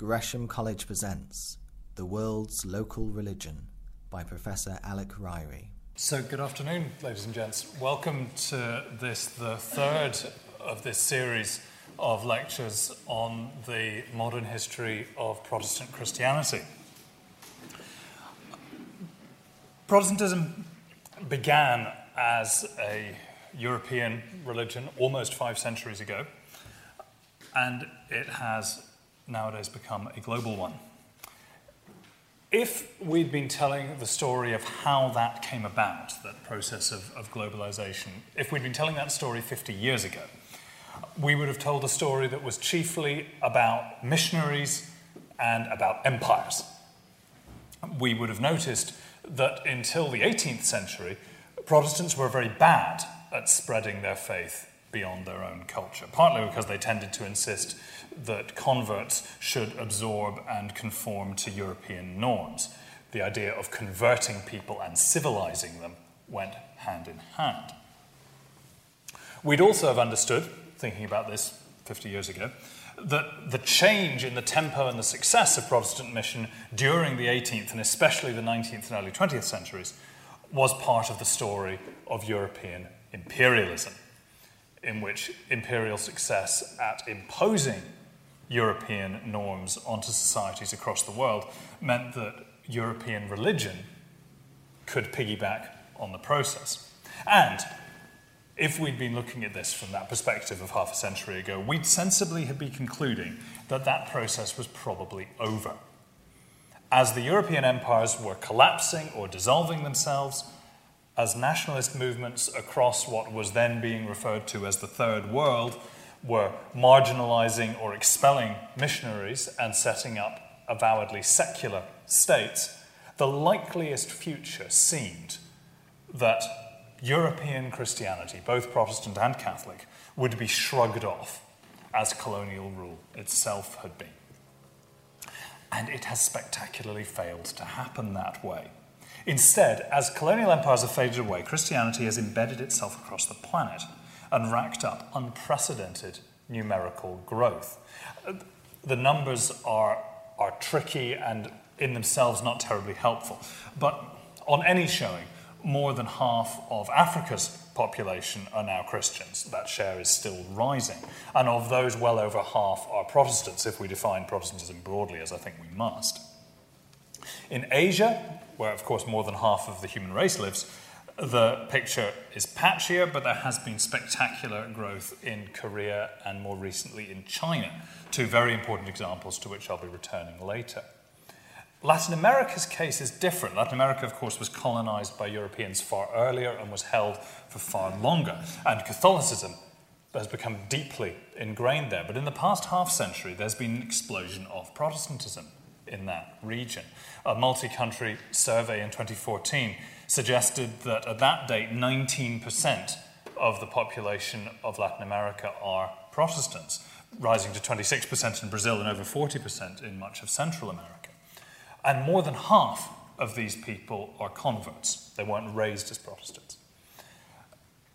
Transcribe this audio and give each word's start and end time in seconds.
Gresham 0.00 0.48
College 0.48 0.86
presents 0.86 1.58
The 1.96 2.06
World's 2.06 2.64
Local 2.64 3.08
Religion 3.08 3.66
by 4.08 4.24
Professor 4.24 4.78
Alec 4.82 5.10
Ryrie. 5.20 5.66
So, 5.94 6.22
good 6.22 6.40
afternoon, 6.40 6.86
ladies 7.02 7.26
and 7.26 7.34
gents. 7.34 7.70
Welcome 7.78 8.30
to 8.48 8.82
this, 8.98 9.26
the 9.26 9.58
third 9.58 10.16
of 10.58 10.82
this 10.84 10.96
series 10.96 11.60
of 11.98 12.24
lectures 12.24 12.96
on 13.04 13.50
the 13.66 14.02
modern 14.14 14.46
history 14.46 15.06
of 15.18 15.44
Protestant 15.44 15.92
Christianity. 15.92 16.62
Protestantism 19.86 20.64
began 21.28 21.88
as 22.16 22.64
a 22.80 23.14
European 23.54 24.22
religion 24.46 24.88
almost 24.96 25.34
five 25.34 25.58
centuries 25.58 26.00
ago, 26.00 26.24
and 27.54 27.84
it 28.08 28.28
has 28.28 28.86
nowadays 29.30 29.68
become 29.68 30.08
a 30.16 30.20
global 30.20 30.56
one. 30.56 30.74
If 32.52 33.00
we'd 33.00 33.30
been 33.30 33.46
telling 33.46 33.98
the 33.98 34.06
story 34.06 34.52
of 34.52 34.64
how 34.64 35.10
that 35.10 35.42
came 35.42 35.64
about, 35.64 36.12
that 36.24 36.42
process 36.42 36.90
of, 36.90 37.12
of 37.14 37.30
globalization, 37.32 38.08
if 38.36 38.50
we'd 38.50 38.62
been 38.62 38.72
telling 38.72 38.96
that 38.96 39.12
story 39.12 39.40
50 39.40 39.72
years 39.72 40.04
ago, 40.04 40.22
we 41.20 41.34
would 41.34 41.48
have 41.48 41.58
told 41.58 41.84
a 41.84 41.88
story 41.88 42.26
that 42.26 42.42
was 42.42 42.58
chiefly 42.58 43.26
about 43.40 44.04
missionaries 44.04 44.90
and 45.38 45.72
about 45.72 46.04
empires. 46.04 46.64
We 47.98 48.14
would 48.14 48.28
have 48.28 48.40
noticed 48.40 48.94
that 49.28 49.64
until 49.66 50.10
the 50.10 50.20
18th 50.20 50.64
century, 50.64 51.16
Protestants 51.66 52.16
were 52.16 52.28
very 52.28 52.48
bad 52.48 53.04
at 53.32 53.48
spreading 53.48 54.02
their 54.02 54.16
faith 54.16 54.69
beyond 54.92 55.26
their 55.26 55.44
own 55.44 55.64
culture, 55.66 56.06
partly 56.10 56.46
because 56.46 56.66
they 56.66 56.78
tended 56.78 57.12
to 57.14 57.24
insist 57.24 57.76
that 58.24 58.54
converts 58.56 59.26
should 59.38 59.72
absorb 59.78 60.40
and 60.48 60.74
conform 60.74 61.34
to 61.34 61.50
European 61.50 62.18
norms. 62.18 62.70
The 63.12 63.22
idea 63.22 63.52
of 63.52 63.70
converting 63.70 64.40
people 64.46 64.80
and 64.80 64.98
civilizing 64.98 65.80
them 65.80 65.96
went 66.28 66.54
hand 66.76 67.08
in 67.08 67.18
hand. 67.36 67.72
We'd 69.42 69.60
also 69.60 69.86
have 69.88 69.98
understood, 69.98 70.44
thinking 70.76 71.04
about 71.04 71.28
this 71.28 71.58
50 71.86 72.08
years 72.08 72.28
ago, 72.28 72.50
that 73.02 73.50
the 73.50 73.58
change 73.58 74.24
in 74.24 74.34
the 74.34 74.42
tempo 74.42 74.88
and 74.88 74.98
the 74.98 75.02
success 75.02 75.56
of 75.56 75.66
Protestant 75.68 76.12
mission 76.12 76.48
during 76.74 77.16
the 77.16 77.26
18th 77.26 77.72
and 77.72 77.80
especially 77.80 78.32
the 78.32 78.42
19th 78.42 78.90
and 78.90 78.92
early 78.92 79.10
20th 79.10 79.44
centuries 79.44 79.94
was 80.52 80.74
part 80.74 81.10
of 81.10 81.18
the 81.18 81.24
story 81.24 81.78
of 82.06 82.28
European 82.28 82.86
imperialism, 83.12 83.92
in 84.82 85.00
which 85.00 85.32
imperial 85.50 85.98
success 85.98 86.76
at 86.80 87.02
imposing 87.06 87.82
European 88.48 89.20
norms 89.30 89.78
onto 89.86 90.08
societies 90.08 90.72
across 90.72 91.02
the 91.02 91.12
world 91.12 91.44
meant 91.80 92.14
that 92.14 92.46
European 92.66 93.28
religion 93.28 93.76
could 94.86 95.12
piggyback 95.12 95.68
on 95.98 96.12
the 96.12 96.18
process. 96.18 96.90
And 97.26 97.60
if 98.56 98.78
we'd 98.78 98.98
been 98.98 99.14
looking 99.14 99.44
at 99.44 99.54
this 99.54 99.72
from 99.72 99.92
that 99.92 100.08
perspective 100.08 100.60
of 100.60 100.70
half 100.70 100.92
a 100.92 100.96
century 100.96 101.38
ago, 101.38 101.60
we'd 101.60 101.86
sensibly 101.86 102.44
be 102.44 102.68
concluding 102.68 103.38
that 103.68 103.84
that 103.84 104.08
process 104.08 104.58
was 104.58 104.66
probably 104.66 105.28
over. 105.38 105.74
As 106.92 107.12
the 107.12 107.22
European 107.22 107.64
empires 107.64 108.20
were 108.20 108.34
collapsing 108.34 109.10
or 109.14 109.28
dissolving 109.28 109.84
themselves, 109.84 110.44
as 111.20 111.36
nationalist 111.36 111.94
movements 111.98 112.48
across 112.56 113.06
what 113.06 113.30
was 113.30 113.52
then 113.52 113.78
being 113.78 114.06
referred 114.06 114.46
to 114.46 114.66
as 114.66 114.78
the 114.78 114.86
Third 114.86 115.30
World 115.30 115.78
were 116.24 116.50
marginalizing 116.74 117.78
or 117.78 117.94
expelling 117.94 118.54
missionaries 118.74 119.54
and 119.60 119.74
setting 119.74 120.16
up 120.16 120.40
avowedly 120.66 121.22
secular 121.22 121.82
states, 122.06 122.74
the 123.18 123.26
likeliest 123.26 124.10
future 124.10 124.70
seemed 124.70 125.36
that 126.14 126.42
European 127.02 127.70
Christianity, 127.70 128.40
both 128.46 128.72
Protestant 128.72 129.18
and 129.18 129.36
Catholic, 129.38 129.84
would 130.16 130.38
be 130.38 130.46
shrugged 130.46 131.04
off 131.04 131.44
as 131.92 132.14
colonial 132.14 132.70
rule 132.70 132.98
itself 133.14 133.74
had 133.82 133.98
been. 133.98 134.08
And 135.70 135.90
it 135.90 136.06
has 136.06 136.22
spectacularly 136.22 137.04
failed 137.04 137.44
to 137.44 137.64
happen 137.64 138.14
that 138.14 138.42
way. 138.42 138.70
Instead, 139.30 139.82
as 139.92 140.10
colonial 140.10 140.50
empires 140.50 140.82
have 140.82 140.90
faded 140.90 141.20
away, 141.20 141.40
Christianity 141.40 142.04
has 142.04 142.18
embedded 142.18 142.60
itself 142.60 143.00
across 143.00 143.26
the 143.26 143.34
planet 143.34 143.80
and 144.32 144.50
racked 144.50 144.84
up 144.84 145.08
unprecedented 145.14 146.18
numerical 146.48 147.22
growth. 147.26 147.78
The 148.82 148.96
numbers 148.96 149.52
are, 149.64 150.02
are 150.36 150.50
tricky 150.58 151.14
and 151.14 151.48
in 151.78 151.94
themselves 151.94 152.42
not 152.42 152.58
terribly 152.58 152.94
helpful. 152.94 153.40
But 153.78 154.02
on 154.48 154.66
any 154.66 154.88
showing, 154.88 155.26
more 155.62 155.92
than 155.92 156.06
half 156.06 156.60
of 156.68 156.90
Africa's 156.90 157.56
population 157.76 158.48
are 158.52 158.64
now 158.64 158.82
Christians. 158.82 159.44
That 159.44 159.68
share 159.68 160.00
is 160.00 160.08
still 160.08 160.44
rising. 160.50 160.98
And 161.36 161.48
of 161.48 161.70
those, 161.70 161.96
well 161.96 162.18
over 162.18 162.40
half 162.40 162.84
are 162.90 163.04
Protestants, 163.04 163.64
if 163.64 163.78
we 163.78 163.86
define 163.86 164.24
Protestantism 164.24 164.80
broadly, 164.82 165.20
as 165.20 165.30
I 165.30 165.36
think 165.36 165.54
we 165.60 165.76
must. 165.76 166.18
In 167.48 167.68
Asia, 167.70 168.39
where 168.60 168.74
of 168.74 168.84
course 168.84 169.06
more 169.06 169.24
than 169.24 169.32
half 169.32 169.70
of 169.70 169.80
the 169.80 169.86
human 169.88 170.12
race 170.12 170.38
lives, 170.38 170.70
the 171.16 171.66
picture 171.70 172.12
is 172.34 172.44
patchier, 172.44 173.10
but 173.10 173.24
there 173.24 173.32
has 173.32 173.58
been 173.58 173.78
spectacular 173.78 174.68
growth 174.68 175.24
in 175.24 175.48
Korea 175.54 176.10
and 176.26 176.42
more 176.42 176.56
recently 176.56 177.10
in 177.10 177.24
China, 177.24 177.70
two 178.10 178.26
very 178.26 178.52
important 178.52 178.86
examples 178.86 179.38
to 179.38 179.48
which 179.48 179.70
I'll 179.70 179.78
be 179.78 179.88
returning 179.88 180.38
later. 180.46 180.82
Latin 181.82 182.12
America's 182.12 182.66
case 182.66 183.00
is 183.00 183.10
different. 183.10 183.56
Latin 183.56 183.72
America, 183.72 184.04
of 184.04 184.12
course, 184.16 184.38
was 184.38 184.50
colonized 184.50 185.16
by 185.16 185.26
Europeans 185.26 185.80
far 185.80 186.10
earlier 186.14 186.50
and 186.50 186.70
was 186.70 186.82
held 186.82 187.16
for 187.48 187.58
far 187.58 187.98
longer. 187.98 188.44
And 188.66 188.84
Catholicism 188.84 189.54
has 190.12 190.26
become 190.26 190.58
deeply 190.68 191.16
ingrained 191.34 191.90
there. 191.90 192.04
But 192.06 192.18
in 192.18 192.26
the 192.26 192.30
past 192.30 192.66
half 192.66 192.90
century, 192.90 193.32
there's 193.32 193.54
been 193.54 193.76
an 193.76 193.82
explosion 193.82 194.46
of 194.52 194.74
Protestantism 194.74 195.46
in 195.90 196.06
that 196.06 196.38
region. 196.42 196.84
A 197.26 197.34
multi 197.34 197.68
country 197.68 198.16
survey 198.30 198.82
in 198.82 198.90
2014 198.90 199.76
suggested 200.06 200.80
that 200.80 201.06
at 201.06 201.18
that 201.18 201.46
date, 201.46 201.70
19% 201.70 202.96
of 203.36 203.60
the 203.60 203.66
population 203.66 204.48
of 204.62 204.78
Latin 204.78 205.02
America 205.02 205.52
are 205.62 205.90
Protestants, 206.12 206.86
rising 207.18 207.52
to 207.52 207.60
26% 207.60 208.42
in 208.42 208.50
Brazil 208.50 208.80
and 208.80 208.88
over 208.88 209.02
40% 209.02 209.82
in 209.82 209.98
much 209.98 210.22
of 210.22 210.30
Central 210.30 210.70
America. 210.70 211.10
And 211.84 212.04
more 212.04 212.22
than 212.22 212.34
half 212.34 212.90
of 213.18 213.34
these 213.34 213.56
people 213.56 214.14
are 214.18 214.28
converts. 214.28 215.10
They 215.16 215.24
weren't 215.24 215.54
raised 215.54 215.90
as 215.90 215.98
Protestants. 215.98 216.58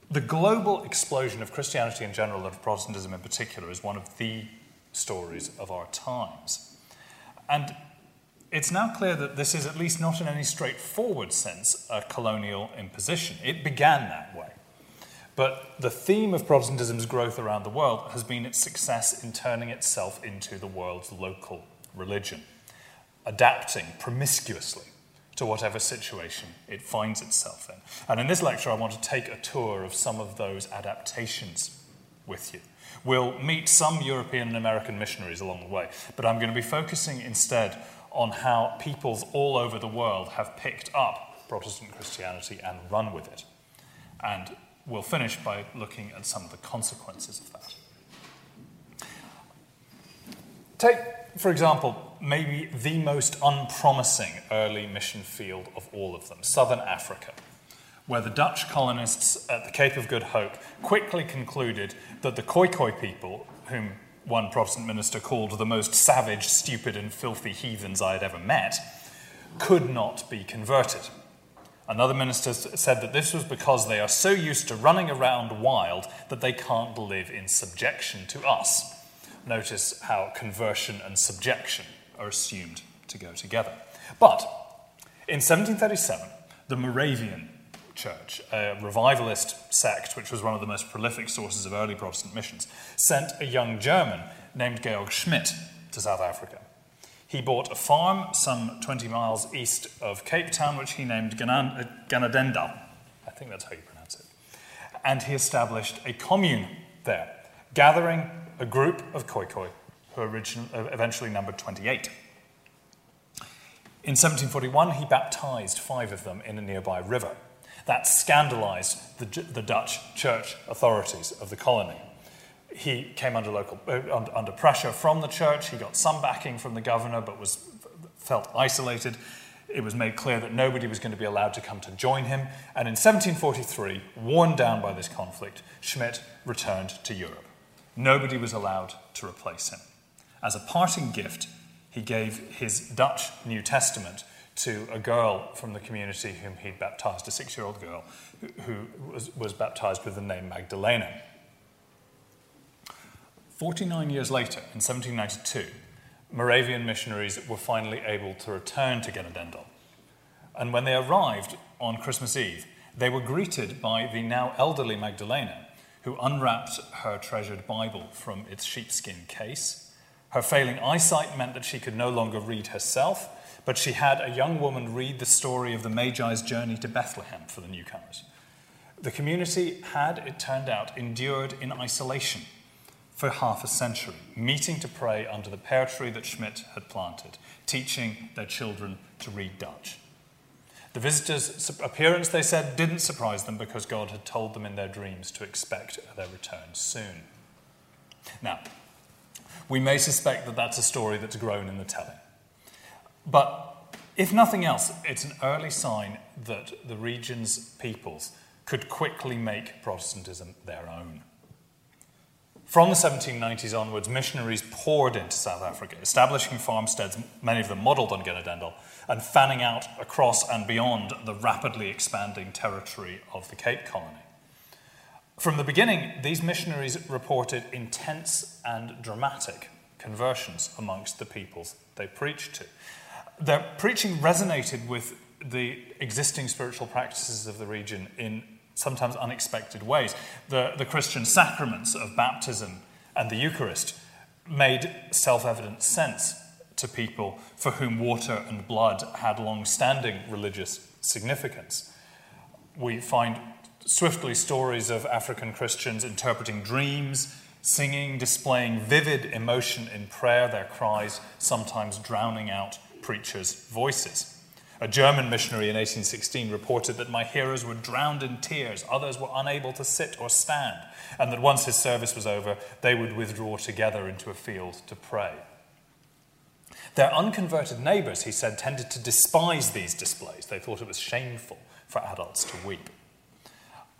The 0.09 0.21
global 0.21 0.83
explosion 0.83 1.41
of 1.41 1.51
Christianity 1.51 2.05
in 2.05 2.13
general 2.13 2.45
and 2.45 2.47
of 2.47 2.61
Protestantism 2.61 3.13
in 3.13 3.19
particular 3.19 3.71
is 3.71 3.83
one 3.83 3.97
of 3.97 4.17
the 4.17 4.45
stories 4.91 5.51
of 5.59 5.71
our 5.71 5.87
times. 5.87 6.77
And 7.49 7.75
it's 8.55 8.71
now 8.71 8.93
clear 8.95 9.17
that 9.17 9.35
this 9.35 9.53
is, 9.53 9.65
at 9.65 9.77
least 9.77 9.99
not 9.99 10.21
in 10.21 10.29
any 10.29 10.43
straightforward 10.43 11.33
sense, 11.33 11.85
a 11.89 12.01
colonial 12.01 12.69
imposition. 12.77 13.35
It 13.43 13.65
began 13.65 14.07
that 14.07 14.33
way. 14.33 14.47
But 15.35 15.73
the 15.77 15.89
theme 15.89 16.33
of 16.33 16.47
Protestantism's 16.47 17.05
growth 17.05 17.37
around 17.37 17.63
the 17.63 17.69
world 17.69 18.11
has 18.11 18.23
been 18.23 18.45
its 18.45 18.57
success 18.57 19.25
in 19.25 19.33
turning 19.33 19.67
itself 19.67 20.23
into 20.23 20.57
the 20.57 20.67
world's 20.67 21.11
local 21.11 21.65
religion, 21.93 22.43
adapting 23.25 23.87
promiscuously 23.99 24.85
to 25.35 25.45
whatever 25.45 25.77
situation 25.77 26.47
it 26.69 26.81
finds 26.81 27.21
itself 27.21 27.69
in. 27.69 27.75
And 28.07 28.21
in 28.21 28.27
this 28.27 28.41
lecture, 28.41 28.69
I 28.69 28.75
want 28.75 28.93
to 28.93 29.01
take 29.01 29.27
a 29.27 29.37
tour 29.41 29.83
of 29.83 29.93
some 29.93 30.21
of 30.21 30.37
those 30.37 30.71
adaptations 30.71 31.77
with 32.25 32.53
you. 32.53 32.61
We'll 33.03 33.37
meet 33.39 33.67
some 33.67 34.01
European 34.01 34.47
and 34.47 34.57
American 34.57 34.97
missionaries 34.97 35.41
along 35.41 35.59
the 35.59 35.67
way, 35.67 35.89
but 36.15 36.25
I'm 36.25 36.37
going 36.37 36.49
to 36.49 36.55
be 36.55 36.61
focusing 36.61 37.21
instead 37.21 37.77
on 38.15 38.31
how 38.31 38.77
peoples 38.79 39.25
all 39.33 39.57
over 39.57 39.77
the 39.77 39.87
world 39.87 40.29
have 40.29 40.55
picked 40.57 40.89
up 40.95 41.47
Protestant 41.47 41.91
Christianity 41.91 42.59
and 42.63 42.79
run 42.89 43.13
with 43.13 43.27
it. 43.27 43.43
And 44.23 44.55
we'll 44.87 45.01
finish 45.01 45.35
by 45.37 45.65
looking 45.75 46.11
at 46.15 46.25
some 46.25 46.45
of 46.45 46.51
the 46.51 46.57
consequences 46.57 47.39
of 47.39 47.51
that. 47.53 47.75
Take, 50.77 50.97
for 51.37 51.51
example, 51.51 52.17
maybe 52.21 52.69
the 52.73 52.97
most 52.97 53.37
unpromising 53.43 54.31
early 54.51 54.87
mission 54.87 55.21
field 55.21 55.69
of 55.75 55.87
all 55.93 56.15
of 56.15 56.27
them 56.29 56.39
southern 56.41 56.79
Africa, 56.79 57.33
where 58.07 58.21
the 58.21 58.29
Dutch 58.29 58.69
colonists 58.69 59.49
at 59.49 59.65
the 59.65 59.71
Cape 59.71 59.97
of 59.97 60.07
Good 60.07 60.23
Hope 60.23 60.53
quickly 60.81 61.23
concluded 61.23 61.95
that 62.21 62.35
the 62.35 62.43
Khoikhoi 62.43 62.99
people, 62.99 63.47
whom 63.67 63.91
one 64.25 64.49
Protestant 64.49 64.87
minister 64.87 65.19
called 65.19 65.57
the 65.57 65.65
most 65.65 65.93
savage, 65.93 66.47
stupid, 66.47 66.95
and 66.95 67.13
filthy 67.13 67.51
heathens 67.51 68.01
I 68.01 68.13
had 68.13 68.23
ever 68.23 68.39
met, 68.39 68.75
could 69.59 69.89
not 69.89 70.29
be 70.29 70.43
converted. 70.43 71.01
Another 71.87 72.15
minister 72.15 72.53
said 72.53 73.01
that 73.01 73.13
this 73.13 73.33
was 73.33 73.43
because 73.43 73.87
they 73.87 73.99
are 73.99 74.07
so 74.07 74.31
used 74.31 74.67
to 74.67 74.75
running 74.75 75.09
around 75.09 75.61
wild 75.61 76.05
that 76.29 76.41
they 76.41 76.51
can't 76.51 76.97
live 76.97 77.29
in 77.29 77.47
subjection 77.47 78.25
to 78.27 78.45
us. 78.47 78.91
notice 79.47 80.01
how 80.01 80.31
conversion 80.35 81.01
and 81.05 81.17
subjection 81.17 81.85
are 82.17 82.27
assumed 82.27 82.81
to 83.07 83.17
go 83.17 83.31
together. 83.33 83.71
But 84.19 84.41
in 85.27 85.35
1737, 85.35 86.27
the 86.67 86.75
Moravian 86.75 87.49
Church, 87.95 88.41
a 88.51 88.77
revivalist 88.81 89.73
sect 89.73 90.15
which 90.15 90.31
was 90.31 90.43
one 90.43 90.53
of 90.53 90.61
the 90.61 90.67
most 90.67 90.89
prolific 90.89 91.29
sources 91.29 91.65
of 91.65 91.73
early 91.73 91.95
Protestant 91.95 92.35
missions, 92.35 92.67
sent 92.95 93.31
a 93.39 93.45
young 93.45 93.79
German 93.79 94.21
named 94.53 94.83
Georg 94.83 95.11
Schmidt 95.11 95.51
to 95.91 96.01
South 96.01 96.21
Africa. 96.21 96.59
He 97.27 97.41
bought 97.41 97.71
a 97.71 97.75
farm 97.75 98.33
some 98.33 98.79
20 98.81 99.07
miles 99.07 99.53
east 99.53 99.87
of 100.01 100.23
Cape 100.25 100.51
Town, 100.51 100.77
which 100.77 100.93
he 100.93 101.05
named 101.05 101.37
Genadendal. 101.37 102.79
I 103.27 103.31
think 103.31 103.49
that's 103.49 103.63
how 103.63 103.71
you 103.71 103.81
pronounce 103.85 104.15
it. 104.15 104.25
And 105.03 105.23
he 105.23 105.33
established 105.33 105.99
a 106.05 106.13
commune 106.13 106.67
there, 107.03 107.35
gathering 107.73 108.29
a 108.59 108.65
group 108.65 109.01
of 109.13 109.27
Khoikhoi, 109.27 109.69
who 110.15 110.21
uh, 110.21 110.89
eventually 110.93 111.29
numbered 111.29 111.57
28. 111.57 112.09
In 114.03 114.11
1741, 114.11 114.91
he 114.91 115.05
baptized 115.05 115.79
five 115.79 116.11
of 116.11 116.23
them 116.23 116.41
in 116.45 116.57
a 116.57 116.61
nearby 116.61 116.99
river. 116.99 117.35
That 117.85 118.07
scandalized 118.07 118.97
the, 119.19 119.41
the 119.41 119.61
Dutch 119.61 119.99
church 120.15 120.55
authorities 120.67 121.31
of 121.33 121.49
the 121.49 121.55
colony. 121.55 122.01
He 122.73 123.13
came 123.15 123.35
under, 123.35 123.51
local, 123.51 123.79
uh, 123.87 124.25
under 124.35 124.51
pressure 124.51 124.91
from 124.91 125.21
the 125.21 125.27
church. 125.27 125.69
He 125.69 125.77
got 125.77 125.95
some 125.95 126.21
backing 126.21 126.57
from 126.57 126.73
the 126.73 126.81
governor, 126.81 127.21
but 127.21 127.39
was, 127.39 127.59
felt 128.17 128.49
isolated. 128.55 129.17
It 129.69 129.81
was 129.81 129.95
made 129.95 130.15
clear 130.15 130.39
that 130.39 130.53
nobody 130.53 130.87
was 130.87 130.99
going 130.99 131.11
to 131.11 131.17
be 131.17 131.25
allowed 131.25 131.53
to 131.53 131.61
come 131.61 131.79
to 131.81 131.91
join 131.91 132.25
him. 132.25 132.41
And 132.75 132.87
in 132.87 132.95
1743, 132.95 134.01
worn 134.15 134.55
down 134.55 134.81
by 134.81 134.93
this 134.93 135.07
conflict, 135.07 135.61
Schmidt 135.79 136.21
returned 136.45 136.89
to 137.03 137.13
Europe. 137.13 137.45
Nobody 137.95 138.37
was 138.37 138.51
allowed 138.51 138.93
to 139.15 139.27
replace 139.27 139.69
him. 139.69 139.79
As 140.43 140.55
a 140.55 140.59
parting 140.59 141.11
gift, 141.11 141.47
he 141.89 142.01
gave 142.01 142.39
his 142.57 142.89
Dutch 142.89 143.29
New 143.45 143.61
Testament 143.61 144.23
to 144.55 144.87
a 144.91 144.99
girl 144.99 145.53
from 145.53 145.73
the 145.73 145.79
community 145.79 146.33
whom 146.43 146.55
he'd 146.57 146.79
baptized, 146.79 147.27
a 147.27 147.31
six 147.31 147.57
year 147.57 147.65
old 147.65 147.81
girl 147.81 148.03
who, 148.65 148.87
was, 149.11 149.35
was 149.35 149.53
baptized 149.53 150.05
with 150.05 150.15
the 150.15 150.21
name 150.21 150.49
Magdalena. 150.49 151.21
49 153.49 154.09
years 154.09 154.31
later, 154.31 154.59
in 154.59 154.81
1792, 154.81 155.65
Moravian 156.31 156.85
missionaries 156.85 157.47
were 157.47 157.57
finally 157.57 157.99
able 157.99 158.33
to 158.33 158.51
return 158.51 159.01
to 159.01 159.11
Genadendal. 159.11 159.65
And 160.57 160.73
when 160.73 160.83
they 160.83 160.95
arrived 160.95 161.57
on 161.79 161.97
Christmas 161.97 162.35
Eve, 162.35 162.65
they 162.97 163.09
were 163.09 163.21
greeted 163.21 163.81
by 163.81 164.09
the 164.11 164.21
now 164.21 164.53
elderly 164.57 164.95
Magdalena, 164.95 165.67
who 166.03 166.17
unwrapped 166.21 166.79
her 167.03 167.17
treasured 167.17 167.67
Bible 167.67 168.07
from 168.11 168.45
its 168.49 168.63
sheepskin 168.63 169.25
case. 169.27 169.91
Her 170.29 170.41
failing 170.41 170.79
eyesight 170.79 171.37
meant 171.37 171.53
that 171.53 171.65
she 171.65 171.79
could 171.79 171.95
no 171.95 172.09
longer 172.09 172.39
read 172.39 172.67
herself, 172.67 173.29
but 173.65 173.77
she 173.77 173.93
had 173.93 174.21
a 174.21 174.35
young 174.35 174.59
woman 174.61 174.93
read 174.93 175.19
the 175.19 175.25
story 175.25 175.73
of 175.73 175.83
the 175.83 175.89
Magi's 175.89 176.41
journey 176.41 176.77
to 176.77 176.87
Bethlehem 176.87 177.41
for 177.47 177.61
the 177.61 177.67
newcomers. 177.67 178.23
The 179.01 179.11
community 179.11 179.81
had, 179.81 180.19
it 180.19 180.39
turned 180.39 180.69
out, 180.69 180.97
endured 180.97 181.55
in 181.59 181.71
isolation 181.71 182.43
for 183.15 183.29
half 183.29 183.63
a 183.63 183.67
century, 183.67 184.15
meeting 184.35 184.79
to 184.81 184.87
pray 184.87 185.25
under 185.25 185.49
the 185.49 185.57
pear 185.57 185.85
tree 185.85 186.11
that 186.11 186.25
Schmidt 186.25 186.63
had 186.73 186.89
planted, 186.89 187.37
teaching 187.65 188.29
their 188.35 188.45
children 188.45 188.97
to 189.19 189.31
read 189.31 189.57
Dutch. 189.57 189.97
The 190.93 190.99
visitors' 190.99 191.69
appearance, 191.83 192.29
they 192.29 192.41
said, 192.41 192.75
didn't 192.75 192.99
surprise 192.99 193.43
them 193.43 193.57
because 193.57 193.85
God 193.85 194.11
had 194.11 194.25
told 194.25 194.53
them 194.53 194.65
in 194.65 194.75
their 194.75 194.87
dreams 194.87 195.29
to 195.31 195.43
expect 195.43 195.99
their 196.15 196.27
return 196.27 196.73
soon. 196.73 197.23
Now, 198.41 198.59
we 199.67 199.79
may 199.79 199.97
suspect 199.97 200.45
that 200.45 200.55
that's 200.55 200.77
a 200.77 200.83
story 200.83 201.17
that's 201.17 201.35
grown 201.35 201.67
in 201.67 201.77
the 201.77 201.83
telling. 201.83 202.15
But 203.25 203.95
if 204.17 204.31
nothing 204.31 204.65
else, 204.65 204.91
it's 205.03 205.25
an 205.25 205.33
early 205.43 205.69
sign 205.69 206.19
that 206.45 206.87
the 206.87 206.95
region's 206.95 207.69
peoples 207.75 208.31
could 208.65 208.89
quickly 208.89 209.37
make 209.37 209.81
Protestantism 209.83 210.55
their 210.65 210.89
own. 210.89 211.21
From 212.65 212.89
the 212.89 212.95
1790s 212.95 213.79
onwards, 213.79 214.09
missionaries 214.09 214.63
poured 214.71 215.15
into 215.15 215.37
South 215.37 215.61
Africa, 215.61 215.97
establishing 216.01 216.57
farmsteads, 216.57 217.17
many 217.41 217.61
of 217.61 217.67
them 217.67 217.83
modelled 217.83 218.11
on 218.11 218.23
Genadendal, 218.23 218.73
and 219.07 219.21
fanning 219.21 219.61
out 219.61 219.85
across 219.99 220.49
and 220.49 220.65
beyond 220.65 221.13
the 221.25 221.35
rapidly 221.35 221.89
expanding 221.89 222.51
territory 222.51 223.21
of 223.33 223.47
the 223.49 223.55
Cape 223.55 223.85
Colony. 223.85 224.23
From 225.37 225.57
the 225.57 225.63
beginning, 225.63 226.13
these 226.23 226.41
missionaries 226.41 227.09
reported 227.09 227.63
intense 227.71 228.61
and 228.65 229.01
dramatic 229.01 229.69
conversions 229.99 230.73
amongst 230.77 231.19
the 231.19 231.25
peoples 231.25 231.75
they 231.95 232.07
preached 232.07 232.55
to. 232.55 232.65
Their 233.39 233.65
preaching 233.77 234.17
resonated 234.17 234.87
with 234.87 235.15
the 235.43 235.77
existing 235.99 236.47
spiritual 236.47 236.87
practices 236.87 237.47
of 237.47 237.57
the 237.57 237.65
region 237.65 238.07
in 238.17 238.43
sometimes 238.73 239.15
unexpected 239.15 239.83
ways. 239.83 240.15
The, 240.49 240.73
the 240.77 240.85
Christian 240.85 241.25
sacraments 241.25 241.95
of 241.95 242.15
baptism 242.15 242.81
and 243.15 243.29
the 243.29 243.35
Eucharist 243.37 243.97
made 244.49 244.93
self 245.11 245.45
evident 245.45 245.81
sense 245.81 246.35
to 246.75 246.87
people 246.87 247.39
for 247.55 247.71
whom 247.71 247.99
water 247.99 248.43
and 248.47 248.67
blood 248.67 249.01
had 249.15 249.39
long 249.39 249.65
standing 249.65 250.19
religious 250.29 250.87
significance. 251.01 251.93
We 252.77 252.99
find 252.99 253.39
swiftly 253.85 254.35
stories 254.35 254.89
of 254.89 255.05
African 255.05 255.53
Christians 255.53 256.03
interpreting 256.03 256.61
dreams, 256.61 257.33
singing, 257.61 258.17
displaying 258.17 258.81
vivid 258.81 259.25
emotion 259.25 259.87
in 259.87 260.07
prayer, 260.07 260.47
their 260.47 260.65
cries 260.65 261.21
sometimes 261.37 261.97
drowning 261.97 262.49
out 262.49 262.77
preachers' 263.05 263.53
voices. 263.69 264.41
A 264.81 264.87
German 264.87 265.29
missionary 265.29 265.69
in 265.69 265.75
1816 265.75 266.49
reported 266.49 266.97
that 266.97 267.09
my 267.09 267.23
hearers 267.23 267.63
were 267.63 267.75
drowned 267.75 268.23
in 268.23 268.37
tears, 268.37 268.83
others 268.91 269.19
were 269.19 269.29
unable 269.31 269.71
to 269.73 269.83
sit 269.83 270.19
or 270.19 270.27
stand, 270.27 270.79
and 271.19 271.31
that 271.31 271.39
once 271.39 271.65
his 271.65 271.75
service 271.75 272.15
was 272.15 272.25
over, 272.25 272.57
they 272.81 272.95
would 272.95 273.15
withdraw 273.15 273.57
together 273.57 274.09
into 274.09 274.31
a 274.31 274.33
field 274.33 274.81
to 274.87 274.95
pray. 274.95 275.33
Their 276.95 277.13
unconverted 277.13 277.79
neighbours, 277.79 278.23
he 278.23 278.31
said, 278.31 278.57
tended 278.57 278.89
to 278.89 278.99
despise 278.99 279.69
these 279.71 279.93
displays. 279.93 280.47
They 280.47 280.59
thought 280.59 280.81
it 280.81 280.87
was 280.87 280.97
shameful 280.97 281.59
for 281.87 281.99
adults 281.99 282.43
to 282.45 282.67
weep. 282.67 282.89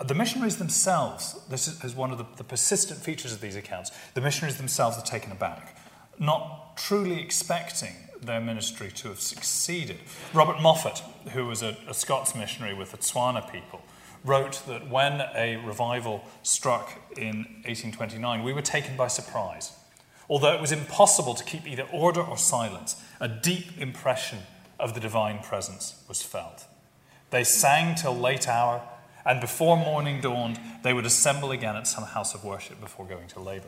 The 0.03 0.15
missionaries 0.15 0.57
themselves, 0.57 1.39
this 1.47 1.83
is 1.83 1.95
one 1.95 2.11
of 2.11 2.17
the, 2.17 2.25
the 2.37 2.43
persistent 2.43 3.01
features 3.01 3.33
of 3.33 3.39
these 3.39 3.55
accounts, 3.55 3.91
the 4.15 4.21
missionaries 4.21 4.57
themselves 4.57 4.97
are 4.97 5.05
taken 5.05 5.31
aback, 5.31 5.77
not 6.17 6.75
truly 6.75 7.21
expecting 7.21 7.93
their 8.21 8.41
ministry 8.41 8.91
to 8.91 9.09
have 9.09 9.19
succeeded. 9.19 9.99
Robert 10.33 10.61
Moffat, 10.61 11.03
who 11.33 11.45
was 11.45 11.61
a, 11.61 11.77
a 11.87 11.93
Scots 11.93 12.35
missionary 12.35 12.73
with 12.73 12.91
the 12.91 12.97
Tswana 12.97 13.51
people, 13.51 13.81
wrote 14.23 14.63
that 14.67 14.89
when 14.89 15.21
a 15.35 15.57
revival 15.57 16.23
struck 16.43 16.99
in 17.15 17.45
1829, 17.65 18.43
we 18.43 18.53
were 18.53 18.61
taken 18.61 18.97
by 18.97 19.07
surprise. 19.07 19.71
Although 20.29 20.53
it 20.53 20.61
was 20.61 20.71
impossible 20.71 21.35
to 21.35 21.43
keep 21.43 21.67
either 21.67 21.87
order 21.93 22.21
or 22.21 22.37
silence, 22.37 23.01
a 23.19 23.27
deep 23.27 23.77
impression 23.77 24.39
of 24.79 24.93
the 24.93 24.99
divine 24.99 25.39
presence 25.39 26.03
was 26.07 26.23
felt. 26.23 26.65
They 27.29 27.43
sang 27.43 27.95
till 27.95 28.15
late 28.15 28.47
hour, 28.47 28.81
and 29.25 29.39
before 29.39 29.77
morning 29.77 30.21
dawned, 30.21 30.59
they 30.83 30.93
would 30.93 31.05
assemble 31.05 31.51
again 31.51 31.75
at 31.75 31.87
some 31.87 32.03
house 32.03 32.33
of 32.33 32.43
worship 32.43 32.81
before 32.81 33.05
going 33.05 33.27
to 33.29 33.39
labour. 33.39 33.67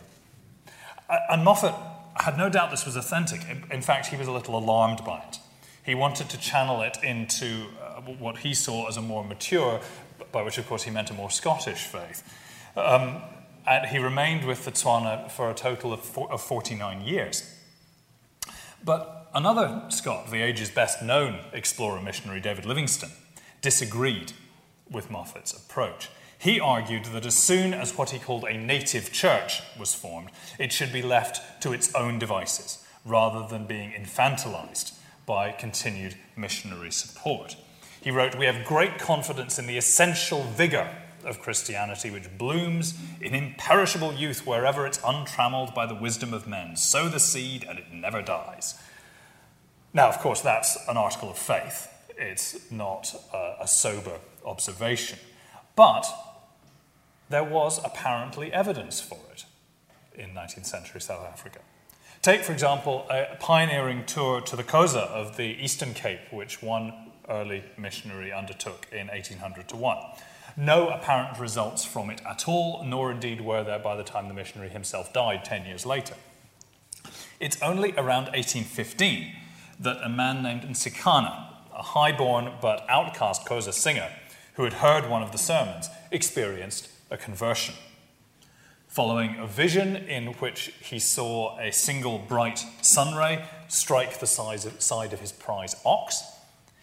And 1.29 1.43
Moffat 1.43 1.74
had 2.24 2.38
no 2.38 2.50
doubt 2.50 2.71
this 2.71 2.86
was 2.86 2.95
authentic. 2.95 3.41
In 3.71 3.81
fact, 3.81 4.07
he 4.07 4.17
was 4.17 4.27
a 4.27 4.31
little 4.31 4.57
alarmed 4.57 5.03
by 5.05 5.19
it. 5.27 5.39
He 5.83 5.95
wanted 5.95 6.29
to 6.29 6.38
channel 6.38 6.81
it 6.81 6.97
into 7.03 7.67
uh, 7.81 8.01
what 8.01 8.39
he 8.39 8.53
saw 8.53 8.88
as 8.88 8.97
a 8.97 9.01
more 9.01 9.24
mature, 9.24 9.79
by 10.31 10.41
which, 10.41 10.57
of 10.57 10.67
course, 10.67 10.83
he 10.83 10.91
meant 10.91 11.09
a 11.09 11.13
more 11.13 11.31
Scottish 11.31 11.83
faith. 11.83 12.24
Um, 12.75 13.21
and 13.65 13.88
he 13.88 13.97
remained 13.97 14.45
with 14.45 14.65
the 14.65 14.71
Tswana 14.71 15.29
for 15.31 15.50
a 15.50 15.53
total 15.53 15.93
of, 15.93 16.01
four, 16.01 16.31
of 16.31 16.41
49 16.41 17.01
years. 17.01 17.53
But 18.83 19.29
another 19.33 19.83
Scot, 19.89 20.31
the 20.31 20.41
age's 20.41 20.69
best 20.69 21.01
known 21.01 21.39
explorer 21.53 22.01
missionary, 22.01 22.39
David 22.39 22.65
Livingstone, 22.65 23.12
disagreed 23.62 24.33
with 24.89 25.09
Moffat's 25.09 25.53
approach. 25.53 26.09
He 26.39 26.60
argued 26.60 27.06
that 27.06 27.25
as 27.25 27.38
soon 27.38 27.74
as 27.74 27.98
what 27.98 28.12
he 28.12 28.20
called 28.20 28.44
a 28.44 28.58
native 28.58 29.12
church 29.12 29.62
was 29.79 29.94
formed, 29.94 30.29
it 30.60 30.72
should 30.72 30.94
be 30.94 31.01
left 31.01 31.62
to 31.62 31.74
its 31.74 31.94
own 31.96 32.20
devices 32.20 32.86
rather 33.03 33.48
than 33.48 33.65
being 33.65 33.91
infantilized 33.91 34.94
by 35.25 35.51
continued 35.51 36.15
missionary 36.36 36.91
support. 36.91 37.56
He 38.01 38.12
wrote, 38.12 38.38
We 38.38 38.46
have 38.46 38.65
great 38.65 39.00
confidence 39.00 39.58
in 39.58 39.67
the 39.67 39.77
essential 39.77 40.44
vigor 40.44 40.89
of 41.25 41.41
Christianity, 41.41 42.10
which 42.10 42.38
blooms 42.38 42.98
in 43.20 43.34
imperishable 43.34 44.13
youth 44.13 44.46
wherever 44.46 44.86
it's 44.86 45.00
untrammeled 45.03 45.74
by 45.74 45.86
the 45.86 45.96
wisdom 45.96 46.34
of 46.34 46.48
men. 46.48 46.75
Sow 46.75 47.10
the 47.10 47.20
seed 47.20 47.65
and 47.67 47.79
it 47.79 47.91
never 47.91 48.22
dies. 48.22 48.79
Now, 49.94 50.08
of 50.10 50.20
course, 50.20 50.41
that's 50.41 50.77
an 50.88 50.98
article 50.98 51.29
of 51.29 51.38
faith. 51.38 51.89
It's 52.17 52.72
not 52.72 53.13
a, 53.34 53.67
sober 53.67 54.20
observation. 54.46 55.20
But 55.75 56.06
there 57.29 57.43
was 57.43 57.79
apparently 57.84 58.51
evidence 58.53 59.00
for 59.00 59.19
it. 59.31 59.46
in 60.15 60.31
19th 60.31 60.65
century 60.65 61.00
South 61.00 61.24
Africa. 61.25 61.60
Take, 62.22 62.41
for 62.41 62.51
example, 62.51 63.05
a 63.10 63.38
pioneering 63.39 64.03
tour 64.05 64.41
to 64.41 64.55
the 64.55 64.63
Xhosa 64.63 65.07
of 65.07 65.38
the 65.38 65.55
Eastern 65.63 65.93
Cape, 65.93 66.22
which 66.31 66.63
one 66.63 67.12
early 67.29 67.63
missionary 67.77 68.31
undertook 68.31 68.88
in 68.91 69.07
1800 69.07 69.67
to 69.69 69.75
1. 69.75 69.98
No 70.57 70.89
apparent 70.89 71.38
results 71.38 71.86
from 71.86 72.10
it 72.10 72.22
at 72.27 72.48
all, 72.48 72.84
nor 72.84 73.12
indeed 73.12 73.41
were 73.41 73.63
there 73.63 73.77
by 73.79 73.96
the 73.96 74.03
time 74.03 74.27
the 74.27 74.34
missionary 74.34 74.69
himself 74.69 75.13
died 75.13 75.46
10 75.46 75.65
years 75.65 75.86
later. 75.86 76.15
It's 77.39 77.62
only 77.62 77.91
around 77.91 78.25
1815 78.34 79.36
that 79.79 80.03
a 80.03 80.10
man 80.10 80.41
named 80.41 80.63
Nsikana, 80.63 81.53
a 81.75 81.84
high-born 81.84 82.53
but 82.60 82.86
outcast 82.89 83.46
Xhosa 83.46 83.72
singer 83.72 84.10
who 84.55 84.63
had 84.63 84.74
heard 84.74 85.07
one 85.07 85.22
of 85.22 85.31
the 85.31 85.38
sermons, 85.38 85.89
experienced 86.12 86.89
a 87.09 87.17
conversion. 87.17 87.75
Following 88.87 89.37
a 89.37 89.45
vision 89.45 89.95
in 89.95 90.27
which 90.33 90.73
he 90.81 90.99
saw 90.99 91.57
a 91.59 91.71
single 91.71 92.17
bright 92.17 92.65
sunray 92.81 93.45
strike 93.67 94.19
the 94.19 94.27
side 94.27 95.13
of 95.13 95.19
his 95.19 95.31
prize 95.31 95.75
ox, 95.85 96.23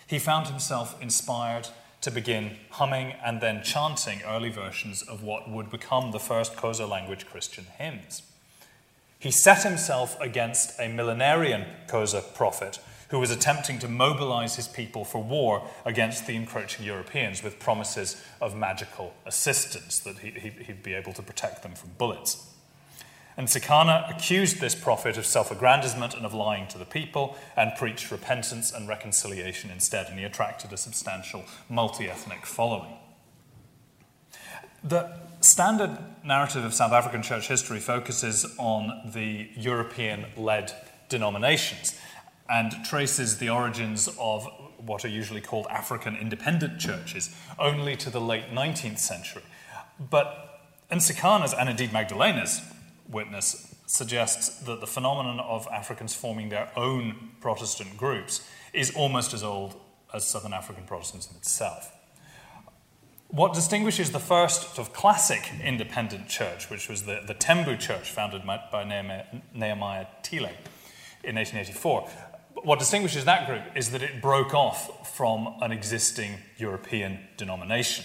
he 0.06 0.18
found 0.18 0.46
himself 0.48 1.00
inspired 1.02 1.68
to 2.02 2.10
begin 2.10 2.56
humming 2.70 3.14
and 3.24 3.40
then 3.40 3.62
chanting 3.62 4.20
early 4.26 4.50
versions 4.50 5.02
of 5.02 5.22
what 5.22 5.50
would 5.50 5.70
become 5.70 6.10
the 6.10 6.20
first 6.20 6.54
Xhosa 6.54 6.88
language 6.88 7.26
Christian 7.26 7.64
hymns. 7.78 8.22
He 9.18 9.30
set 9.30 9.62
himself 9.62 10.20
against 10.20 10.78
a 10.78 10.88
millenarian 10.88 11.64
Xhosa 11.88 12.34
prophet 12.34 12.78
who 13.14 13.20
was 13.20 13.30
attempting 13.30 13.78
to 13.78 13.86
mobilize 13.86 14.56
his 14.56 14.66
people 14.66 15.04
for 15.04 15.22
war 15.22 15.62
against 15.84 16.26
the 16.26 16.34
encroaching 16.34 16.84
Europeans 16.84 17.44
with 17.44 17.60
promises 17.60 18.20
of 18.40 18.56
magical 18.56 19.14
assistance, 19.24 20.00
that 20.00 20.18
he, 20.18 20.50
would 20.66 20.82
be 20.82 20.94
able 20.94 21.12
to 21.12 21.22
protect 21.22 21.62
them 21.62 21.76
from 21.76 21.90
bullets. 21.96 22.52
Nsikana 23.38 24.12
accused 24.12 24.58
this 24.60 24.74
prophet 24.74 25.16
of 25.16 25.26
self 25.26 25.52
aggrandizement 25.52 26.14
and 26.14 26.26
of 26.26 26.34
lying 26.34 26.66
to 26.66 26.76
the 26.76 26.84
people 26.84 27.36
and 27.56 27.70
preached 27.76 28.10
repentance 28.10 28.72
and 28.72 28.88
reconciliation 28.88 29.70
instead, 29.70 30.08
and 30.08 30.18
he 30.18 30.24
attracted 30.24 30.72
a 30.72 30.76
substantial 30.76 31.44
multi 31.68 32.10
ethnic 32.10 32.44
following. 32.44 32.96
The 34.82 35.20
standard 35.40 35.96
narrative 36.24 36.64
of 36.64 36.74
South 36.74 36.92
African 36.92 37.22
church 37.22 37.46
history 37.46 37.78
focuses 37.78 38.44
on 38.58 39.12
the 39.14 39.50
European 39.54 40.26
led 40.36 40.72
denominations 41.08 41.96
and 42.48 42.72
traces 42.84 43.38
the 43.38 43.48
origins 43.48 44.08
of 44.18 44.46
what 44.78 45.04
are 45.04 45.08
usually 45.08 45.40
called 45.40 45.66
African 45.70 46.14
independent 46.16 46.78
churches 46.78 47.34
only 47.58 47.96
to 47.96 48.10
the 48.10 48.20
late 48.20 48.50
19th 48.52 48.98
century. 48.98 49.42
But 49.98 50.60
Nsikana's, 50.90 51.54
and 51.54 51.68
indeed 51.68 51.92
Magdalena's, 51.92 52.60
witness 53.08 53.74
suggests 53.86 54.60
that 54.60 54.80
the 54.80 54.86
phenomenon 54.86 55.40
of 55.40 55.66
Africans 55.68 56.14
forming 56.14 56.48
their 56.48 56.70
own 56.76 57.32
Protestant 57.40 57.96
groups 57.96 58.46
is 58.72 58.94
almost 58.94 59.34
as 59.34 59.42
old 59.42 59.76
as 60.12 60.26
Southern 60.26 60.52
African 60.52 60.84
Protestantism 60.84 61.36
itself. 61.36 61.92
What 63.28 63.52
distinguishes 63.52 64.12
the 64.12 64.20
first 64.20 64.78
of 64.78 64.92
classic 64.92 65.50
independent 65.62 66.28
church, 66.28 66.70
which 66.70 66.88
was 66.88 67.02
the, 67.04 67.20
the 67.26 67.34
Tembu 67.34 67.78
church 67.80 68.10
founded 68.10 68.46
by 68.46 68.84
Nehemiah 68.84 70.06
Tile 70.22 70.50
in 71.24 71.36
1884, 71.36 72.08
what 72.62 72.78
distinguishes 72.78 73.24
that 73.24 73.46
group 73.46 73.62
is 73.76 73.90
that 73.90 74.02
it 74.02 74.22
broke 74.22 74.54
off 74.54 75.14
from 75.16 75.54
an 75.60 75.72
existing 75.72 76.38
European 76.56 77.18
denomination. 77.36 78.04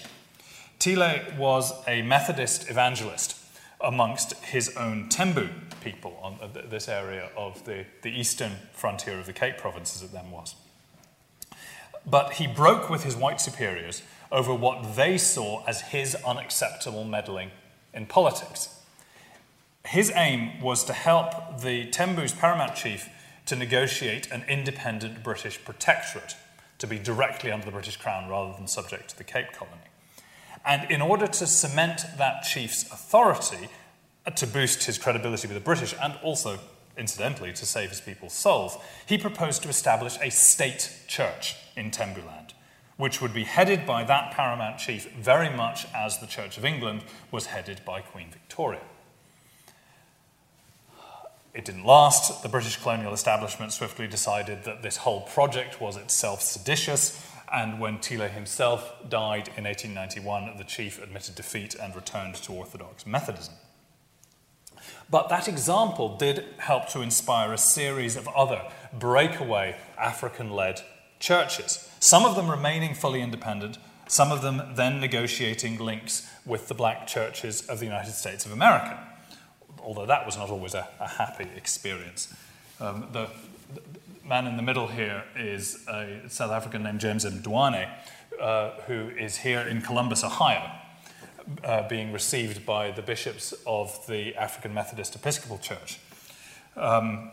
Tile 0.78 1.20
was 1.38 1.72
a 1.86 2.02
Methodist 2.02 2.70
evangelist 2.70 3.36
amongst 3.80 4.34
his 4.44 4.76
own 4.76 5.08
Tembu 5.08 5.50
people 5.80 6.18
on 6.22 6.38
uh, 6.42 6.48
this 6.68 6.88
area 6.88 7.30
of 7.36 7.64
the, 7.64 7.84
the 8.02 8.10
eastern 8.10 8.52
frontier 8.72 9.18
of 9.18 9.26
the 9.26 9.32
Cape 9.32 9.56
Province, 9.56 9.96
as 9.96 10.02
it 10.02 10.12
then 10.12 10.30
was. 10.30 10.54
But 12.06 12.34
he 12.34 12.46
broke 12.46 12.90
with 12.90 13.04
his 13.04 13.16
white 13.16 13.40
superiors 13.40 14.02
over 14.32 14.54
what 14.54 14.96
they 14.96 15.18
saw 15.18 15.64
as 15.66 15.80
his 15.80 16.14
unacceptable 16.26 17.04
meddling 17.04 17.50
in 17.92 18.06
politics. 18.06 18.80
His 19.86 20.12
aim 20.14 20.60
was 20.60 20.84
to 20.84 20.92
help 20.92 21.60
the 21.60 21.86
Tembu's 21.90 22.32
paramount 22.32 22.74
chief 22.74 23.08
to 23.46 23.56
negotiate 23.56 24.30
an 24.30 24.44
independent 24.48 25.22
British 25.22 25.62
protectorate, 25.64 26.34
to 26.78 26.86
be 26.86 26.98
directly 26.98 27.50
under 27.50 27.66
the 27.66 27.72
British 27.72 27.96
Crown 27.96 28.28
rather 28.28 28.52
than 28.56 28.66
subject 28.66 29.10
to 29.10 29.18
the 29.18 29.24
Cape 29.24 29.52
Colony. 29.52 29.90
And 30.64 30.90
in 30.90 31.00
order 31.00 31.26
to 31.26 31.46
cement 31.46 32.02
that 32.18 32.42
chief's 32.42 32.84
authority, 32.92 33.68
uh, 34.26 34.30
to 34.32 34.46
boost 34.46 34.84
his 34.84 34.98
credibility 34.98 35.48
with 35.48 35.54
the 35.54 35.64
British, 35.64 35.94
and 36.02 36.14
also, 36.22 36.58
incidentally, 36.98 37.52
to 37.52 37.64
save 37.64 37.88
his 37.88 38.00
people's 38.00 38.34
souls, 38.34 38.76
he 39.06 39.16
proposed 39.16 39.62
to 39.62 39.68
establish 39.68 40.18
a 40.20 40.30
state 40.30 40.92
church 41.06 41.56
in 41.76 41.90
Tembuland, 41.90 42.52
which 42.98 43.22
would 43.22 43.32
be 43.32 43.44
headed 43.44 43.86
by 43.86 44.04
that 44.04 44.32
paramount 44.32 44.78
chief 44.78 45.10
very 45.12 45.48
much 45.48 45.86
as 45.94 46.18
the 46.18 46.26
Church 46.26 46.58
of 46.58 46.64
England 46.64 47.02
was 47.30 47.46
headed 47.46 47.80
by 47.86 48.02
Queen 48.02 48.28
Victoria. 48.30 48.82
It 51.52 51.64
didn't 51.64 51.84
last. 51.84 52.42
The 52.42 52.48
British 52.48 52.76
colonial 52.76 53.12
establishment 53.12 53.72
swiftly 53.72 54.06
decided 54.06 54.64
that 54.64 54.82
this 54.82 54.98
whole 54.98 55.22
project 55.22 55.80
was 55.80 55.96
itself 55.96 56.42
seditious 56.42 57.26
and 57.52 57.80
when 57.80 57.98
Tile 57.98 58.28
himself 58.28 58.94
died 59.08 59.48
in 59.56 59.64
1891, 59.64 60.56
the 60.56 60.64
chief 60.64 61.02
admitted 61.02 61.34
defeat 61.34 61.74
and 61.74 61.94
returned 61.94 62.36
to 62.36 62.52
Orthodox 62.52 63.06
Methodism. 63.06 63.54
But 65.10 65.28
that 65.28 65.48
example 65.48 66.16
did 66.16 66.44
help 66.58 66.88
to 66.90 67.00
inspire 67.00 67.52
a 67.52 67.58
series 67.58 68.16
of 68.16 68.28
other 68.28 68.62
breakaway 68.92 69.76
African 69.98 70.50
led 70.50 70.82
churches, 71.18 71.90
some 71.98 72.24
of 72.24 72.36
them 72.36 72.50
remaining 72.50 72.94
fully 72.94 73.20
independent, 73.20 73.78
some 74.06 74.32
of 74.32 74.42
them 74.42 74.74
then 74.76 75.00
negotiating 75.00 75.78
links 75.78 76.30
with 76.46 76.68
the 76.68 76.74
black 76.74 77.06
churches 77.06 77.66
of 77.66 77.80
the 77.80 77.84
United 77.84 78.12
States 78.12 78.46
of 78.46 78.52
America, 78.52 79.09
although 79.84 80.06
that 80.06 80.26
was 80.26 80.36
not 80.36 80.50
always 80.50 80.74
a, 80.74 80.88
a 80.98 81.08
happy 81.08 81.48
experience. 81.56 82.34
Um, 82.80 83.08
the, 83.12 83.28
man 84.30 84.46
in 84.46 84.56
the 84.56 84.62
middle 84.62 84.86
here 84.86 85.24
is 85.34 85.84
a 85.88 86.20
South 86.28 86.52
African 86.52 86.84
named 86.84 87.00
James 87.00 87.24
Mdwane, 87.24 87.90
uh, 88.40 88.70
who 88.86 89.08
is 89.08 89.38
here 89.38 89.60
in 89.60 89.82
Columbus, 89.82 90.22
Ohio, 90.22 90.70
uh, 91.64 91.88
being 91.88 92.12
received 92.12 92.64
by 92.64 92.92
the 92.92 93.02
bishops 93.02 93.52
of 93.66 94.06
the 94.06 94.36
African 94.36 94.72
Methodist 94.72 95.16
Episcopal 95.16 95.58
Church. 95.58 95.98
Um, 96.76 97.32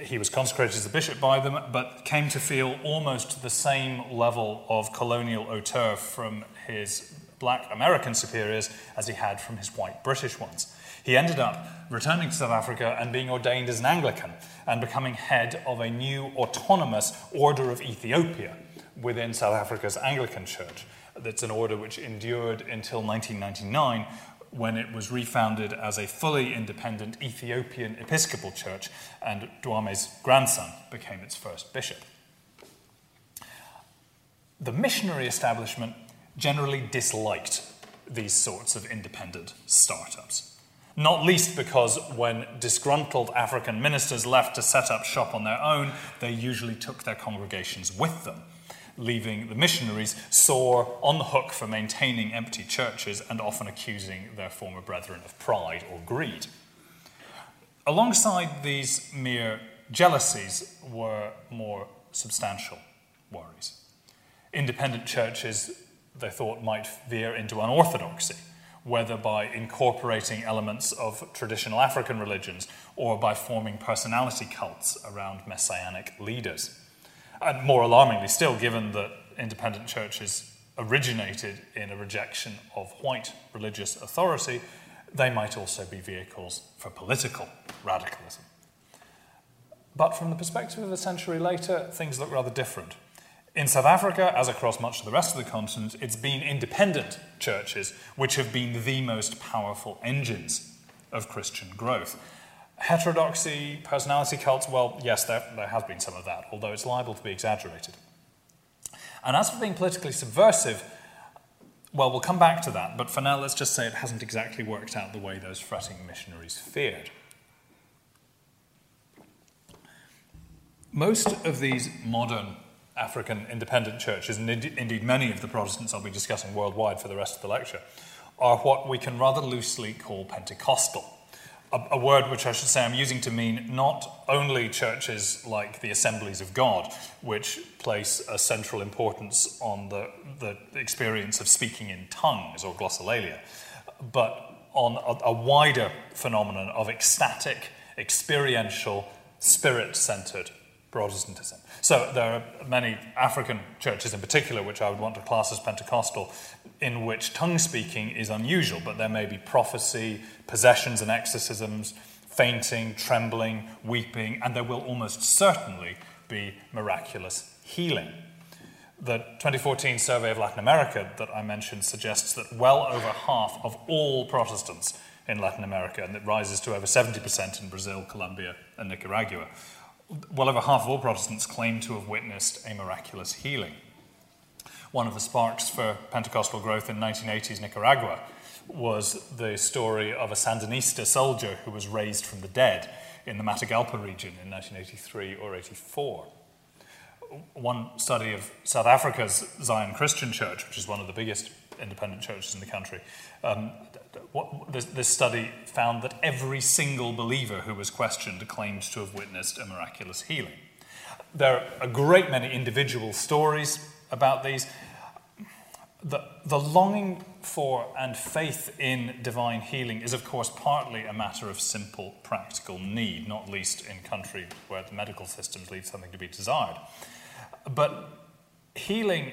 he 0.00 0.16
was 0.16 0.30
consecrated 0.30 0.76
as 0.76 0.86
a 0.86 0.88
bishop 0.88 1.20
by 1.20 1.40
them, 1.40 1.58
but 1.72 2.06
came 2.06 2.30
to 2.30 2.40
feel 2.40 2.78
almost 2.84 3.42
the 3.42 3.50
same 3.50 4.10
level 4.10 4.64
of 4.70 4.92
colonial 4.94 5.44
hauteur 5.44 5.96
from 5.96 6.44
his 6.66 7.12
black 7.38 7.68
American 7.70 8.14
superiors 8.14 8.70
as 8.96 9.08
he 9.08 9.14
had 9.14 9.42
from 9.42 9.58
his 9.58 9.76
white 9.76 10.02
British 10.02 10.38
ones. 10.40 10.74
He 11.08 11.16
ended 11.16 11.38
up 11.38 11.66
returning 11.88 12.28
to 12.28 12.34
South 12.34 12.50
Africa 12.50 12.94
and 13.00 13.14
being 13.14 13.30
ordained 13.30 13.70
as 13.70 13.80
an 13.80 13.86
Anglican 13.86 14.30
and 14.66 14.78
becoming 14.78 15.14
head 15.14 15.62
of 15.66 15.80
a 15.80 15.88
new 15.88 16.24
autonomous 16.36 17.14
order 17.32 17.70
of 17.70 17.80
Ethiopia 17.80 18.54
within 19.00 19.32
South 19.32 19.54
Africa's 19.54 19.96
Anglican 19.96 20.44
Church. 20.44 20.84
That's 21.16 21.42
an 21.42 21.50
order 21.50 21.78
which 21.78 21.98
endured 21.98 22.60
until 22.60 23.02
1999 23.02 24.06
when 24.50 24.76
it 24.76 24.92
was 24.92 25.10
refounded 25.10 25.72
as 25.72 25.96
a 25.96 26.06
fully 26.06 26.52
independent 26.52 27.16
Ethiopian 27.22 27.96
Episcopal 27.98 28.52
Church, 28.52 28.90
and 29.22 29.48
Dwane's 29.62 30.10
grandson 30.22 30.70
became 30.90 31.20
its 31.20 31.34
first 31.34 31.72
bishop. 31.72 32.04
The 34.60 34.72
missionary 34.72 35.26
establishment 35.26 35.94
generally 36.36 36.86
disliked 36.92 37.62
these 38.06 38.34
sorts 38.34 38.76
of 38.76 38.84
independent 38.84 39.54
startups 39.64 40.56
not 40.98 41.24
least 41.24 41.56
because 41.56 41.96
when 42.16 42.44
disgruntled 42.58 43.30
African 43.30 43.80
ministers 43.80 44.26
left 44.26 44.56
to 44.56 44.62
set 44.62 44.90
up 44.90 45.04
shop 45.04 45.32
on 45.32 45.44
their 45.44 45.62
own, 45.62 45.92
they 46.18 46.30
usually 46.32 46.74
took 46.74 47.04
their 47.04 47.14
congregations 47.14 47.96
with 47.96 48.24
them, 48.24 48.42
leaving 48.96 49.48
the 49.48 49.54
missionaries 49.54 50.20
sore 50.30 50.98
on 51.00 51.18
the 51.18 51.24
hook 51.24 51.52
for 51.52 51.68
maintaining 51.68 52.32
empty 52.32 52.64
churches 52.64 53.22
and 53.30 53.40
often 53.40 53.68
accusing 53.68 54.30
their 54.34 54.50
former 54.50 54.80
brethren 54.80 55.20
of 55.24 55.38
pride 55.38 55.84
or 55.88 56.00
greed. 56.04 56.48
Alongside 57.86 58.64
these 58.64 59.12
mere 59.14 59.60
jealousies 59.92 60.78
were 60.90 61.30
more 61.48 61.86
substantial 62.10 62.78
worries. 63.30 63.80
Independent 64.52 65.06
churches, 65.06 65.80
they 66.18 66.28
thought, 66.28 66.60
might 66.60 66.88
veer 67.08 67.36
into 67.36 67.60
unorthodoxy 67.60 68.34
whether 68.88 69.16
by 69.16 69.44
incorporating 69.44 70.42
elements 70.42 70.92
of 70.92 71.32
traditional 71.32 71.80
African 71.80 72.18
religions 72.18 72.66
or 72.96 73.18
by 73.18 73.34
forming 73.34 73.78
personality 73.78 74.48
cults 74.50 74.96
around 75.04 75.46
messianic 75.46 76.12
leaders. 76.18 76.78
And 77.40 77.64
more 77.64 77.82
alarmingly 77.82 78.28
still, 78.28 78.56
given 78.56 78.92
that 78.92 79.10
independent 79.38 79.86
churches 79.86 80.54
originated 80.76 81.60
in 81.76 81.90
a 81.90 81.96
rejection 81.96 82.54
of 82.74 82.90
white 83.00 83.32
religious 83.52 84.00
authority, 84.00 84.60
They 85.14 85.30
might 85.30 85.56
also 85.56 85.84
be 85.84 86.00
vehicles 86.00 86.62
for 86.76 86.90
political 86.90 87.48
radicalism. 87.84 88.42
But 89.96 90.10
from 90.10 90.30
the 90.30 90.36
perspective 90.36 90.82
of 90.82 90.92
a 90.92 90.96
century 90.96 91.38
later, 91.38 91.88
things 91.92 92.20
look 92.20 92.30
rather 92.30 92.50
different. 92.50 92.94
In 93.58 93.66
South 93.66 93.86
Africa, 93.86 94.32
as 94.38 94.46
across 94.46 94.78
much 94.78 95.00
of 95.00 95.04
the 95.04 95.10
rest 95.10 95.36
of 95.36 95.44
the 95.44 95.50
continent, 95.50 95.96
it's 96.00 96.14
been 96.14 96.42
independent 96.42 97.18
churches 97.40 97.92
which 98.14 98.36
have 98.36 98.52
been 98.52 98.84
the 98.84 99.00
most 99.00 99.40
powerful 99.40 99.98
engines 100.04 100.78
of 101.10 101.28
Christian 101.28 101.66
growth. 101.76 102.16
Heterodoxy, 102.76 103.80
personality 103.82 104.36
cults, 104.36 104.68
well, 104.68 105.00
yes, 105.02 105.24
there, 105.24 105.42
there 105.56 105.66
has 105.66 105.82
been 105.82 105.98
some 105.98 106.14
of 106.14 106.24
that, 106.24 106.44
although 106.52 106.72
it's 106.72 106.86
liable 106.86 107.14
to 107.14 107.22
be 107.24 107.32
exaggerated. 107.32 107.94
And 109.24 109.34
as 109.34 109.50
for 109.50 109.58
being 109.58 109.74
politically 109.74 110.12
subversive, 110.12 110.84
well, 111.92 112.12
we'll 112.12 112.20
come 112.20 112.38
back 112.38 112.62
to 112.62 112.70
that, 112.70 112.96
but 112.96 113.10
for 113.10 113.22
now, 113.22 113.40
let's 113.40 113.54
just 113.54 113.74
say 113.74 113.88
it 113.88 113.94
hasn't 113.94 114.22
exactly 114.22 114.62
worked 114.62 114.94
out 114.94 115.12
the 115.12 115.18
way 115.18 115.40
those 115.40 115.58
fretting 115.58 116.06
missionaries 116.06 116.56
feared. 116.56 117.10
Most 120.92 121.44
of 121.44 121.58
these 121.58 121.88
modern 122.04 122.54
African 122.98 123.46
independent 123.50 124.00
churches, 124.00 124.36
and 124.38 124.48
indeed 124.50 125.02
many 125.02 125.30
of 125.30 125.40
the 125.40 125.48
Protestants 125.48 125.94
I'll 125.94 126.02
be 126.02 126.10
discussing 126.10 126.54
worldwide 126.54 127.00
for 127.00 127.08
the 127.08 127.16
rest 127.16 127.36
of 127.36 127.42
the 127.42 127.48
lecture, 127.48 127.80
are 128.38 128.58
what 128.58 128.88
we 128.88 128.98
can 128.98 129.18
rather 129.18 129.40
loosely 129.40 129.94
call 129.94 130.24
Pentecostal 130.24 131.18
a, 131.72 131.80
a, 131.92 131.98
word 131.98 132.30
which 132.30 132.46
I 132.46 132.52
should 132.52 132.68
say 132.68 132.84
I'm 132.84 132.94
using 132.94 133.20
to 133.22 133.30
mean 133.30 133.74
not 133.74 134.24
only 134.28 134.68
churches 134.68 135.44
like 135.46 135.80
the 135.80 135.90
Assemblies 135.90 136.40
of 136.40 136.54
God, 136.54 136.92
which 137.20 137.60
place 137.78 138.22
a 138.28 138.38
central 138.38 138.80
importance 138.80 139.58
on 139.60 139.88
the, 139.88 140.08
the 140.40 140.56
experience 140.74 141.40
of 141.40 141.48
speaking 141.48 141.90
in 141.90 142.06
tongues 142.10 142.64
or 142.64 142.74
glossolalia, 142.74 143.38
but 144.12 144.44
on 144.72 144.96
a, 144.96 145.26
a 145.26 145.32
wider 145.32 145.90
phenomenon 146.14 146.68
of 146.70 146.88
ecstatic, 146.88 147.68
experiential, 147.96 149.06
spirit 149.38 149.96
centered 149.96 150.50
Protestantism. 150.90 151.58
So 151.80 152.10
there 152.14 152.32
are 152.32 152.66
many 152.66 152.98
African 153.16 153.60
churches 153.78 154.14
in 154.14 154.20
particular, 154.20 154.62
which 154.62 154.82
I 154.82 154.90
would 154.90 154.98
want 154.98 155.14
to 155.14 155.20
class 155.20 155.52
as 155.52 155.60
Pentecostal, 155.60 156.32
in 156.80 157.04
which 157.04 157.32
tongue 157.32 157.58
speaking 157.58 158.10
is 158.10 158.30
unusual, 158.30 158.80
but 158.84 158.98
there 158.98 159.08
may 159.08 159.26
be 159.26 159.38
prophecy, 159.38 160.20
possessions 160.46 161.02
and 161.02 161.10
exorcisms, 161.10 161.94
fainting, 162.28 162.94
trembling, 162.94 163.64
weeping, 163.84 164.40
and 164.44 164.54
there 164.54 164.64
will 164.64 164.80
almost 164.80 165.22
certainly 165.22 165.96
be 166.28 166.54
miraculous 166.72 167.54
healing. 167.64 168.08
The 169.00 169.18
2014 169.18 169.98
survey 169.98 170.30
of 170.30 170.38
Latin 170.38 170.58
America 170.58 171.10
that 171.18 171.28
I 171.34 171.42
mentioned 171.42 171.84
suggests 171.84 172.32
that 172.34 172.52
well 172.52 172.86
over 172.90 173.08
half 173.08 173.58
of 173.62 173.76
all 173.86 174.26
Protestants 174.26 174.98
in 175.28 175.38
Latin 175.38 175.62
America, 175.62 176.02
and 176.02 176.16
it 176.16 176.24
rises 176.24 176.58
to 176.60 176.74
over 176.74 176.86
70% 176.86 177.62
in 177.62 177.68
Brazil, 177.68 178.04
Colombia, 178.08 178.56
and 178.76 178.88
Nicaragua, 178.88 179.46
well 180.30 180.48
over 180.48 180.60
half 180.60 180.82
of 180.82 180.88
all 180.88 180.98
Protestants 180.98 181.46
claim 181.46 181.80
to 181.80 181.94
have 181.94 182.08
witnessed 182.08 182.66
a 182.66 182.74
miraculous 182.74 183.32
healing. 183.34 183.74
One 184.90 185.06
of 185.06 185.14
the 185.14 185.20
sparks 185.20 185.68
for 185.68 185.98
Pentecostal 186.10 186.60
growth 186.60 186.88
in 186.88 186.96
1980s 186.96 187.60
Nicaragua 187.60 188.20
was 188.66 189.30
the 189.36 189.58
story 189.58 190.14
of 190.14 190.30
a 190.30 190.34
Sandinista 190.34 191.04
soldier 191.04 191.58
who 191.64 191.70
was 191.70 191.88
raised 191.88 192.24
from 192.24 192.40
the 192.40 192.48
dead 192.48 192.88
in 193.26 193.36
the 193.36 193.44
Matagalpa 193.44 194.02
region 194.02 194.32
in 194.42 194.50
1983 194.50 195.36
or 195.36 195.54
84. 195.54 196.26
One 197.52 197.90
study 197.98 198.32
of 198.32 198.50
South 198.64 198.86
Africa's 198.86 199.46
Zion 199.62 199.94
Christian 199.94 200.32
Church, 200.32 200.66
which 200.66 200.78
is 200.78 200.88
one 200.88 201.00
of 201.00 201.06
the 201.06 201.12
biggest 201.12 201.50
independent 201.80 202.22
churches 202.22 202.54
in 202.54 202.60
the 202.60 202.66
country, 202.66 203.00
um, 203.44 203.70
what, 204.32 204.72
this, 204.72 204.84
this 204.86 205.08
study 205.08 205.50
found 205.66 206.02
that 206.02 206.14
every 206.22 206.60
single 206.60 207.12
believer 207.12 207.60
who 207.62 207.74
was 207.74 207.90
questioned 207.90 208.46
claimed 208.48 208.82
to 208.82 209.00
have 209.00 209.14
witnessed 209.14 209.58
a 209.58 209.66
miraculous 209.66 210.22
healing. 210.22 210.52
There 211.34 211.60
are 211.60 211.66
a 211.80 211.88
great 211.88 212.30
many 212.30 212.50
individual 212.52 213.12
stories 213.12 213.78
about 214.10 214.42
these. 214.42 214.66
The, 216.02 216.20
the 216.46 216.58
longing 216.58 217.24
for 217.42 217.92
and 217.98 218.16
faith 218.16 218.74
in 218.78 219.16
divine 219.22 219.60
healing 219.60 220.00
is, 220.00 220.12
of 220.12 220.24
course, 220.24 220.50
partly 220.50 221.04
a 221.04 221.12
matter 221.12 221.50
of 221.50 221.60
simple 221.60 222.14
practical 222.22 222.78
need, 222.78 223.28
not 223.28 223.48
least 223.48 223.86
in 223.86 223.98
countries 224.04 224.48
where 224.68 224.82
the 224.82 224.94
medical 224.94 225.26
systems 225.26 225.70
leave 225.70 225.86
something 225.86 226.12
to 226.12 226.18
be 226.18 226.28
desired. 226.28 226.76
But 227.74 228.08
healing 228.74 229.32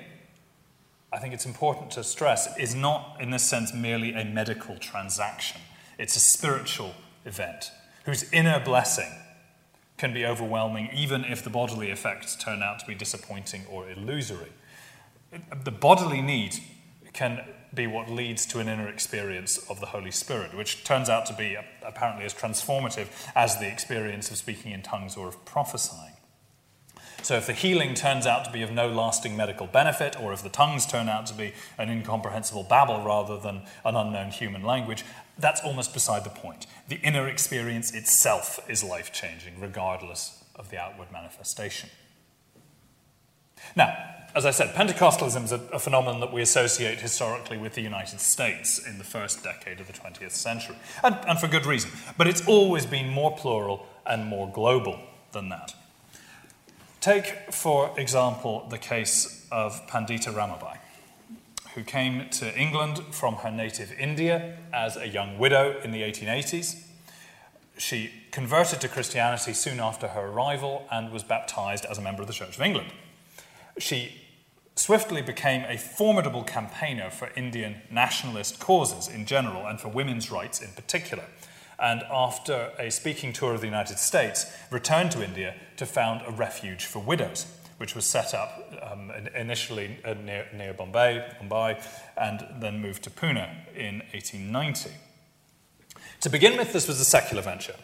I 1.16 1.20
think 1.20 1.34
it's 1.34 1.46
important 1.46 1.92
to 1.92 2.04
stress, 2.04 2.58
is 2.58 2.76
not, 2.76 3.16
in 3.22 3.32
this 3.32 3.44
sense, 3.44 3.74
merely 3.74 4.14
a 4.14 4.26
medical 4.26 4.76
transaction. 4.76 5.62
It's 5.98 6.18
a 6.18 6.20
spiritual 6.20 6.94
event 7.24 7.72
whose 8.04 8.30
inner 8.34 8.60
blessing 8.60 9.12
can 9.98 10.14
be 10.14 10.26
overwhelming, 10.26 10.90
even 10.94 11.24
if 11.24 11.42
the 11.42 11.50
bodily 11.50 11.90
effects 11.90 12.36
turn 12.36 12.62
out 12.62 12.80
to 12.80 12.86
be 12.86 12.96
disappointing 12.96 13.62
or 13.72 13.90
illusory. 13.90 14.52
The 15.64 15.72
bodily 15.72 16.22
need 16.22 16.58
can 17.14 17.46
be 17.74 17.88
what 17.88 18.12
leads 18.12 18.46
to 18.48 18.60
an 18.60 18.68
inner 18.68 18.90
experience 18.90 19.58
of 19.70 19.80
the 19.80 19.86
Holy 19.86 20.12
Spirit, 20.12 20.54
which 20.54 20.84
turns 20.84 21.08
out 21.08 21.26
to 21.28 21.34
be 21.34 21.58
apparently 21.82 22.26
as 22.26 22.34
transformative 22.34 23.08
as 23.36 23.58
the 23.58 23.72
experience 23.72 24.32
of 24.32 24.38
speaking 24.38 24.74
in 24.74 24.82
tongues 24.82 25.16
or 25.16 25.30
of 25.30 25.46
prophesying. 25.46 26.15
So 27.26 27.38
if 27.38 27.48
the 27.48 27.54
healing 27.54 27.96
turns 27.96 28.28
out 28.28 28.46
to 28.46 28.52
be 28.52 28.62
of 28.62 28.72
no 28.72 28.88
lasting 28.88 29.36
medical 29.36 29.66
benefit, 29.66 30.16
or 30.22 30.32
if 30.32 30.44
the 30.44 30.50
tongues 30.50 30.86
turn 30.86 31.10
out 31.10 31.26
to 31.26 31.34
be 31.34 31.54
an 31.76 31.90
incomprehensible 31.90 32.62
babble 32.62 33.04
rather 33.04 33.40
than 33.40 33.64
an 33.84 33.96
unknown 33.96 34.30
human 34.30 34.62
language, 34.62 35.04
that's 35.40 35.60
almost 35.62 35.92
beside 35.92 36.24
the 36.24 36.30
point. 36.30 36.68
The 36.88 36.98
inner 36.98 37.28
experience 37.28 37.92
itself 37.96 38.64
is 38.70 38.84
life 38.84 39.12
changing, 39.12 39.60
regardless 39.60 40.44
of 40.56 40.70
the 40.70 40.78
outward 40.78 41.12
manifestation. 41.12 41.90
Now, 43.76 43.98
as 44.36 44.46
I 44.46 44.52
said, 44.52 44.76
Pentecostalism 44.76 45.46
is 45.46 45.52
a, 45.52 45.62
a, 45.74 45.80
phenomenon 45.80 46.20
that 46.20 46.32
we 46.32 46.44
associate 46.44 47.00
historically 47.00 47.58
with 47.58 47.74
the 47.74 47.82
United 47.82 48.20
States 48.20 48.78
in 48.78 49.00
the 49.00 49.04
first 49.04 49.44
decade 49.44 49.80
of 49.80 49.88
the 49.88 49.94
20th 49.94 50.34
century, 50.34 50.76
and, 51.04 51.18
and 51.28 51.40
for 51.40 51.48
good 51.48 51.66
reason. 51.66 51.90
But 52.20 52.28
it's 52.28 52.46
always 52.48 52.86
been 52.86 53.10
more 53.10 53.36
plural 53.36 53.88
and 54.06 54.28
more 54.28 54.48
global 54.52 55.00
than 55.32 55.50
that. 55.50 55.74
Take, 57.06 57.54
for 57.54 57.94
example, 58.00 58.66
the 58.72 58.80
case 58.80 59.46
of 59.52 59.86
Pandita 59.86 60.34
Ramabai, 60.34 60.80
who 61.76 61.84
came 61.84 62.32
to 62.32 62.60
England 62.60 63.00
from 63.12 63.36
her 63.36 63.52
native 63.52 63.94
India 64.00 64.58
as 64.74 64.98
a 64.98 65.08
young 65.08 65.38
widow 65.38 65.80
in 65.84 65.92
the 65.92 66.02
1880s. 66.02 66.82
She 67.78 68.10
converted 68.32 68.82
to 68.82 68.88
Christianity 68.88 69.54
soon 69.54 69.80
after 69.80 70.08
her 70.08 70.22
arrival 70.22 70.88
and 70.92 71.12
was 71.12 71.22
baptized 71.22 71.86
as 71.86 72.00
a 72.00 72.02
member 72.02 72.24
of 72.24 72.28
the 72.28 72.34
Church 72.34 72.56
of 72.56 72.62
England. 72.64 72.92
She 73.78 74.24
swiftly 74.76 75.22
became 75.22 75.64
a 75.66 75.78
formidable 75.78 76.44
campaigner 76.44 77.12
for 77.12 77.30
Indian 77.36 77.84
nationalist 77.92 78.60
causes 78.60 79.08
in 79.08 79.28
general 79.28 79.68
and 79.68 79.80
for 79.80 79.90
women's 79.90 80.32
rights 80.32 80.60
in 80.60 80.72
particular 80.72 81.26
and 81.80 82.04
after 82.12 82.72
a 82.80 82.90
speaking 82.90 83.34
tour 83.34 83.54
of 83.54 83.62
the 83.62 83.68
United 83.68 84.00
States, 84.00 84.46
returned 84.72 85.12
to 85.12 85.24
India 85.24 85.56
to 85.78 85.86
found 85.86 86.22
a 86.26 86.32
refuge 86.32 86.86
for 86.86 87.00
widows, 87.00 87.46
which 87.78 87.96
was 87.96 88.06
set 88.06 88.34
up 88.34 88.72
um, 88.82 89.12
initially 89.36 89.98
uh, 90.06 90.14
near, 90.14 90.48
near 90.54 90.74
Bombay, 90.74 91.26
Mumbai, 91.42 91.84
and 92.18 92.46
then 92.62 92.82
moved 92.82 93.04
to 93.04 93.10
Pune 93.10 93.50
in 93.76 94.00
1890. 94.14 94.92
To 96.22 96.30
begin 96.30 96.58
with, 96.58 96.72
this 96.72 96.88
was 96.88 97.00
a 97.00 97.06
secular 97.06 97.42
venture, 97.42 97.76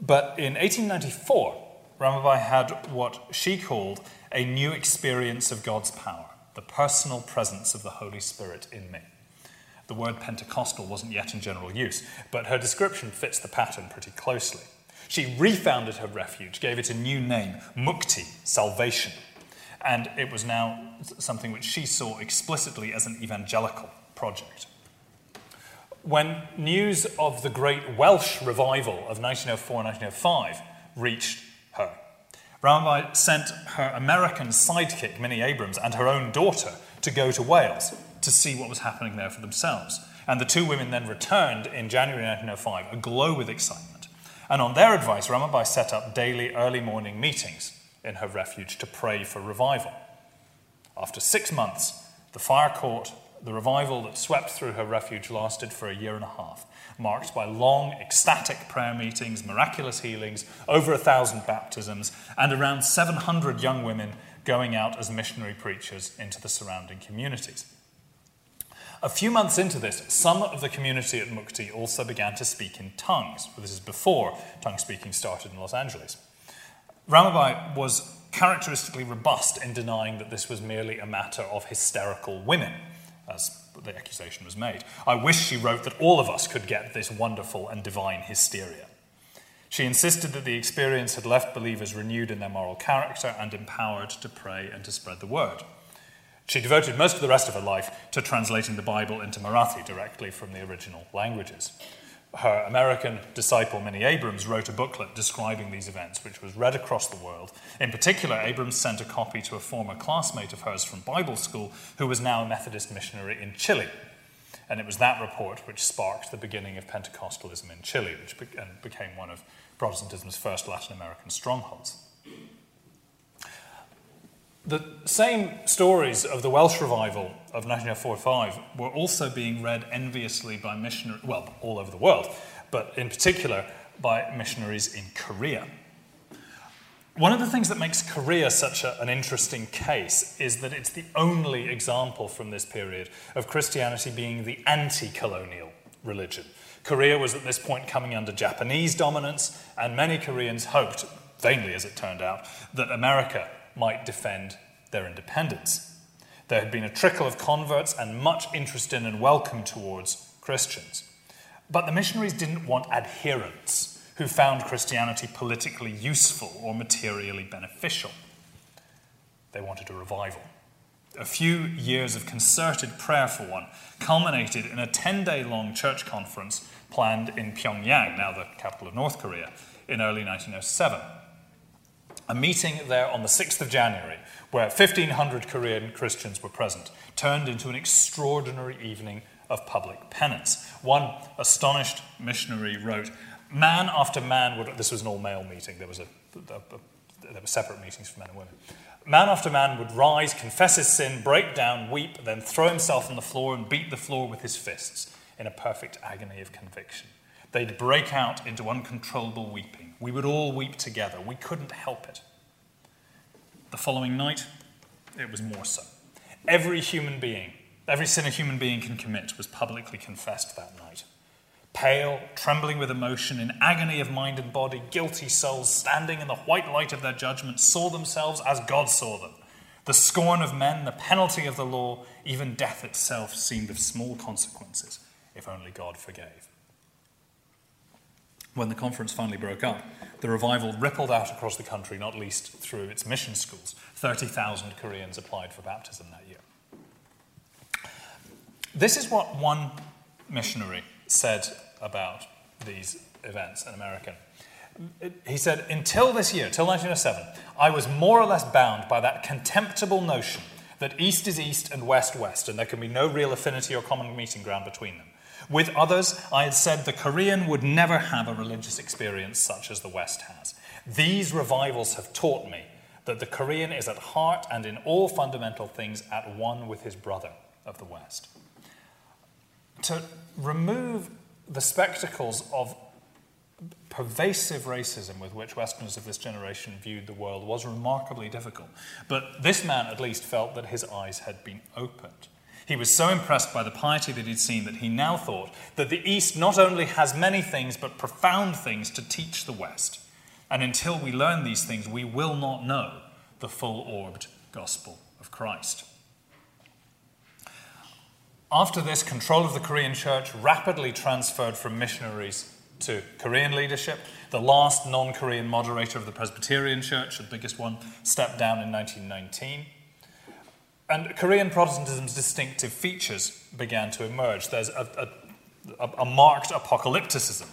but 0.00 0.38
in 0.38 0.54
1894, 0.54 1.62
Ramabai 2.00 2.38
had 2.38 2.92
what 2.92 3.28
she 3.30 3.56
called 3.56 4.00
a 4.32 4.44
new 4.44 4.72
experience 4.72 5.50
of 5.50 5.62
God's 5.62 5.90
power, 5.90 6.26
the 6.54 6.62
personal 6.62 7.20
presence 7.20 7.74
of 7.74 7.82
the 7.82 7.90
Holy 7.90 8.20
Spirit 8.20 8.66
in 8.70 8.90
me. 8.90 9.00
The 9.86 9.94
word 9.94 10.18
Pentecostal 10.18 10.86
wasn't 10.86 11.12
yet 11.12 11.34
in 11.34 11.40
general 11.40 11.72
use, 11.72 12.02
but 12.30 12.46
her 12.46 12.58
description 12.58 13.10
fits 13.10 13.38
the 13.38 13.48
pattern 13.48 13.88
pretty 13.88 14.10
closely. 14.12 14.62
She 15.08 15.36
refounded 15.38 15.96
her 15.96 16.08
refuge, 16.08 16.60
gave 16.60 16.78
it 16.78 16.90
a 16.90 16.94
new 16.94 17.20
name, 17.20 17.56
Mukti, 17.76 18.24
salvation, 18.44 19.12
and 19.84 20.10
it 20.18 20.32
was 20.32 20.44
now 20.44 20.96
something 21.18 21.52
which 21.52 21.64
she 21.64 21.86
saw 21.86 22.18
explicitly 22.18 22.92
as 22.92 23.06
an 23.06 23.18
evangelical 23.22 23.88
project. 24.16 24.66
When 26.02 26.42
news 26.56 27.06
of 27.18 27.42
the 27.42 27.50
great 27.50 27.96
Welsh 27.96 28.42
revival 28.42 28.98
of 29.08 29.20
1904 29.20 29.84
1905 29.84 30.60
reached 30.96 31.44
her, 31.72 31.92
Ramabai 32.62 33.16
sent 33.16 33.50
her 33.50 33.92
American 33.94 34.48
sidekick, 34.48 35.20
Minnie 35.20 35.42
Abrams, 35.42 35.78
and 35.78 35.94
her 35.94 36.08
own 36.08 36.32
daughter 36.32 36.72
to 37.02 37.10
go 37.12 37.30
to 37.30 37.42
Wales 37.42 37.94
to 38.26 38.32
see 38.32 38.56
what 38.56 38.68
was 38.68 38.80
happening 38.80 39.14
there 39.14 39.30
for 39.30 39.40
themselves. 39.40 40.00
And 40.26 40.40
the 40.40 40.44
two 40.44 40.64
women 40.64 40.90
then 40.90 41.06
returned 41.06 41.68
in 41.68 41.88
January 41.88 42.24
1905, 42.24 42.92
aglow 42.92 43.38
with 43.38 43.48
excitement. 43.48 44.08
And 44.50 44.60
on 44.60 44.74
their 44.74 44.94
advice, 44.94 45.28
Ramabai 45.28 45.64
set 45.64 45.92
up 45.92 46.12
daily 46.12 46.52
early 46.52 46.80
morning 46.80 47.20
meetings 47.20 47.72
in 48.02 48.16
her 48.16 48.26
refuge 48.26 48.78
to 48.78 48.86
pray 48.86 49.22
for 49.22 49.40
revival. 49.40 49.92
After 50.96 51.20
six 51.20 51.52
months, 51.52 52.04
the 52.32 52.40
fire 52.40 52.72
caught, 52.74 53.12
The 53.44 53.52
revival 53.52 54.02
that 54.02 54.18
swept 54.18 54.50
through 54.50 54.72
her 54.72 54.84
refuge 54.84 55.30
lasted 55.30 55.72
for 55.72 55.88
a 55.88 55.94
year 55.94 56.16
and 56.16 56.24
a 56.24 56.34
half, 56.36 56.66
marked 56.98 57.32
by 57.32 57.44
long, 57.44 57.92
ecstatic 57.92 58.68
prayer 58.68 58.94
meetings, 58.94 59.46
miraculous 59.46 60.00
healings, 60.00 60.46
over 60.66 60.92
a 60.92 60.98
thousand 60.98 61.46
baptisms, 61.46 62.10
and 62.36 62.52
around 62.52 62.82
700 62.82 63.62
young 63.62 63.84
women 63.84 64.14
going 64.44 64.74
out 64.74 64.98
as 64.98 65.12
missionary 65.12 65.54
preachers 65.54 66.16
into 66.18 66.40
the 66.40 66.48
surrounding 66.48 66.98
communities. 66.98 67.66
A 69.02 69.08
few 69.10 69.30
months 69.30 69.58
into 69.58 69.78
this, 69.78 70.02
some 70.08 70.42
of 70.42 70.62
the 70.62 70.70
community 70.70 71.20
at 71.20 71.28
Mukti 71.28 71.74
also 71.74 72.02
began 72.02 72.34
to 72.36 72.44
speak 72.44 72.80
in 72.80 72.92
tongues. 72.96 73.46
This 73.58 73.70
is 73.70 73.80
before 73.80 74.38
tongue 74.62 74.78
speaking 74.78 75.12
started 75.12 75.52
in 75.52 75.60
Los 75.60 75.74
Angeles. 75.74 76.16
Ramabai 77.08 77.76
was 77.76 78.16
characteristically 78.32 79.04
robust 79.04 79.62
in 79.62 79.74
denying 79.74 80.18
that 80.18 80.30
this 80.30 80.48
was 80.48 80.62
merely 80.62 80.98
a 80.98 81.06
matter 81.06 81.42
of 81.42 81.66
hysterical 81.66 82.42
women, 82.42 82.72
as 83.32 83.62
the 83.84 83.94
accusation 83.94 84.46
was 84.46 84.56
made. 84.56 84.82
I 85.06 85.14
wish, 85.14 85.46
she 85.46 85.56
wrote, 85.58 85.84
that 85.84 86.00
all 86.00 86.18
of 86.18 86.30
us 86.30 86.46
could 86.46 86.66
get 86.66 86.94
this 86.94 87.10
wonderful 87.10 87.68
and 87.68 87.82
divine 87.82 88.20
hysteria. 88.20 88.86
She 89.68 89.84
insisted 89.84 90.32
that 90.32 90.44
the 90.44 90.56
experience 90.56 91.16
had 91.16 91.26
left 91.26 91.54
believers 91.54 91.94
renewed 91.94 92.30
in 92.30 92.38
their 92.38 92.48
moral 92.48 92.76
character 92.76 93.34
and 93.38 93.52
empowered 93.52 94.10
to 94.10 94.28
pray 94.28 94.70
and 94.72 94.82
to 94.84 94.92
spread 94.92 95.20
the 95.20 95.26
word. 95.26 95.62
She 96.46 96.60
devoted 96.60 96.96
most 96.96 97.16
of 97.16 97.22
the 97.22 97.28
rest 97.28 97.48
of 97.48 97.54
her 97.54 97.60
life 97.60 97.90
to 98.12 98.22
translating 98.22 98.76
the 98.76 98.82
Bible 98.82 99.20
into 99.20 99.40
Marathi 99.40 99.84
directly 99.84 100.30
from 100.30 100.52
the 100.52 100.62
original 100.62 101.06
languages 101.12 101.72
her 102.36 102.64
American 102.66 103.18
disciple, 103.34 103.80
Minnie 103.80 104.04
Abrams, 104.04 104.46
wrote 104.46 104.68
a 104.68 104.72
booklet 104.72 105.14
describing 105.14 105.70
these 105.70 105.88
events, 105.88 106.22
which 106.22 106.42
was 106.42 106.56
read 106.56 106.74
across 106.74 107.08
the 107.08 107.24
world. 107.24 107.52
In 107.80 107.90
particular, 107.90 108.36
Abrams 108.36 108.76
sent 108.76 109.00
a 109.00 109.04
copy 109.04 109.40
to 109.42 109.56
a 109.56 109.60
former 109.60 109.94
classmate 109.94 110.52
of 110.52 110.62
hers 110.62 110.84
from 110.84 111.00
Bible 111.00 111.36
school 111.36 111.72
who 111.98 112.06
was 112.06 112.20
now 112.20 112.42
a 112.42 112.48
Methodist 112.48 112.92
missionary 112.92 113.42
in 113.42 113.54
Chile. 113.56 113.86
And 114.68 114.80
it 114.80 114.86
was 114.86 114.98
that 114.98 115.20
report 115.20 115.66
which 115.66 115.82
sparked 115.82 116.30
the 116.30 116.36
beginning 116.36 116.76
of 116.76 116.86
Pentecostalism 116.86 117.70
in 117.70 117.82
Chile, 117.82 118.14
which 118.20 118.38
be- 118.38 118.46
became 118.82 119.16
one 119.16 119.30
of 119.30 119.42
Protestantism's 119.78 120.36
first 120.36 120.68
Latin 120.68 120.96
American 120.96 121.30
strongholds. 121.30 121.96
The 124.66 124.84
same 125.04 125.64
stories 125.64 126.24
of 126.24 126.42
the 126.42 126.50
Welsh 126.50 126.80
revival 126.80 127.26
of 127.54 127.66
1945 127.66 128.58
were 128.76 128.88
also 128.88 129.30
being 129.30 129.62
read 129.62 129.86
enviously 129.92 130.56
by 130.56 130.74
missionaries, 130.74 131.22
well, 131.22 131.54
all 131.60 131.78
over 131.78 131.88
the 131.88 131.96
world, 131.96 132.26
but 132.72 132.92
in 132.96 133.08
particular 133.08 133.64
by 134.00 134.34
missionaries 134.36 134.92
in 134.92 135.04
Korea. 135.14 135.68
One 137.16 137.32
of 137.32 137.38
the 137.38 137.46
things 137.46 137.68
that 137.68 137.78
makes 137.78 138.02
Korea 138.02 138.50
such 138.50 138.82
a, 138.82 139.00
an 139.00 139.08
interesting 139.08 139.66
case 139.66 140.38
is 140.40 140.60
that 140.62 140.72
it's 140.72 140.90
the 140.90 141.04
only 141.14 141.68
example 141.68 142.26
from 142.26 142.50
this 142.50 142.64
period 142.64 143.08
of 143.36 143.46
Christianity 143.46 144.10
being 144.10 144.42
the 144.42 144.58
anti 144.66 145.08
colonial 145.10 145.70
religion. 146.02 146.44
Korea 146.82 147.18
was 147.18 147.36
at 147.36 147.44
this 147.44 147.60
point 147.60 147.86
coming 147.86 148.16
under 148.16 148.32
Japanese 148.32 148.96
dominance, 148.96 149.62
and 149.78 149.94
many 149.94 150.18
Koreans 150.18 150.64
hoped, 150.64 151.06
vainly 151.38 151.72
as 151.72 151.84
it 151.84 151.94
turned 151.94 152.20
out, 152.20 152.46
that 152.74 152.90
America 152.90 153.48
might 153.76 154.06
defend 154.06 154.56
their 154.90 155.06
independence. 155.06 155.96
There 156.48 156.60
had 156.60 156.70
been 156.70 156.84
a 156.84 156.92
trickle 156.92 157.26
of 157.26 157.38
converts 157.38 157.94
and 157.98 158.18
much 158.18 158.46
interest 158.54 158.92
in 158.92 159.04
and 159.04 159.20
welcome 159.20 159.64
towards 159.64 160.32
Christians. 160.40 161.04
But 161.70 161.86
the 161.86 161.92
missionaries 161.92 162.32
didn't 162.32 162.66
want 162.66 162.90
adherents 162.92 164.00
who 164.16 164.26
found 164.26 164.64
Christianity 164.64 165.28
politically 165.32 165.90
useful 165.90 166.52
or 166.62 166.74
materially 166.74 167.42
beneficial. 167.42 168.12
They 169.52 169.60
wanted 169.60 169.90
a 169.90 169.94
revival. 169.94 170.42
A 171.18 171.24
few 171.24 171.58
years 171.58 172.14
of 172.14 172.26
concerted 172.26 172.98
prayer 172.98 173.26
for 173.26 173.42
one 173.44 173.66
culminated 173.98 174.66
in 174.66 174.78
a 174.78 174.86
10 174.86 175.24
day 175.24 175.42
long 175.42 175.74
church 175.74 176.06
conference 176.06 176.68
planned 176.90 177.30
in 177.30 177.52
Pyongyang, 177.52 178.16
now 178.16 178.32
the 178.32 178.46
capital 178.58 178.88
of 178.88 178.94
North 178.94 179.18
Korea, 179.18 179.52
in 179.88 180.00
early 180.00 180.24
1907 180.24 181.00
a 182.28 182.34
meeting 182.34 182.80
there 182.88 183.08
on 183.08 183.22
the 183.22 183.28
6th 183.28 183.60
of 183.60 183.68
January, 183.68 184.18
where 184.50 184.68
1,500 184.68 185.48
Korean 185.48 185.92
Christians 185.92 186.42
were 186.42 186.48
present, 186.48 186.90
turned 187.14 187.48
into 187.48 187.68
an 187.68 187.74
extraordinary 187.74 188.76
evening 188.82 189.22
of 189.48 189.64
public 189.66 190.10
penance. 190.10 190.68
One 190.82 191.10
astonished 191.38 192.02
missionary 192.18 192.76
wrote, 192.76 193.10
Man 193.52 193.88
after 193.88 194.20
man 194.20 194.58
would, 194.58 194.76
this 194.76 194.90
was 194.90 195.02
an 195.02 195.06
all 195.06 195.18
male 195.18 195.44
meeting, 195.44 195.78
there, 195.78 195.86
was 195.86 196.00
a, 196.00 196.06
a, 196.34 196.56
a, 196.56 197.32
there 197.32 197.40
were 197.40 197.46
separate 197.46 197.80
meetings 197.80 198.08
for 198.08 198.18
men 198.18 198.28
and 198.28 198.38
women. 198.38 198.54
Man 199.06 199.28
after 199.28 199.50
man 199.50 199.78
would 199.78 199.92
rise, 199.92 200.34
confess 200.34 200.76
his 200.76 200.88
sin, 200.88 201.22
break 201.22 201.54
down, 201.54 201.90
weep, 201.90 202.24
then 202.24 202.40
throw 202.40 202.68
himself 202.68 203.08
on 203.08 203.14
the 203.14 203.22
floor 203.22 203.54
and 203.54 203.68
beat 203.68 203.90
the 203.90 203.96
floor 203.96 204.28
with 204.28 204.40
his 204.42 204.56
fists 204.56 205.14
in 205.38 205.46
a 205.46 205.50
perfect 205.50 205.96
agony 206.02 206.40
of 206.40 206.50
conviction. 206.50 207.06
They'd 207.56 207.78
break 207.78 208.12
out 208.12 208.46
into 208.46 208.68
uncontrollable 208.68 209.50
weeping 209.50 209.94
we 209.98 210.10
would 210.10 210.26
all 210.26 210.52
weep 210.52 210.76
together. 210.76 211.18
We 211.18 211.36
couldn't 211.36 211.72
help 211.72 212.06
it. 212.06 212.20
The 213.70 213.78
following 213.78 214.14
night, 214.14 214.44
it 215.18 215.30
was 215.30 215.40
more 215.40 215.64
so. 215.64 215.82
Every 216.46 216.82
human 216.82 217.18
being, 217.18 217.54
every 217.88 218.04
sin 218.04 218.26
a 218.26 218.28
human 218.28 218.58
being 218.58 218.82
can 218.82 218.98
commit 218.98 219.38
was 219.38 219.46
publicly 219.46 219.96
confessed 219.96 220.54
that 220.56 220.76
night. 220.76 221.04
Pale, 221.72 222.20
trembling 222.34 222.78
with 222.78 222.90
emotion, 222.90 223.40
in 223.40 223.52
agony 223.62 224.00
of 224.00 224.10
mind 224.10 224.38
and 224.38 224.52
body, 224.52 224.82
guilty 224.90 225.30
souls 225.30 225.72
standing 225.72 226.20
in 226.20 226.28
the 226.28 226.34
white 226.34 226.70
light 226.70 226.92
of 226.92 227.00
their 227.00 227.14
judgment 227.14 227.58
saw 227.58 227.88
themselves 227.88 228.42
as 228.46 228.60
God 228.66 228.90
saw 228.90 229.16
them. 229.16 229.32
The 229.86 229.94
scorn 229.94 230.42
of 230.42 230.54
men, 230.54 230.84
the 230.84 230.92
penalty 230.92 231.46
of 231.46 231.56
the 231.56 231.64
law, 231.64 232.04
even 232.22 232.54
death 232.54 232.84
itself 232.84 233.34
seemed 233.34 233.70
of 233.70 233.78
small 233.78 234.14
consequences 234.14 234.98
if 235.34 235.48
only 235.48 235.70
God 235.70 235.96
forgave. 235.96 236.50
When 238.56 238.70
the 238.70 238.74
conference 238.74 239.12
finally 239.12 239.36
broke 239.36 239.62
up, 239.62 239.82
the 240.22 240.30
revival 240.30 240.72
rippled 240.78 241.10
out 241.10 241.30
across 241.30 241.56
the 241.56 241.62
country, 241.62 241.98
not 241.98 242.18
least 242.18 242.52
through 242.52 242.84
its 242.84 243.04
mission 243.04 243.34
schools. 243.34 243.74
30,000 243.96 244.78
Koreans 244.78 245.18
applied 245.18 245.52
for 245.52 245.60
baptism 245.60 246.06
that 246.10 246.26
year. 246.26 246.38
This 248.74 248.96
is 248.96 249.10
what 249.10 249.36
one 249.36 249.70
missionary 250.30 250.82
said 251.06 251.46
about 251.82 252.24
these 252.64 253.02
events, 253.24 253.66
an 253.66 253.74
American. 253.74 254.14
He 255.26 255.36
said, 255.36 255.66
Until 255.68 256.14
this 256.14 256.32
year, 256.32 256.48
till 256.48 256.66
1907, 256.66 257.42
I 257.60 257.68
was 257.68 257.86
more 257.86 258.18
or 258.20 258.26
less 258.26 258.44
bound 258.44 258.88
by 258.88 259.00
that 259.00 259.22
contemptible 259.22 260.00
notion 260.00 260.42
that 260.78 260.98
East 260.98 261.28
is 261.28 261.38
East 261.38 261.70
and 261.70 261.86
West 261.86 262.16
West, 262.16 262.48
and 262.48 262.58
there 262.58 262.64
can 262.64 262.80
be 262.80 262.88
no 262.88 263.06
real 263.06 263.32
affinity 263.32 263.74
or 263.74 263.82
common 263.82 264.16
meeting 264.16 264.42
ground 264.42 264.64
between 264.64 264.96
them. 264.96 265.06
With 265.48 265.74
others, 265.76 266.20
I 266.32 266.44
had 266.44 266.54
said 266.54 266.84
the 266.84 266.92
Korean 266.92 267.46
would 267.46 267.62
never 267.62 267.98
have 267.98 268.26
a 268.26 268.34
religious 268.34 268.78
experience 268.78 269.38
such 269.38 269.70
as 269.70 269.80
the 269.80 269.88
West 269.88 270.22
has. 270.22 270.54
These 270.86 271.32
revivals 271.32 271.94
have 271.94 272.12
taught 272.12 272.50
me 272.50 272.64
that 273.04 273.20
the 273.20 273.26
Korean 273.26 273.72
is 273.72 273.86
at 273.88 273.98
heart 273.98 274.46
and 274.50 274.66
in 274.66 274.76
all 274.78 275.08
fundamental 275.08 275.68
things 275.68 276.02
at 276.12 276.36
one 276.36 276.66
with 276.66 276.82
his 276.82 276.96
brother 276.96 277.30
of 277.64 277.78
the 277.78 277.84
West. 277.84 278.28
To 279.82 280.02
remove 280.36 281.10
the 281.48 281.60
spectacles 281.60 282.42
of 282.52 282.74
pervasive 283.88 284.62
racism 284.62 285.20
with 285.20 285.32
which 285.32 285.56
Westerners 285.56 285.96
of 285.96 286.04
this 286.04 286.18
generation 286.18 286.74
viewed 286.82 287.06
the 287.06 287.12
world 287.12 287.46
was 287.46 287.64
remarkably 287.64 288.28
difficult. 288.28 288.68
But 289.08 289.42
this 289.42 289.64
man, 289.64 289.86
at 289.86 290.00
least, 290.00 290.24
felt 290.24 290.54
that 290.56 290.66
his 290.66 290.84
eyes 290.84 291.20
had 291.20 291.42
been 291.44 291.60
opened. 291.76 292.28
He 292.66 292.74
was 292.74 292.94
so 292.94 293.10
impressed 293.10 293.54
by 293.54 293.62
the 293.62 293.70
piety 293.70 294.10
that 294.12 294.26
he'd 294.26 294.40
seen 294.40 294.64
that 294.64 294.76
he 294.76 294.88
now 294.88 295.16
thought 295.16 295.54
that 295.76 295.88
the 295.88 296.02
East 296.04 296.36
not 296.36 296.58
only 296.58 296.86
has 296.86 297.16
many 297.16 297.40
things, 297.40 297.76
but 297.76 297.96
profound 297.96 298.56
things 298.56 298.90
to 298.90 299.08
teach 299.08 299.44
the 299.44 299.52
West. 299.52 300.00
And 300.50 300.62
until 300.62 300.98
we 300.98 301.12
learn 301.12 301.44
these 301.44 301.64
things, 301.64 301.88
we 301.88 302.04
will 302.04 302.34
not 302.34 302.66
know 302.66 303.02
the 303.38 303.48
full 303.48 303.80
orbed 303.80 304.26
gospel 304.50 304.98
of 305.20 305.30
Christ. 305.30 305.84
After 308.50 308.80
this, 308.80 309.02
control 309.02 309.44
of 309.44 309.54
the 309.54 309.60
Korean 309.60 309.94
church 309.94 310.34
rapidly 310.34 310.92
transferred 310.92 311.56
from 311.56 311.78
missionaries 311.78 312.52
to 312.80 313.02
Korean 313.18 313.52
leadership. 313.52 313.98
The 314.30 314.40
last 314.40 314.86
non 314.86 315.12
Korean 315.12 315.46
moderator 315.46 315.98
of 315.98 316.06
the 316.06 316.12
Presbyterian 316.12 316.82
Church, 316.82 317.18
the 317.18 317.24
biggest 317.24 317.58
one, 317.58 317.78
stepped 318.02 318.38
down 318.38 318.60
in 318.60 318.72
1919. 318.72 319.66
And 320.88 321.16
Korean 321.16 321.50
Protestantism's 321.50 322.14
distinctive 322.14 322.72
features 322.72 323.44
began 323.56 323.90
to 323.92 324.04
emerge. 324.04 324.50
There's 324.50 324.68
a, 324.68 325.08
a, 325.80 325.88
a, 325.98 326.04
marked 326.04 326.50
apocalypticism. 326.50 327.48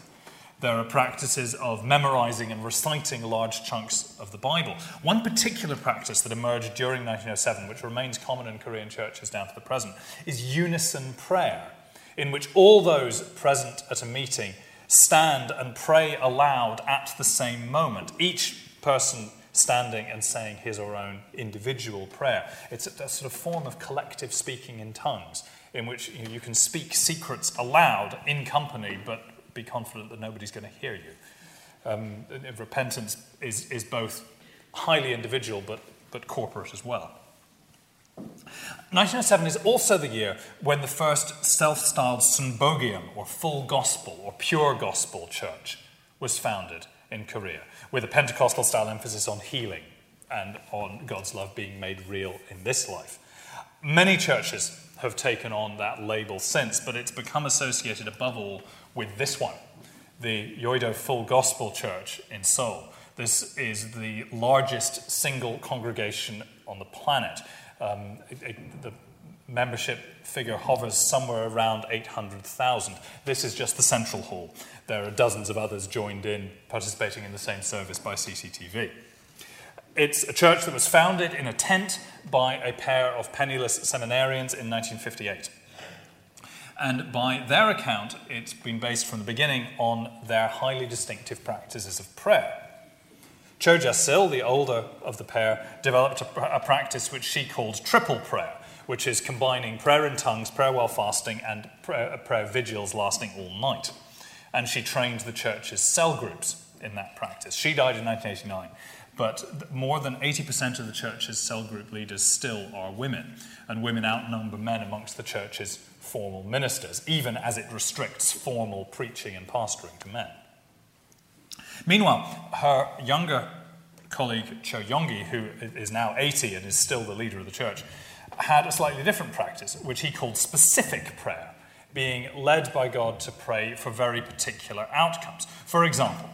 There 0.62 0.78
are 0.78 0.84
practices 0.84 1.56
of 1.56 1.84
memorizing 1.84 2.52
and 2.52 2.63
reciting 2.63 3.24
large 3.24 3.65
chunks 3.65 4.15
of 4.19 4.32
the 4.32 4.38
Bible. 4.38 4.76
One 5.02 5.22
particular 5.22 5.76
practice 5.76 6.22
that 6.22 6.32
emerged 6.32 6.76
during 6.76 7.06
1907, 7.06 7.67
which 7.67 7.84
remains 7.84 8.19
common 8.19 8.48
in 8.48 8.60
Korean 8.60 8.88
churches 8.89 9.32
down 9.32 9.48
to 9.48 9.56
the 9.56 9.62
present, 9.62 9.96
is 10.28 10.56
unison 10.56 11.13
prayer, 11.17 11.72
in 12.15 12.32
which 12.32 12.50
all 12.54 12.82
those 12.82 13.22
present 13.22 13.82
at 13.89 14.04
a 14.04 14.06
meeting 14.06 14.54
stand 14.88 15.52
and 15.52 15.76
pray 15.76 16.17
aloud 16.22 16.82
at 16.88 17.12
the 17.17 17.24
same 17.24 17.72
moment. 17.72 18.12
Each 18.19 18.80
person 18.82 19.32
standing 19.53 20.05
and 20.07 20.23
saying 20.23 20.57
his 20.57 20.79
or 20.79 20.91
her 20.91 20.97
own 20.97 21.21
individual 21.33 22.07
prayer. 22.07 22.49
It's 22.71 22.87
a, 22.87 23.03
a 23.03 23.09
sort 23.09 23.31
of 23.31 23.37
form 23.37 23.65
of 23.65 23.79
collective 23.79 24.33
speaking 24.33 24.79
in 24.79 24.93
tongues 24.93 25.43
in 25.73 25.85
which 25.85 26.09
you, 26.09 26.25
know, 26.25 26.31
you 26.31 26.39
can 26.39 26.53
speak 26.53 26.93
secrets 26.93 27.55
aloud 27.57 28.17
in 28.27 28.45
company, 28.45 28.97
but 29.05 29.23
be 29.53 29.63
confident 29.63 30.09
that 30.09 30.19
nobody's 30.19 30.51
going 30.51 30.65
to 30.65 30.79
hear 30.79 30.95
you. 30.95 31.11
Um, 31.85 32.25
repentance 32.57 33.17
is, 33.41 33.69
is 33.71 33.83
both 33.83 34.27
highly 34.73 35.13
individual 35.13 35.63
but, 35.65 35.79
but 36.11 36.27
corporate 36.27 36.73
as 36.73 36.83
well. 36.83 37.19
1907 38.15 39.47
is 39.47 39.55
also 39.57 39.97
the 39.97 40.07
year 40.07 40.37
when 40.61 40.81
the 40.81 40.87
first 40.87 41.43
self 41.43 41.79
styled 41.79 42.19
Sunbogeum, 42.19 43.03
or 43.15 43.25
full 43.25 43.65
gospel, 43.65 44.19
or 44.23 44.33
pure 44.37 44.75
gospel 44.75 45.27
church, 45.31 45.79
was 46.19 46.37
founded 46.37 46.85
in 47.11 47.25
Korea, 47.25 47.61
with 47.93 48.03
a 48.03 48.08
Pentecostal 48.08 48.63
style 48.63 48.89
emphasis 48.89 49.27
on 49.27 49.39
healing 49.39 49.84
and 50.32 50.58
on 50.71 51.06
God's 51.06 51.36
love 51.36 51.53
being 51.56 51.79
made 51.79 52.01
real 52.08 52.39
in 52.49 52.63
this 52.63 52.89
life. 52.89 53.19
Many 53.84 54.17
churches 54.17 54.84
have 54.97 55.15
taken 55.15 55.53
on 55.53 55.77
that 55.77 56.01
label 56.01 56.39
since, 56.39 56.79
but 56.79 56.95
it's 56.95 57.12
become 57.12 57.45
associated 57.45 58.08
above 58.08 58.36
all 58.36 58.63
with 58.95 59.15
this 59.17 59.39
one, 59.39 59.53
the 60.19 60.56
Yoido 60.58 60.95
Full 60.95 61.23
Gospel 61.23 61.71
Church 61.71 62.19
in 62.32 62.43
Seoul. 62.43 62.89
This 63.15 63.56
is 63.60 63.91
the 63.91 64.25
largest 64.34 65.12
single 65.12 65.60
congregation 65.60 66.41
on 66.65 66.79
the 66.79 66.86
planet. 66.86 67.41
Um, 67.79 68.17
it, 68.32 68.41
it, 68.41 68.82
the 68.82 68.91
membership 69.47 69.99
figure 70.23 70.58
hovers 70.58 70.95
somewhere 70.95 71.47
around 71.47 71.86
800,000. 71.91 72.95
This 73.25 73.43
is 73.43 73.53
just 73.53 73.77
the 73.77 73.84
central 73.84 74.23
hall. 74.23 74.53
There 74.88 75.06
are 75.06 75.12
dozens 75.12 75.50
of 75.50 75.58
others 75.58 75.88
joined 75.88 76.26
in, 76.26 76.52
participating 76.67 77.24
in 77.24 77.32
the 77.32 77.38
same 77.38 77.62
service 77.62 78.00
by 78.00 78.15
CCTV. 78.15 78.91
It's 79.96 80.24
a 80.24 80.34
church 80.34 80.65
that 80.65 80.74
was 80.74 80.88
founded 80.88 81.34
in 81.34 81.48
a 81.48 81.54
tent 81.54 82.00
by 82.30 82.56
a 82.56 82.74
pair 82.74 83.12
of 83.12 83.32
penniless 83.32 83.80
seminarians 83.80 84.54
in 84.54 84.69
1958. 84.69 85.50
And 86.82 87.12
by 87.13 87.46
their 87.48 87.69
account, 87.69 88.15
it's 88.30 88.54
been 88.54 88.80
based 88.80 89.06
from 89.06 89.19
the 89.19 89.26
beginning 89.26 89.67
on 89.78 90.12
their 90.28 90.48
highly 90.48 90.88
distinctive 90.88 91.43
practices 91.43 92.00
of 92.00 92.13
prayer. 92.15 92.60
Choi 93.60 93.78
Jashil, 93.78 94.30
the 94.30 94.41
older 94.41 94.86
of 95.02 95.17
the 95.17 95.24
pair, 95.24 95.65
developed 95.82 96.22
a, 96.22 96.56
a 96.56 96.60
practice 96.60 97.12
which 97.12 97.24
she 97.24 97.46
called 97.46 97.86
triple 97.86 98.17
prayer, 98.17 98.58
which 98.88 99.08
is 99.08 99.22
combining 99.22 99.78
prayer 99.78 100.06
in 100.06 100.17
tongues, 100.17 100.52
prayer 100.52 100.74
while 100.74 100.89
fasting, 100.89 101.39
and 101.48 101.69
prayer 101.84 102.50
vigils 102.52 102.93
lasting 102.93 103.32
all 103.38 103.58
night. 103.62 103.93
And 104.53 104.67
she 104.67 104.83
trained 104.83 105.21
the 105.21 105.31
church's 105.31 105.81
cell 105.81 106.17
groups 106.17 106.63
in 106.81 106.95
that 106.95 107.15
practice. 107.15 107.55
She 107.55 107.73
died 107.73 107.95
in 107.95 108.05
1989, 108.05 108.69
but 109.17 109.71
more 109.73 109.99
than 109.99 110.15
80% 110.17 110.79
of 110.79 110.87
the 110.87 110.91
church's 110.91 111.39
cell 111.39 111.63
group 111.63 111.91
leaders 111.91 112.21
still 112.21 112.67
are 112.75 112.91
women, 112.91 113.35
and 113.67 113.81
women 113.81 114.05
outnumber 114.05 114.57
men 114.57 114.81
amongst 114.81 115.17
the 115.17 115.23
church's 115.23 115.77
formal 115.77 116.43
ministers, 116.43 117.01
even 117.07 117.37
as 117.37 117.57
it 117.57 117.65
restricts 117.71 118.31
formal 118.31 118.85
preaching 118.85 119.35
and 119.35 119.47
pastoring 119.47 119.97
to 119.99 120.09
men. 120.09 120.29
Meanwhile, 121.87 122.49
her 122.53 122.87
younger 123.03 123.49
colleague 124.09 124.61
Cho 124.61 124.81
Yonggi, 124.81 125.23
who 125.23 125.47
is 125.75 125.91
now 125.91 126.13
80 126.17 126.55
and 126.55 126.65
is 126.65 126.77
still 126.77 127.03
the 127.03 127.15
leader 127.15 127.39
of 127.39 127.45
the 127.45 127.51
church, 127.51 127.83
had 128.37 128.67
a 128.67 128.71
slightly 128.71 129.03
different 129.03 129.33
practice, 129.33 129.77
which 129.83 130.01
he 130.01 130.11
called 130.11 130.37
specific 130.37 131.17
prayer, 131.17 131.52
being 131.93 132.29
led 132.36 132.73
by 132.73 132.88
God 132.88 133.19
to 133.21 133.32
pray 133.32 133.75
for 133.75 133.91
very 133.91 134.21
particular 134.21 134.88
outcomes. 134.93 135.45
For 135.65 135.86
example, 135.86 136.29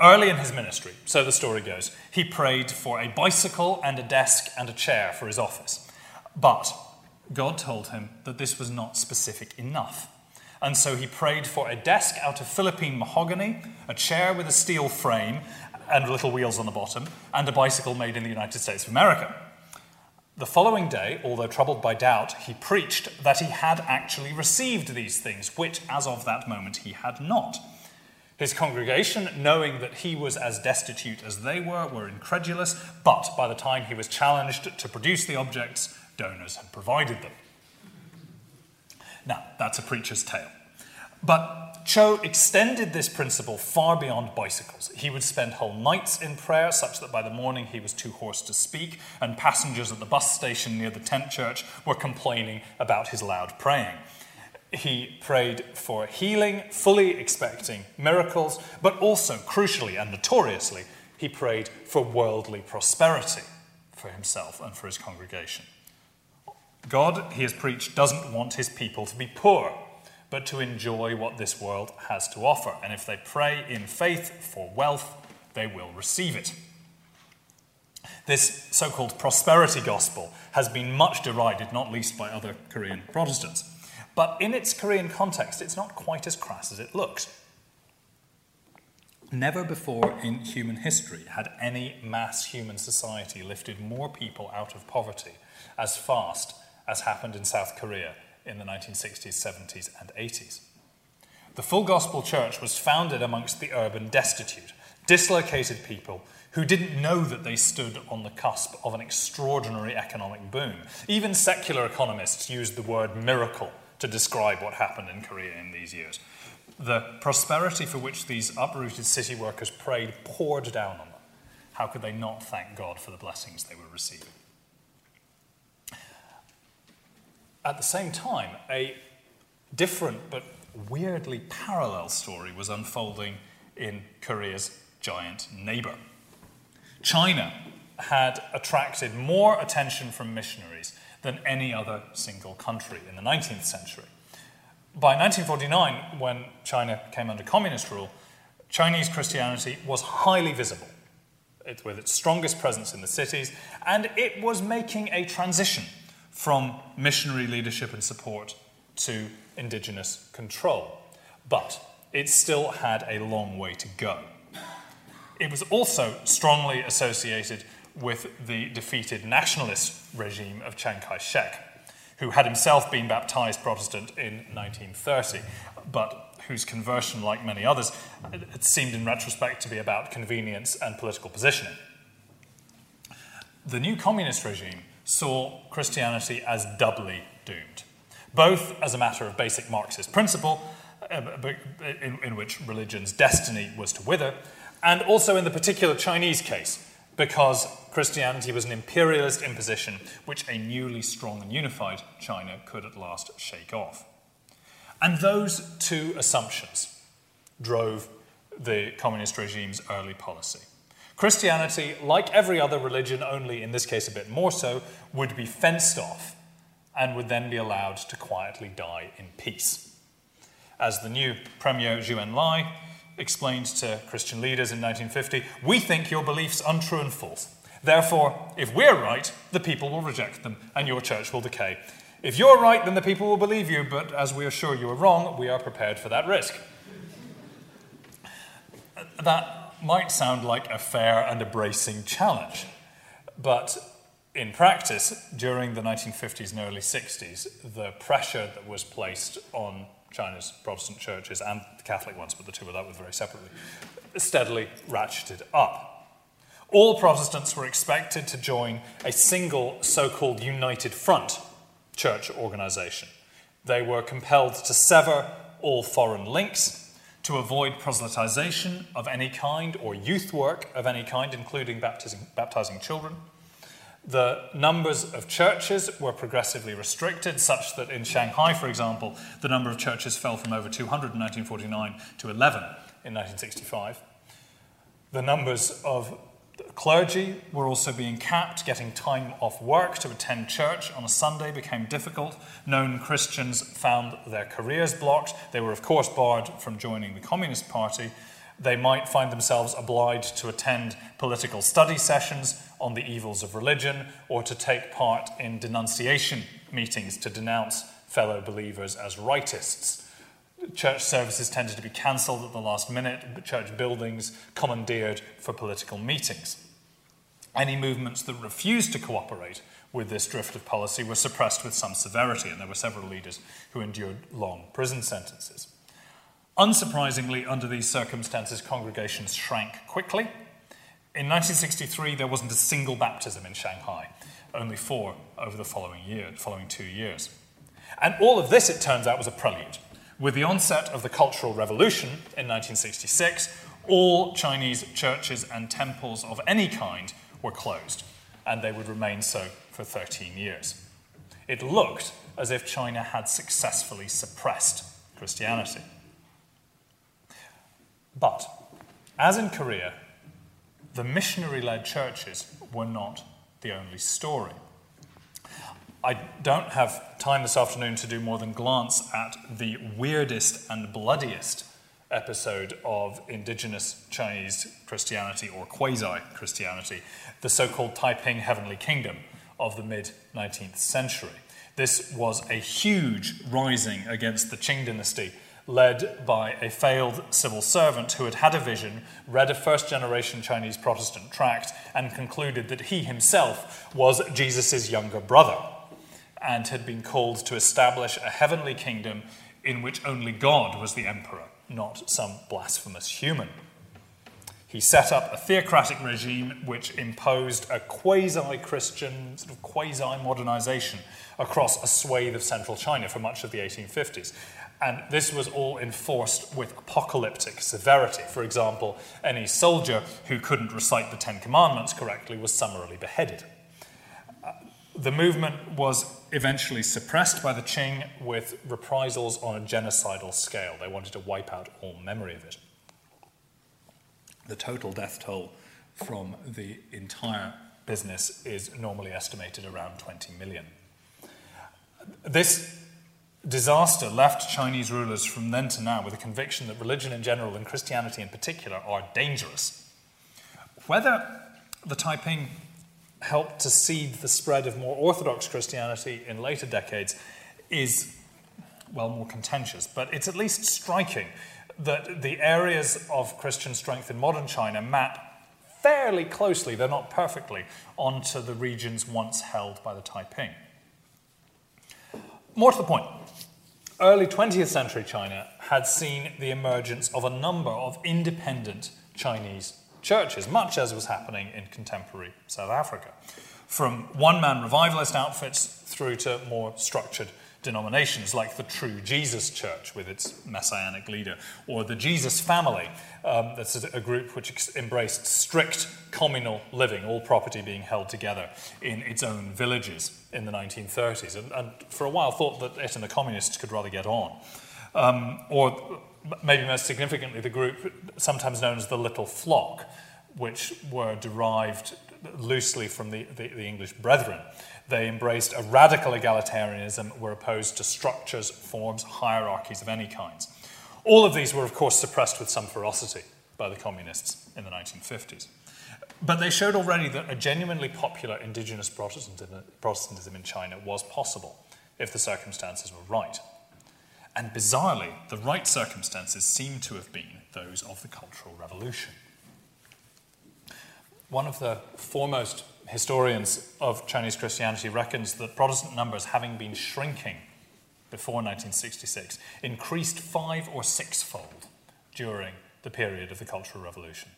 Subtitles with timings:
[0.00, 4.02] early in his ministry, so the story goes, he prayed for a bicycle and a
[4.02, 5.90] desk and a chair for his office.
[6.36, 6.72] But
[7.32, 10.08] God told him that this was not specific enough.
[10.60, 14.52] And so he prayed for a desk out of Philippine mahogany, a chair with a
[14.52, 15.40] steel frame
[15.90, 18.90] and little wheels on the bottom, and a bicycle made in the United States of
[18.90, 19.34] America.
[20.38, 25.20] The following day, although troubled by doubt, he preached that he had actually received these
[25.20, 27.58] things, which, as of that moment, he had not.
[28.36, 33.48] His congregation, knowing that he was as destitute as they were, were incredulous, but by
[33.48, 37.32] the time he was challenged to produce the objects, donors had provided them.
[39.26, 40.52] Now, that's a preacher's tale.
[41.22, 44.90] But Cho extended this principle far beyond bicycles.
[44.94, 48.10] He would spend whole nights in prayer, such that by the morning he was too
[48.10, 52.60] hoarse to speak, and passengers at the bus station near the tent church were complaining
[52.78, 53.96] about his loud praying.
[54.70, 60.84] He prayed for healing, fully expecting miracles, but also, crucially and notoriously,
[61.16, 63.44] he prayed for worldly prosperity
[63.96, 65.64] for himself and for his congregation.
[66.86, 69.72] God, he has preached, doesn't want his people to be poor,
[70.30, 72.74] but to enjoy what this world has to offer.
[72.82, 75.16] And if they pray in faith for wealth,
[75.54, 76.54] they will receive it.
[78.26, 83.64] This so called prosperity gospel has been much derided, not least by other Korean Protestants.
[84.14, 87.28] But in its Korean context, it's not quite as crass as it looks.
[89.30, 94.86] Never before in human history had any mass human society lifted more people out of
[94.86, 95.32] poverty
[95.76, 96.54] as fast
[96.86, 98.14] as happened in South Korea
[98.48, 100.60] in the 1960s, 70s, and 80s.
[101.54, 104.72] The Full Gospel Church was founded amongst the urban destitute,
[105.06, 110.50] dislocated people who didn't know that they stood on the cusp of an extraordinary economic
[110.50, 110.74] boom.
[111.06, 115.92] Even secular economists used the word miracle to describe what happened in Korea in these
[115.92, 116.20] years.
[116.78, 121.20] The prosperity for which these uprooted city workers prayed poured down on them.
[121.72, 124.28] How could they not thank God for the blessings they were receiving?
[127.64, 128.96] At the same time, a
[129.74, 130.44] different but
[130.88, 133.34] weirdly parallel story was unfolding
[133.76, 135.94] in Korea's giant neighbor.
[137.02, 137.52] China
[137.98, 140.92] had attracted more attention from missionaries
[141.22, 144.04] than any other single country in the 19th century.
[144.94, 148.10] By 1949, when China came under communist rule,
[148.68, 150.88] Chinese Christianity was highly visible,
[151.66, 153.52] it, with its strongest presence in the cities,
[153.86, 155.84] and it was making a transition
[156.30, 158.54] from missionary leadership and support
[158.96, 160.98] to indigenous control.
[161.48, 161.80] But
[162.12, 164.20] it still had a long way to go.
[165.40, 167.64] It was also strongly associated
[167.94, 171.86] with the defeated nationalist regime of Chiang Kai shek,
[172.18, 175.40] who had himself been baptized Protestant in 1930,
[175.90, 177.92] but whose conversion, like many others,
[178.32, 181.74] it seemed in retrospect to be about convenience and political positioning.
[183.66, 187.82] The new communist regime saw Christianity as doubly doomed.
[188.34, 190.60] both as a matter of basic Marxist principle,
[191.10, 191.22] uh,
[192.02, 194.34] in, in which religion's destiny was to wither,
[194.82, 200.58] and also in the particular Chinese case, because Christianity was an imperialist imposition which a
[200.58, 204.04] newly strong and unified China could at last shake off.
[205.00, 207.00] And those two assumptions
[207.60, 208.08] drove
[208.58, 210.60] the communist regime's early policy.
[211.18, 215.44] Christianity, like every other religion, only in this case a bit more so, would be
[215.44, 216.36] fenced off
[216.96, 219.96] and would then be allowed to quietly die in peace.
[220.78, 222.70] As the new Premier Zhou Enlai
[223.16, 227.52] explained to Christian leaders in 1950, we think your beliefs untrue and false.
[227.82, 231.78] Therefore, if we're right, the people will reject them and your church will decay.
[232.22, 234.88] If you're right, then the people will believe you, but as we are sure you
[234.88, 236.54] are wrong, we are prepared for that risk.
[239.24, 242.66] That might sound like a fair and a bracing challenge,
[243.40, 243.78] but
[244.34, 250.52] in practice, during the 1950s and early 60s, the pressure that was placed on China's
[250.62, 253.50] Protestant churches and the Catholic ones, but the two were dealt with very separately,
[254.16, 255.88] steadily ratcheted up.
[256.70, 261.40] All Protestants were expected to join a single so called United Front
[261.96, 263.08] church organization.
[263.64, 266.87] They were compelled to sever all foreign links
[267.28, 272.80] to avoid proselytization of any kind or youth work of any kind, including baptizing, baptizing
[272.80, 273.14] children.
[274.02, 279.68] The numbers of churches were progressively restricted, such that in Shanghai, for example, the number
[279.68, 282.62] of churches fell from over 200 in 1949 to 11
[283.04, 284.00] in 1965.
[285.12, 286.18] The numbers of
[286.58, 291.08] The clergy were also being capped, getting time off work to attend church on a
[291.08, 292.36] Sunday became difficult.
[292.66, 295.34] Known Christians found their careers blocked.
[295.52, 298.10] They were, of course, barred from joining the Communist Party.
[298.58, 304.06] They might find themselves obliged to attend political study sessions on the evils of religion
[304.28, 306.42] or to take part in denunciation
[306.72, 310.07] meetings to denounce fellow believers as rightists
[310.74, 315.98] church services tended to be cancelled at the last minute, church buildings commandeered for political
[315.98, 316.64] meetings.
[317.54, 321.94] Any movements that refused to cooperate with this drift of policy were suppressed with some
[321.94, 323.40] severity, and there were several leaders
[323.72, 325.68] who endured long prison sentences.
[326.58, 330.24] Unsurprisingly, under these circumstances, congregations shrank quickly.
[331.14, 334.10] In 1963, there wasn't a single baptism in Shanghai,
[334.54, 337.30] only four over the following year, following two years.
[338.00, 339.78] And all of this, it turns out, was a prelude
[340.18, 343.48] with the onset of the Cultural Revolution in 1966,
[343.86, 348.04] all Chinese churches and temples of any kind were closed,
[348.46, 350.84] and they would remain so for 13 years.
[351.46, 354.84] It looked as if China had successfully suppressed
[355.16, 355.82] Christianity.
[358.18, 358.46] But,
[359.18, 359.94] as in Korea,
[360.94, 363.22] the missionary led churches were not
[363.60, 364.52] the only story.
[366.04, 370.92] I don't have time this afternoon to do more than glance at the weirdest and
[370.92, 371.64] bloodiest
[372.08, 377.02] episode of indigenous Chinese Christianity or quasi Christianity,
[377.40, 379.16] the so called Taiping Heavenly Kingdom
[379.58, 381.30] of the mid 19th century.
[381.74, 385.32] This was a huge rising against the Qing dynasty,
[385.66, 390.42] led by a failed civil servant who had had a vision, read a first generation
[390.42, 395.58] Chinese Protestant tract, and concluded that he himself was Jesus' younger brother
[396.40, 399.22] and had been called to establish a heavenly kingdom
[399.64, 403.48] in which only God was the emperor, not some blasphemous human.
[404.68, 411.00] He set up a theocratic regime which imposed a quasi Christian, sort of quasi modernization
[411.38, 414.34] across a swathe of central China for much of the 1850s.
[414.82, 418.22] And this was all enforced with apocalyptic severity.
[418.28, 423.44] For example, any soldier who couldn't recite the Ten Commandments correctly was summarily beheaded.
[424.44, 424.52] Uh,
[424.94, 430.74] the movement was eventually suppressed by the Qing with reprisals on a genocidal scale.
[430.80, 432.58] They wanted to wipe out all memory of it.
[434.46, 435.52] The total death toll
[435.94, 437.54] from the entire
[437.86, 440.66] business is normally estimated around 20 million.
[442.22, 442.78] This
[443.46, 447.54] disaster left Chinese rulers from then to now with a conviction that religion in general
[447.54, 449.90] and Christianity in particular are dangerous.
[450.86, 451.42] Whether
[451.86, 452.48] the Taiping
[453.20, 457.16] helped to seed the spread of more orthodox Christianity in later decades
[457.70, 458.16] is,
[458.92, 459.86] well, more contentious.
[459.86, 461.26] But it's at least striking
[461.78, 465.24] that the areas of Christian strength in modern China map
[465.82, 467.64] fairly closely, though not perfectly,
[467.96, 470.50] onto the regions once held by the Taiping.
[472.54, 473.06] More to the point,
[474.00, 479.74] early 20th century China had seen the emergence of a number of independent Chinese
[480.08, 483.12] churches, much as was happening in contemporary South Africa.
[483.66, 487.28] From one man revivalist outfits through to more structured
[487.62, 491.36] denominations like the True Jesus Church with its messianic leader,
[491.66, 492.88] or the Jesus Family.
[493.22, 498.48] Um, that's a, group which embraced strict communal living, all property being held together
[498.80, 502.94] in its own villages in the 1930s, and, and for a while thought that it
[502.94, 504.38] and the communists could rather get on.
[504.98, 506.00] Um, or
[506.42, 509.84] maybe most significantly, the group sometimes known as the Little Flock,
[510.36, 511.94] which were derived
[512.36, 514.40] loosely from the, the, the English Brethren.
[514.88, 520.48] They embraced a radical egalitarianism, were opposed to structures, forms, hierarchies of any kinds.
[521.04, 523.22] All of these were, of course, suppressed with some ferocity
[523.56, 525.46] by the communists in the 1950s.
[526.22, 531.64] But they showed already that a genuinely popular indigenous Protestantism in China was possible
[531.98, 533.38] if the circumstances were right.
[534.38, 539.12] And bizarrely, the right circumstances seem to have been those of the Cultural Revolution.
[541.28, 547.34] One of the foremost historians of Chinese Christianity reckons that Protestant numbers, having been shrinking
[548.12, 551.66] before 1966, increased five or sixfold
[552.14, 554.30] during the period of the Cultural Revolution.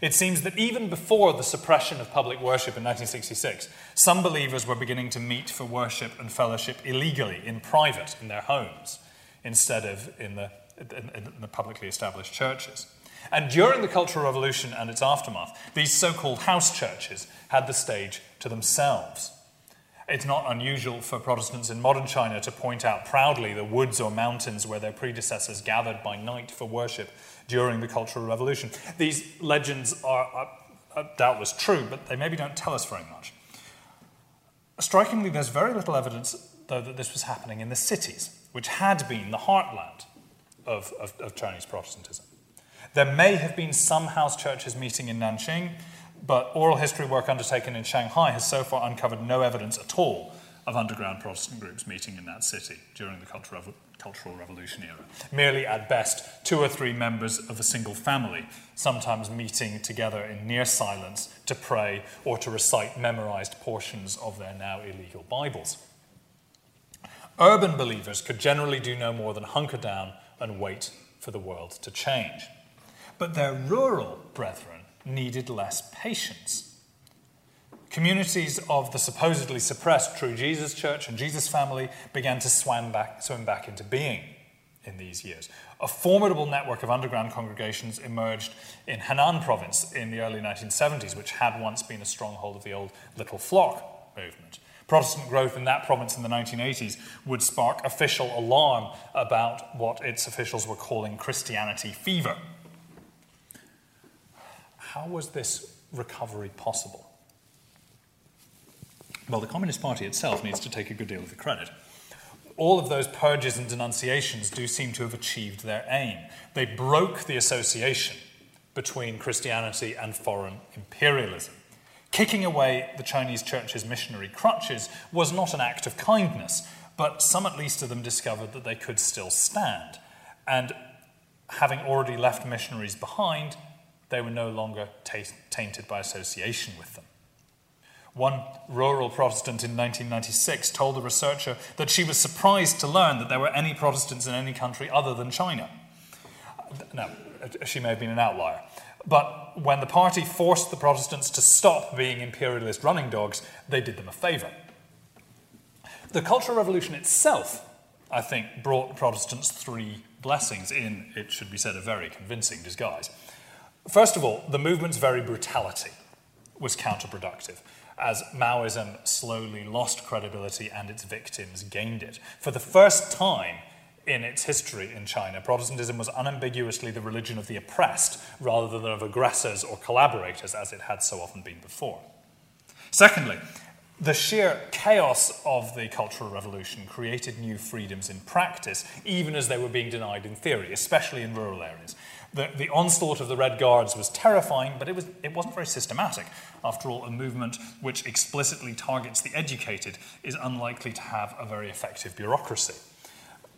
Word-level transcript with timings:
It 0.00 0.14
seems 0.14 0.40
that 0.42 0.58
even 0.58 0.88
before 0.88 1.34
the 1.34 1.42
suppression 1.42 2.00
of 2.00 2.10
public 2.10 2.40
worship 2.40 2.78
in 2.78 2.84
1966, 2.84 3.68
some 3.94 4.22
believers 4.22 4.66
were 4.66 4.74
beginning 4.74 5.10
to 5.10 5.20
meet 5.20 5.50
for 5.50 5.64
worship 5.64 6.18
and 6.18 6.32
fellowship 6.32 6.78
illegally 6.86 7.42
in 7.44 7.60
private 7.60 8.16
in 8.22 8.28
their 8.28 8.40
homes 8.40 8.98
instead 9.46 9.84
of 9.84 10.12
in 10.20 10.34
the, 10.34 10.50
in, 10.78 11.10
in 11.14 11.40
the 11.40 11.48
publicly 11.48 11.88
established 11.88 12.32
churches. 12.32 12.86
And 13.32 13.50
during 13.50 13.80
the 13.80 13.88
Cultural 13.88 14.24
Revolution 14.24 14.72
and 14.72 14.90
its 14.90 15.02
aftermath, 15.02 15.58
these 15.74 15.94
so 15.94 16.12
called 16.12 16.40
house 16.40 16.76
churches 16.76 17.26
had 17.48 17.66
the 17.66 17.72
stage 17.72 18.20
to 18.40 18.48
themselves. 18.48 19.30
It's 20.08 20.24
not 20.24 20.44
unusual 20.48 21.00
for 21.00 21.18
Protestants 21.18 21.70
in 21.70 21.80
modern 21.80 22.06
China 22.06 22.40
to 22.40 22.52
point 22.52 22.84
out 22.84 23.06
proudly 23.06 23.54
the 23.54 23.64
woods 23.64 24.00
or 24.00 24.10
mountains 24.10 24.66
where 24.66 24.78
their 24.78 24.92
predecessors 24.92 25.60
gathered 25.60 26.00
by 26.04 26.16
night 26.16 26.50
for 26.50 26.68
worship 26.68 27.10
during 27.48 27.80
the 27.80 27.88
Cultural 27.88 28.24
Revolution. 28.24 28.70
These 28.98 29.24
legends 29.40 30.02
are, 30.04 30.24
are, 30.24 30.50
are 30.94 31.10
doubtless 31.16 31.52
true, 31.52 31.86
but 31.90 32.06
they 32.06 32.16
maybe 32.16 32.36
don't 32.36 32.56
tell 32.56 32.74
us 32.74 32.84
very 32.84 33.04
much. 33.10 33.32
Strikingly, 34.78 35.30
there's 35.30 35.48
very 35.48 35.74
little 35.74 35.96
evidence, 35.96 36.36
though, 36.68 36.82
that 36.82 36.96
this 36.96 37.12
was 37.12 37.22
happening 37.22 37.60
in 37.60 37.68
the 37.68 37.76
cities, 37.76 38.45
which 38.56 38.68
had 38.68 39.06
been 39.06 39.30
the 39.30 39.36
heartland 39.36 40.06
of, 40.64 40.90
of, 40.98 41.12
of 41.20 41.34
Chinese 41.34 41.66
Protestantism. 41.66 42.24
There 42.94 43.04
may 43.04 43.34
have 43.34 43.54
been 43.54 43.74
some 43.74 44.06
house 44.06 44.34
churches 44.34 44.74
meeting 44.74 45.08
in 45.08 45.18
Nanjing, 45.18 45.72
but 46.26 46.52
oral 46.54 46.78
history 46.78 47.04
work 47.04 47.28
undertaken 47.28 47.76
in 47.76 47.84
Shanghai 47.84 48.30
has 48.30 48.48
so 48.48 48.64
far 48.64 48.88
uncovered 48.88 49.20
no 49.20 49.42
evidence 49.42 49.76
at 49.76 49.98
all 49.98 50.32
of 50.66 50.74
underground 50.74 51.20
Protestant 51.20 51.60
groups 51.60 51.86
meeting 51.86 52.16
in 52.16 52.24
that 52.24 52.44
city 52.44 52.76
during 52.94 53.20
the 53.20 53.26
Cultural, 53.26 53.62
Cultural 53.98 54.34
Revolution 54.34 54.84
era. 54.84 55.04
Merely, 55.30 55.66
at 55.66 55.90
best, 55.90 56.24
two 56.46 56.58
or 56.58 56.68
three 56.68 56.94
members 56.94 57.38
of 57.50 57.60
a 57.60 57.62
single 57.62 57.94
family, 57.94 58.48
sometimes 58.74 59.28
meeting 59.28 59.82
together 59.82 60.22
in 60.22 60.46
near 60.46 60.64
silence 60.64 61.28
to 61.44 61.54
pray 61.54 62.04
or 62.24 62.38
to 62.38 62.50
recite 62.50 62.98
memorized 62.98 63.60
portions 63.60 64.16
of 64.16 64.38
their 64.38 64.54
now 64.54 64.80
illegal 64.80 65.26
Bibles. 65.28 65.76
Urban 67.38 67.76
believers 67.76 68.22
could 68.22 68.38
generally 68.38 68.80
do 68.80 68.96
no 68.96 69.12
more 69.12 69.34
than 69.34 69.42
hunker 69.42 69.76
down 69.76 70.12
and 70.40 70.58
wait 70.58 70.90
for 71.20 71.30
the 71.30 71.38
world 71.38 71.72
to 71.82 71.90
change. 71.90 72.46
But 73.18 73.34
their 73.34 73.52
rural 73.52 74.20
brethren 74.32 74.82
needed 75.04 75.50
less 75.50 75.90
patience. 75.94 76.80
Communities 77.90 78.58
of 78.68 78.92
the 78.92 78.98
supposedly 78.98 79.58
suppressed 79.58 80.16
True 80.18 80.34
Jesus 80.34 80.74
Church 80.74 81.08
and 81.08 81.16
Jesus 81.16 81.48
Family 81.48 81.88
began 82.12 82.38
to 82.40 82.48
swim 82.48 82.90
back, 82.92 83.22
swim 83.22 83.44
back 83.44 83.68
into 83.68 83.84
being 83.84 84.22
in 84.84 84.96
these 84.96 85.24
years. 85.24 85.48
A 85.80 85.88
formidable 85.88 86.46
network 86.46 86.82
of 86.82 86.90
underground 86.90 87.32
congregations 87.32 87.98
emerged 87.98 88.52
in 88.86 89.00
Henan 89.00 89.44
province 89.44 89.92
in 89.92 90.10
the 90.10 90.20
early 90.20 90.40
1970s, 90.40 91.16
which 91.16 91.32
had 91.32 91.60
once 91.60 91.82
been 91.82 92.00
a 92.00 92.06
stronghold 92.06 92.56
of 92.56 92.64
the 92.64 92.72
old 92.72 92.92
Little 93.16 93.38
Flock 93.38 94.12
movement. 94.16 94.58
Protestant 94.86 95.28
growth 95.28 95.56
in 95.56 95.64
that 95.64 95.84
province 95.84 96.16
in 96.16 96.22
the 96.22 96.28
1980s 96.28 96.96
would 97.24 97.42
spark 97.42 97.84
official 97.84 98.30
alarm 98.38 98.96
about 99.14 99.76
what 99.76 100.04
its 100.04 100.26
officials 100.28 100.66
were 100.66 100.76
calling 100.76 101.16
Christianity 101.16 101.90
fever. 101.90 102.36
How 104.76 105.06
was 105.08 105.30
this 105.30 105.76
recovery 105.92 106.50
possible? 106.56 107.10
Well, 109.28 109.40
the 109.40 109.48
Communist 109.48 109.82
Party 109.82 110.06
itself 110.06 110.44
needs 110.44 110.60
to 110.60 110.70
take 110.70 110.88
a 110.90 110.94
good 110.94 111.08
deal 111.08 111.20
of 111.20 111.30
the 111.30 111.36
credit. 111.36 111.68
All 112.56 112.78
of 112.78 112.88
those 112.88 113.08
purges 113.08 113.58
and 113.58 113.68
denunciations 113.68 114.50
do 114.50 114.68
seem 114.68 114.92
to 114.92 115.02
have 115.02 115.12
achieved 115.12 115.64
their 115.64 115.84
aim. 115.88 116.18
They 116.54 116.64
broke 116.64 117.24
the 117.24 117.36
association 117.36 118.16
between 118.74 119.18
Christianity 119.18 119.94
and 119.94 120.14
foreign 120.16 120.60
imperialism. 120.74 121.54
Kicking 122.10 122.44
away 122.44 122.90
the 122.96 123.02
Chinese 123.02 123.42
church's 123.42 123.84
missionary 123.84 124.28
crutches 124.28 124.88
was 125.12 125.32
not 125.32 125.52
an 125.52 125.60
act 125.60 125.86
of 125.86 125.96
kindness, 125.96 126.66
but 126.96 127.20
some 127.20 127.44
at 127.44 127.58
least 127.58 127.82
of 127.82 127.88
them 127.88 128.02
discovered 128.02 128.52
that 128.52 128.64
they 128.64 128.74
could 128.74 128.98
still 128.98 129.30
stand. 129.30 129.98
And 130.48 130.72
having 131.50 131.80
already 131.80 132.16
left 132.16 132.46
missionaries 132.46 132.94
behind, 132.94 133.56
they 134.08 134.20
were 134.20 134.30
no 134.30 134.48
longer 134.48 134.88
tainted 135.04 135.86
by 135.88 136.00
association 136.00 136.74
with 136.78 136.94
them. 136.94 137.04
One 138.14 138.40
rural 138.70 139.10
Protestant 139.10 139.62
in 139.62 139.76
1996 139.76 140.70
told 140.70 140.96
a 140.96 141.02
researcher 141.02 141.58
that 141.76 141.90
she 141.90 142.02
was 142.02 142.16
surprised 142.16 142.80
to 142.80 142.86
learn 142.86 143.18
that 143.18 143.28
there 143.28 143.38
were 143.38 143.54
any 143.54 143.74
Protestants 143.74 144.26
in 144.26 144.34
any 144.34 144.54
country 144.54 144.88
other 144.88 145.12
than 145.12 145.30
China. 145.30 145.68
Now, 146.94 147.10
she 147.66 147.78
may 147.78 147.90
have 147.90 148.00
been 148.00 148.08
an 148.08 148.18
outlier. 148.18 148.62
But 149.06 149.60
when 149.60 149.80
the 149.80 149.86
party 149.86 150.22
forced 150.22 150.70
the 150.70 150.76
Protestants 150.76 151.30
to 151.30 151.40
stop 151.40 151.96
being 151.96 152.20
imperialist 152.20 152.82
running 152.84 153.10
dogs, 153.10 153.42
they 153.68 153.80
did 153.80 153.96
them 153.96 154.08
a 154.08 154.12
favour. 154.12 154.50
The 156.10 156.22
Cultural 156.22 156.56
Revolution 156.56 156.94
itself, 156.94 157.68
I 158.10 158.20
think, 158.20 158.46
brought 158.62 158.96
Protestants 158.96 159.50
three 159.50 160.04
blessings 160.22 160.70
in, 160.70 161.12
it 161.14 161.30
should 161.30 161.50
be 161.50 161.58
said, 161.58 161.76
a 161.76 161.80
very 161.80 162.10
convincing 162.10 162.62
disguise. 162.62 163.10
First 163.88 164.16
of 164.16 164.24
all, 164.24 164.44
the 164.48 164.58
movement's 164.58 164.96
very 164.96 165.20
brutality 165.20 165.92
was 166.58 166.76
counterproductive 166.76 167.60
as 167.98 168.22
Maoism 168.34 168.98
slowly 169.06 169.64
lost 169.64 170.04
credibility 170.04 170.70
and 170.70 170.90
its 170.90 171.04
victims 171.04 171.62
gained 171.62 172.02
it. 172.02 172.18
For 172.40 172.50
the 172.50 172.60
first 172.60 173.10
time 173.12 173.56
in 174.06 174.22
its 174.22 174.44
history 174.44 174.92
in 174.94 175.04
China, 175.04 175.40
Protestantism 175.40 175.98
was 175.98 176.08
unambiguously 176.16 176.90
the 176.90 177.00
religion 177.00 177.38
of 177.38 177.46
the 177.46 177.56
oppressed 177.56 178.22
rather 178.40 178.78
than 178.78 178.90
of 178.90 179.02
aggressors 179.02 179.64
or 179.64 179.76
collaborators, 179.78 180.54
as 180.54 180.72
it 180.72 180.82
had 180.82 181.02
so 181.02 181.20
often 181.20 181.42
been 181.42 181.58
before. 181.60 182.00
Secondly, 182.90 183.38
the 184.00 184.14
sheer 184.14 184.60
chaos 184.72 185.40
of 185.46 185.74
the 185.74 185.88
Cultural 185.88 186.28
Revolution 186.28 186.82
created 186.86 187.38
new 187.38 187.56
freedoms 187.56 188.10
in 188.10 188.20
practice, 188.20 188.84
even 189.06 189.34
as 189.34 189.48
they 189.48 189.56
were 189.56 189.70
being 189.70 189.88
denied 189.88 190.26
in 190.26 190.36
theory, 190.36 190.72
especially 190.72 191.22
in 191.22 191.34
rural 191.34 191.62
areas. 191.62 191.96
The, 192.34 192.50
the 192.54 192.68
onslaught 192.68 193.20
of 193.20 193.28
the 193.28 193.36
Red 193.36 193.58
Guards 193.58 193.96
was 193.96 194.10
terrifying, 194.10 194.74
but 194.78 194.88
it, 194.88 194.94
was, 194.94 195.06
it 195.22 195.34
wasn't 195.34 195.54
very 195.54 195.66
systematic. 195.66 196.26
After 196.62 196.90
all, 196.90 197.04
a 197.04 197.10
movement 197.10 197.56
which 197.80 198.04
explicitly 198.04 198.74
targets 198.74 199.22
the 199.22 199.34
educated 199.34 199.96
is 200.22 200.36
unlikely 200.42 200.92
to 200.92 201.00
have 201.00 201.34
a 201.38 201.46
very 201.46 201.70
effective 201.70 202.14
bureaucracy. 202.14 202.74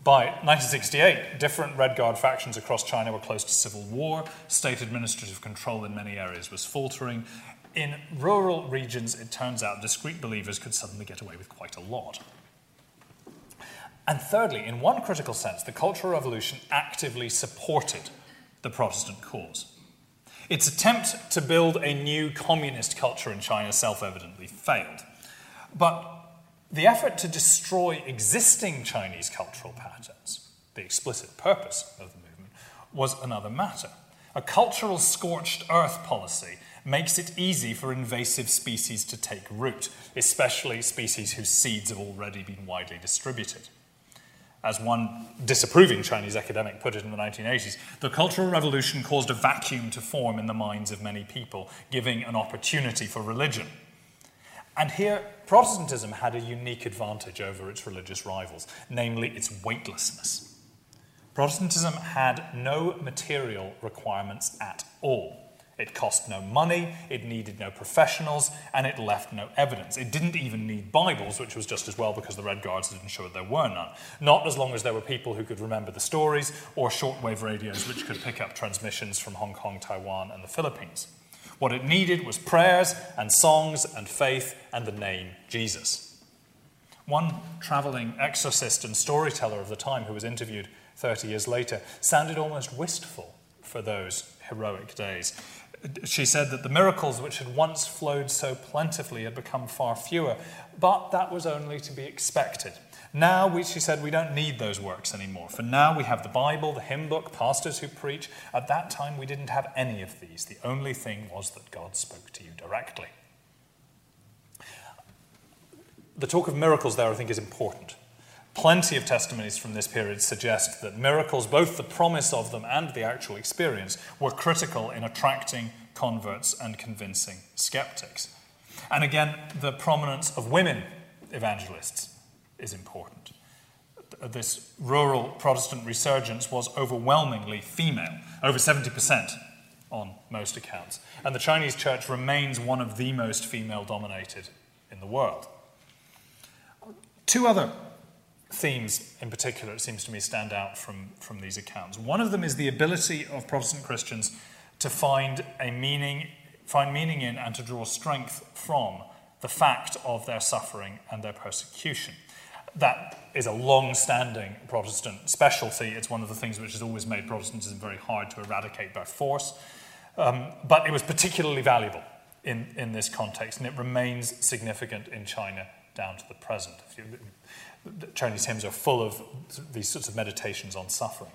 By 0.09 0.29
1968, 0.41 1.39
different 1.39 1.77
Red 1.77 1.95
Guard 1.95 2.17
factions 2.17 2.57
across 2.57 2.83
China 2.83 3.13
were 3.13 3.19
close 3.19 3.45
to 3.45 3.53
civil 3.53 3.83
war. 3.83 4.25
State 4.47 4.81
administrative 4.81 5.43
control 5.43 5.85
in 5.85 5.95
many 5.95 6.17
areas 6.17 6.51
was 6.51 6.65
faltering. 6.65 7.27
In 7.75 7.95
rural 8.17 8.67
regions, 8.69 9.21
it 9.21 9.31
turns 9.31 9.63
out 9.63 9.83
discreet 9.83 10.23
believers 10.23 10.59
could 10.59 10.75
suddenly 10.75 11.05
get 11.05 11.21
away 11.21 11.37
with 11.37 11.51
quite 11.51 11.77
a 11.77 11.81
lot. 11.81 12.21
And 14.07 14.19
thirdly, 14.19 14.65
in 14.65 14.81
one 14.81 15.03
critical 15.03 15.35
sense, 15.35 15.63
the 15.63 15.73
Cultural 15.73 16.15
Revolution 16.15 16.61
actively 16.71 17.29
supported 17.29 18.09
the 18.63 18.71
Protestant 18.71 19.21
cause. 19.21 19.75
Its 20.49 20.67
attempt 20.67 21.31
to 21.33 21.43
build 21.43 21.77
a 21.77 21.93
new 21.93 22.31
communist 22.31 22.97
culture 22.97 23.31
in 23.31 23.41
China 23.41 23.75
self 23.75 24.03
evidently 24.03 24.47
failed. 24.47 25.01
But 25.77 26.19
The 26.71 26.87
effort 26.87 27.17
to 27.19 27.29
destroy 27.29 28.03
existing 28.07 28.85
Chinese 28.85 29.31
cultural 29.31 29.73
patterns, 29.73 30.51
the 30.75 30.83
explicit 30.83 31.37
purpose 31.39 31.95
of 31.99 32.13
the 32.13 32.19
movement, 32.19 32.53
was 32.93 33.21
another 33.23 33.49
matter. 33.49 33.89
A 34.35 34.43
cultural 34.43 34.99
scorched 34.99 35.65
earth 35.71 36.05
policy 36.05 36.59
makes 36.85 37.19
it 37.19 37.39
easy 37.39 37.73
for 37.73 37.91
invasive 37.93 38.51
species 38.51 39.05
to 39.07 39.17
take 39.17 39.45
root, 39.51 39.89
especially 40.15 40.83
species 40.83 41.33
whose 41.33 41.49
seeds 41.49 41.89
have 41.89 41.99
already 41.99 42.43
been 42.43 42.67
widely 42.67 42.99
distributed. 43.01 43.69
As 44.63 44.79
one 44.79 45.27
disapproving 45.45 46.03
Chinese 46.03 46.37
academic 46.37 46.81
put 46.81 46.97
it 46.97 47.05
in 47.05 47.11
the 47.11 47.17
1980s, 47.17 47.79
the 48.01 48.11
Cultural 48.11 48.51
Revolution 48.51 49.03
caused 49.03 49.31
a 49.31 49.35
vacuum 49.35 49.91
to 49.93 50.01
form 50.01 50.39
in 50.39 50.47
the 50.47 50.55
minds 50.55 50.91
of 50.91 51.01
many 51.01 51.25
people, 51.25 51.71
giving 51.91 52.25
an 52.25 52.37
opportunity 52.37 53.07
for 53.07 53.23
religion. 53.23 53.69
And 54.79 54.93
here, 54.93 55.25
Protestantism 55.47 56.13
had 56.13 56.37
a 56.37 56.41
unique 56.41 56.87
advantage 56.87 57.41
over 57.41 57.69
its 57.69 57.85
religious 57.85 58.25
rivals, 58.25 58.69
namely 58.89 59.31
its 59.31 59.53
weightlessness. 59.65 60.57
Protestantism 61.35 61.95
had 61.95 62.45
no 62.55 62.97
material 63.01 63.73
requirements 63.83 64.57
at 64.61 64.85
all. 65.01 65.49
It 65.79 65.95
cost 65.95 66.29
no 66.29 66.41
money, 66.41 66.95
it 67.09 67.25
needed 67.25 67.59
no 67.59 67.71
professionals, 67.71 68.51
and 68.73 68.87
it 68.87 68.99
left 68.99 69.33
no 69.33 69.49
evidence. 69.57 69.97
It 69.97 70.13
didn't 70.13 70.37
even 70.37 70.67
need 70.67 70.93
Bibles, 70.93 71.41
which 71.41 71.57
was 71.57 71.67
just 71.67 71.89
as 71.89 71.99
well 71.99 72.13
because 72.13 72.37
the 72.37 72.43
Red 72.43 72.63
Guards 72.63 72.93
had 72.93 73.03
ensured 73.03 73.35
there 73.35 73.45
were 73.45 73.69
none. 73.69 73.89
Not 74.21 74.47
as 74.47 74.59
long 74.59 74.75
as 74.75 74.83
there 74.85 74.95
were 74.95 75.01
people 75.01 75.35
who 75.35 75.45
could 75.45 75.61
remember 75.61 75.91
the 75.91 76.01
stories, 76.01 76.53
or 76.77 76.89
shortwave 76.89 77.43
radios 77.43 77.87
which 77.89 78.07
could 78.07 78.21
pick 78.23 78.41
up 78.41 78.55
transmissions 78.55 79.19
from 79.19 79.35
Hong 79.35 79.55
Kong, 79.55 79.81
Taiwan, 79.81 80.31
and 80.31 80.43
the 80.43 80.49
Philippines. 80.49 81.09
What 81.59 81.73
it 81.73 81.85
needed 81.85 82.25
was 82.25 82.39
prayers 82.39 82.95
and 83.17 83.33
songs 83.33 83.85
and 83.85 84.09
faith 84.09 84.55
and 84.73 84.87
the 84.87 84.93
name 84.93 85.31
Jesus. 85.49 86.23
One 87.07 87.35
traveling 87.61 88.15
exorcist 88.19 88.85
and 88.85 88.97
storyteller 88.97 89.61
of 89.61 89.69
the 89.69 89.77
time 89.77 90.05
who 90.05 90.13
was 90.13 90.25
interviewed 90.25 90.69
30 90.97 91.29
years 91.29 91.49
later 91.49 91.81
sounded 92.01 92.39
almost 92.39 92.77
wistful 92.77 93.35
for 93.63 93.83
those 93.83 94.31
heroic 94.49 94.95
days 94.95 95.41
she 96.05 96.25
said 96.25 96.51
that 96.51 96.63
the 96.63 96.69
miracles 96.69 97.21
which 97.21 97.39
had 97.39 97.55
once 97.55 97.87
flowed 97.87 98.31
so 98.31 98.55
plentifully 98.55 99.25
had 99.25 99.35
become 99.35 99.67
far 99.67 99.95
fewer, 99.95 100.37
but 100.79 101.11
that 101.11 101.33
was 101.33 101.47
only 101.47 101.81
to 101.81 101.93
be 101.93 102.05
expected. 102.05 102.73
Now, 103.13 103.47
we, 103.47 103.65
she 103.65 103.81
said, 103.81 104.03
we 104.03 104.11
don't 104.11 104.35
need 104.35 104.59
those 104.59 104.81
works 104.81 105.15
anymore. 105.15 105.49
For 105.49 105.63
now, 105.63 105.97
we 105.97 106.05
have 106.05 106.23
the 106.23 106.29
Bible, 106.29 106.75
the 106.75 106.81
hymn 106.81 107.09
book, 107.09 107.33
pastors 107.33 107.79
who 107.79 107.89
preach. 107.89 108.29
At 108.53 108.69
that 108.69 108.91
time, 108.91 109.17
we 109.17 109.25
didn't 109.25 109.51
have 109.51 109.73
any 109.75 110.03
of 110.03 110.21
these. 110.21 110.45
The 110.45 110.59
only 110.63 110.93
thing 110.93 111.31
was 111.33 111.51
that 111.53 111.71
God 111.71 111.97
spoke 111.97 112.31
to 112.33 112.45
you 112.45 112.51
directly. 112.57 113.07
The 116.19 116.27
talk 116.27 116.49
of 116.49 116.57
miracles 116.57 116.97
there, 116.97 117.11
I 117.11 117.15
think, 117.15 117.31
is 117.31 117.39
important. 117.39 117.97
Plenty 118.53 118.97
of 118.97 119.07
testimonies 119.07 119.57
from 119.57 119.75
this 119.75 119.87
period 119.87 120.21
suggest 120.21 120.83
that 120.83 120.99
miracles, 120.99 121.47
both 121.47 121.77
the 121.77 121.85
promise 121.85 122.33
of 122.33 122.51
them 122.51 122.65
and 122.69 122.93
the 122.93 123.05
actual 123.05 123.37
experience, 123.37 123.97
were 124.19 124.33
critical 124.33 124.91
in 124.91 125.05
attracting 125.05 125.71
converts 125.95 126.61
and 126.61 126.77
convincing 126.77 127.37
skeptics. 127.55 128.35
And 128.91 129.05
again, 129.05 129.37
the 129.61 129.73
prominence 129.73 130.37
of 130.37 130.51
women 130.51 130.83
evangelists 131.33 132.18
is 132.59 132.73
important. 132.73 133.33
This 134.31 134.73
rural 134.79 135.29
Protestant 135.39 135.87
resurgence 135.87 136.51
was 136.51 136.75
overwhelmingly 136.77 137.61
female, 137.61 138.19
over 138.43 138.59
70% 138.59 139.33
on 139.91 140.15
most 140.31 140.57
accounts. 140.57 141.01
And 141.25 141.35
the 141.35 141.39
Chinese 141.39 141.75
church 141.75 142.09
remains 142.09 142.59
one 142.59 142.81
of 142.81 142.97
the 142.97 143.13
most 143.13 143.47
female 143.47 143.85
dominated 143.85 144.49
in 144.91 145.01
the 145.01 145.07
world. 145.07 145.47
Two 147.27 147.47
other 147.47 147.71
themes 148.51 149.15
in 149.21 149.31
particular, 149.31 149.75
it 149.75 149.81
seems 149.81 150.05
to 150.05 150.11
me, 150.11 150.21
stand 150.21 150.53
out 150.53 150.79
from, 150.79 151.11
from 151.21 151.41
these 151.41 151.57
accounts. 151.57 151.99
One 151.99 152.21
of 152.21 152.31
them 152.31 152.43
is 152.43 152.57
the 152.57 152.69
ability 152.69 153.27
of 153.27 153.47
Protestant 153.47 153.85
Christians 153.85 154.33
to 154.79 154.89
find 154.89 155.45
a 155.61 155.71
meaning, 155.71 156.29
find 156.65 156.93
meaning 156.93 157.21
in 157.21 157.37
and 157.37 157.55
to 157.55 157.63
draw 157.63 157.85
strength 157.85 158.49
from 158.55 159.03
the 159.41 159.49
fact 159.49 159.97
of 160.05 160.27
their 160.27 160.41
suffering 160.41 160.99
and 161.11 161.23
their 161.23 161.33
persecution. 161.33 162.15
That 162.77 163.31
is 163.35 163.47
a 163.47 163.53
long 163.53 163.95
standing 163.95 164.57
Protestant 164.69 165.31
specialty. 165.31 165.89
It's 165.89 166.11
one 166.11 166.23
of 166.23 166.29
the 166.29 166.35
things 166.35 166.61
which 166.61 166.73
has 166.73 166.83
always 166.83 167.07
made 167.07 167.27
Protestantism 167.27 167.79
very 167.79 167.97
hard 167.97 168.31
to 168.31 168.41
eradicate 168.41 168.95
by 168.95 169.05
force. 169.05 169.53
Um, 170.17 170.49
but 170.65 170.87
it 170.87 170.93
was 170.93 171.03
particularly 171.03 171.63
valuable 171.63 172.03
in, 172.45 172.67
in 172.77 172.93
this 172.93 173.09
context, 173.09 173.59
and 173.59 173.67
it 173.67 173.77
remains 173.79 174.45
significant 174.45 175.09
in 175.09 175.25
China 175.25 175.67
down 175.95 176.17
to 176.17 176.25
the 176.29 176.35
present. 176.35 176.77
You, 176.97 177.05
Chinese 178.15 178.47
hymns 178.47 178.65
are 178.65 178.71
full 178.71 179.03
of 179.03 179.23
these 179.73 179.89
sorts 179.89 180.09
of 180.09 180.17
meditations 180.17 180.77
on 180.77 180.89
suffering. 180.89 181.31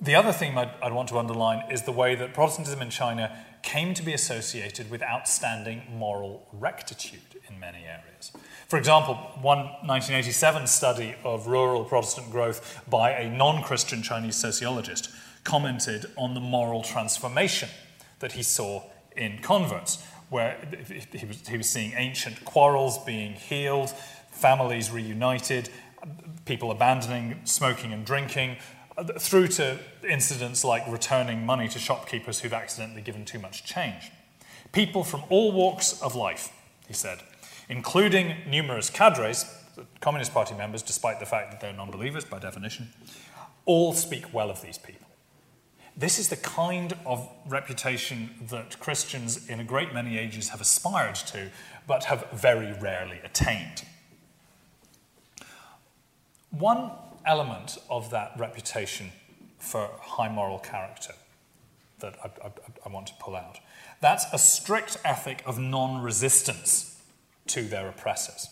The 0.00 0.14
other 0.14 0.32
theme 0.32 0.58
I'd, 0.58 0.70
I'd, 0.82 0.92
want 0.92 1.08
to 1.10 1.18
underline 1.18 1.70
is 1.70 1.82
the 1.82 1.92
way 1.92 2.14
that 2.14 2.34
Protestantism 2.34 2.82
in 2.82 2.90
China 2.90 3.44
came 3.62 3.94
to 3.94 4.02
be 4.02 4.12
associated 4.12 4.90
with 4.90 5.02
outstanding 5.02 5.82
moral 5.90 6.46
rectitude 6.52 7.40
in 7.48 7.58
many 7.58 7.84
areas. 7.84 8.32
For 8.74 8.78
example, 8.78 9.14
one 9.40 9.66
1987 9.86 10.66
study 10.66 11.14
of 11.22 11.46
rural 11.46 11.84
Protestant 11.84 12.28
growth 12.32 12.82
by 12.90 13.12
a 13.12 13.30
non 13.30 13.62
Christian 13.62 14.02
Chinese 14.02 14.34
sociologist 14.34 15.10
commented 15.44 16.06
on 16.16 16.34
the 16.34 16.40
moral 16.40 16.82
transformation 16.82 17.68
that 18.18 18.32
he 18.32 18.42
saw 18.42 18.82
in 19.16 19.38
converts, 19.38 20.04
where 20.28 20.58
he 21.12 21.24
was, 21.24 21.46
he 21.46 21.56
was 21.56 21.70
seeing 21.70 21.92
ancient 21.92 22.44
quarrels 22.44 22.98
being 23.04 23.34
healed, 23.34 23.90
families 24.32 24.90
reunited, 24.90 25.70
people 26.44 26.72
abandoning 26.72 27.42
smoking 27.44 27.92
and 27.92 28.04
drinking, 28.04 28.56
through 29.20 29.46
to 29.46 29.78
incidents 30.02 30.64
like 30.64 30.84
returning 30.88 31.46
money 31.46 31.68
to 31.68 31.78
shopkeepers 31.78 32.40
who've 32.40 32.52
accidentally 32.52 33.02
given 33.02 33.24
too 33.24 33.38
much 33.38 33.64
change. 33.64 34.10
People 34.72 35.04
from 35.04 35.22
all 35.28 35.52
walks 35.52 36.02
of 36.02 36.16
life, 36.16 36.52
he 36.88 36.92
said, 36.92 37.20
including 37.68 38.36
numerous 38.48 38.90
cadres, 38.90 39.46
Communist 40.00 40.32
Party 40.32 40.54
members, 40.54 40.82
despite 40.82 41.20
the 41.20 41.26
fact 41.26 41.50
that 41.50 41.60
they're 41.60 41.72
non 41.72 41.90
believers 41.90 42.24
by 42.24 42.38
definition, 42.38 42.90
all 43.66 43.92
speak 43.92 44.32
well 44.32 44.50
of 44.50 44.62
these 44.62 44.78
people. 44.78 45.06
This 45.96 46.18
is 46.18 46.28
the 46.28 46.36
kind 46.36 46.92
of 47.06 47.28
reputation 47.46 48.30
that 48.50 48.78
Christians 48.80 49.48
in 49.48 49.60
a 49.60 49.64
great 49.64 49.94
many 49.94 50.18
ages 50.18 50.48
have 50.48 50.60
aspired 50.60 51.14
to, 51.14 51.50
but 51.86 52.04
have 52.04 52.30
very 52.32 52.72
rarely 52.80 53.20
attained. 53.24 53.84
One 56.50 56.90
element 57.24 57.78
of 57.88 58.10
that 58.10 58.32
reputation 58.36 59.12
for 59.58 59.90
high 60.00 60.28
moral 60.28 60.58
character 60.58 61.14
that 62.00 62.16
I, 62.22 62.46
I, 62.46 62.50
I 62.86 62.88
want 62.88 63.06
to 63.08 63.14
pull 63.18 63.34
out 63.34 63.58
that's 64.00 64.26
a 64.32 64.38
strict 64.38 64.98
ethic 65.04 65.42
of 65.46 65.58
non 65.58 66.02
resistance 66.02 66.93
to 67.48 67.62
their 67.62 67.88
oppressors. 67.88 68.48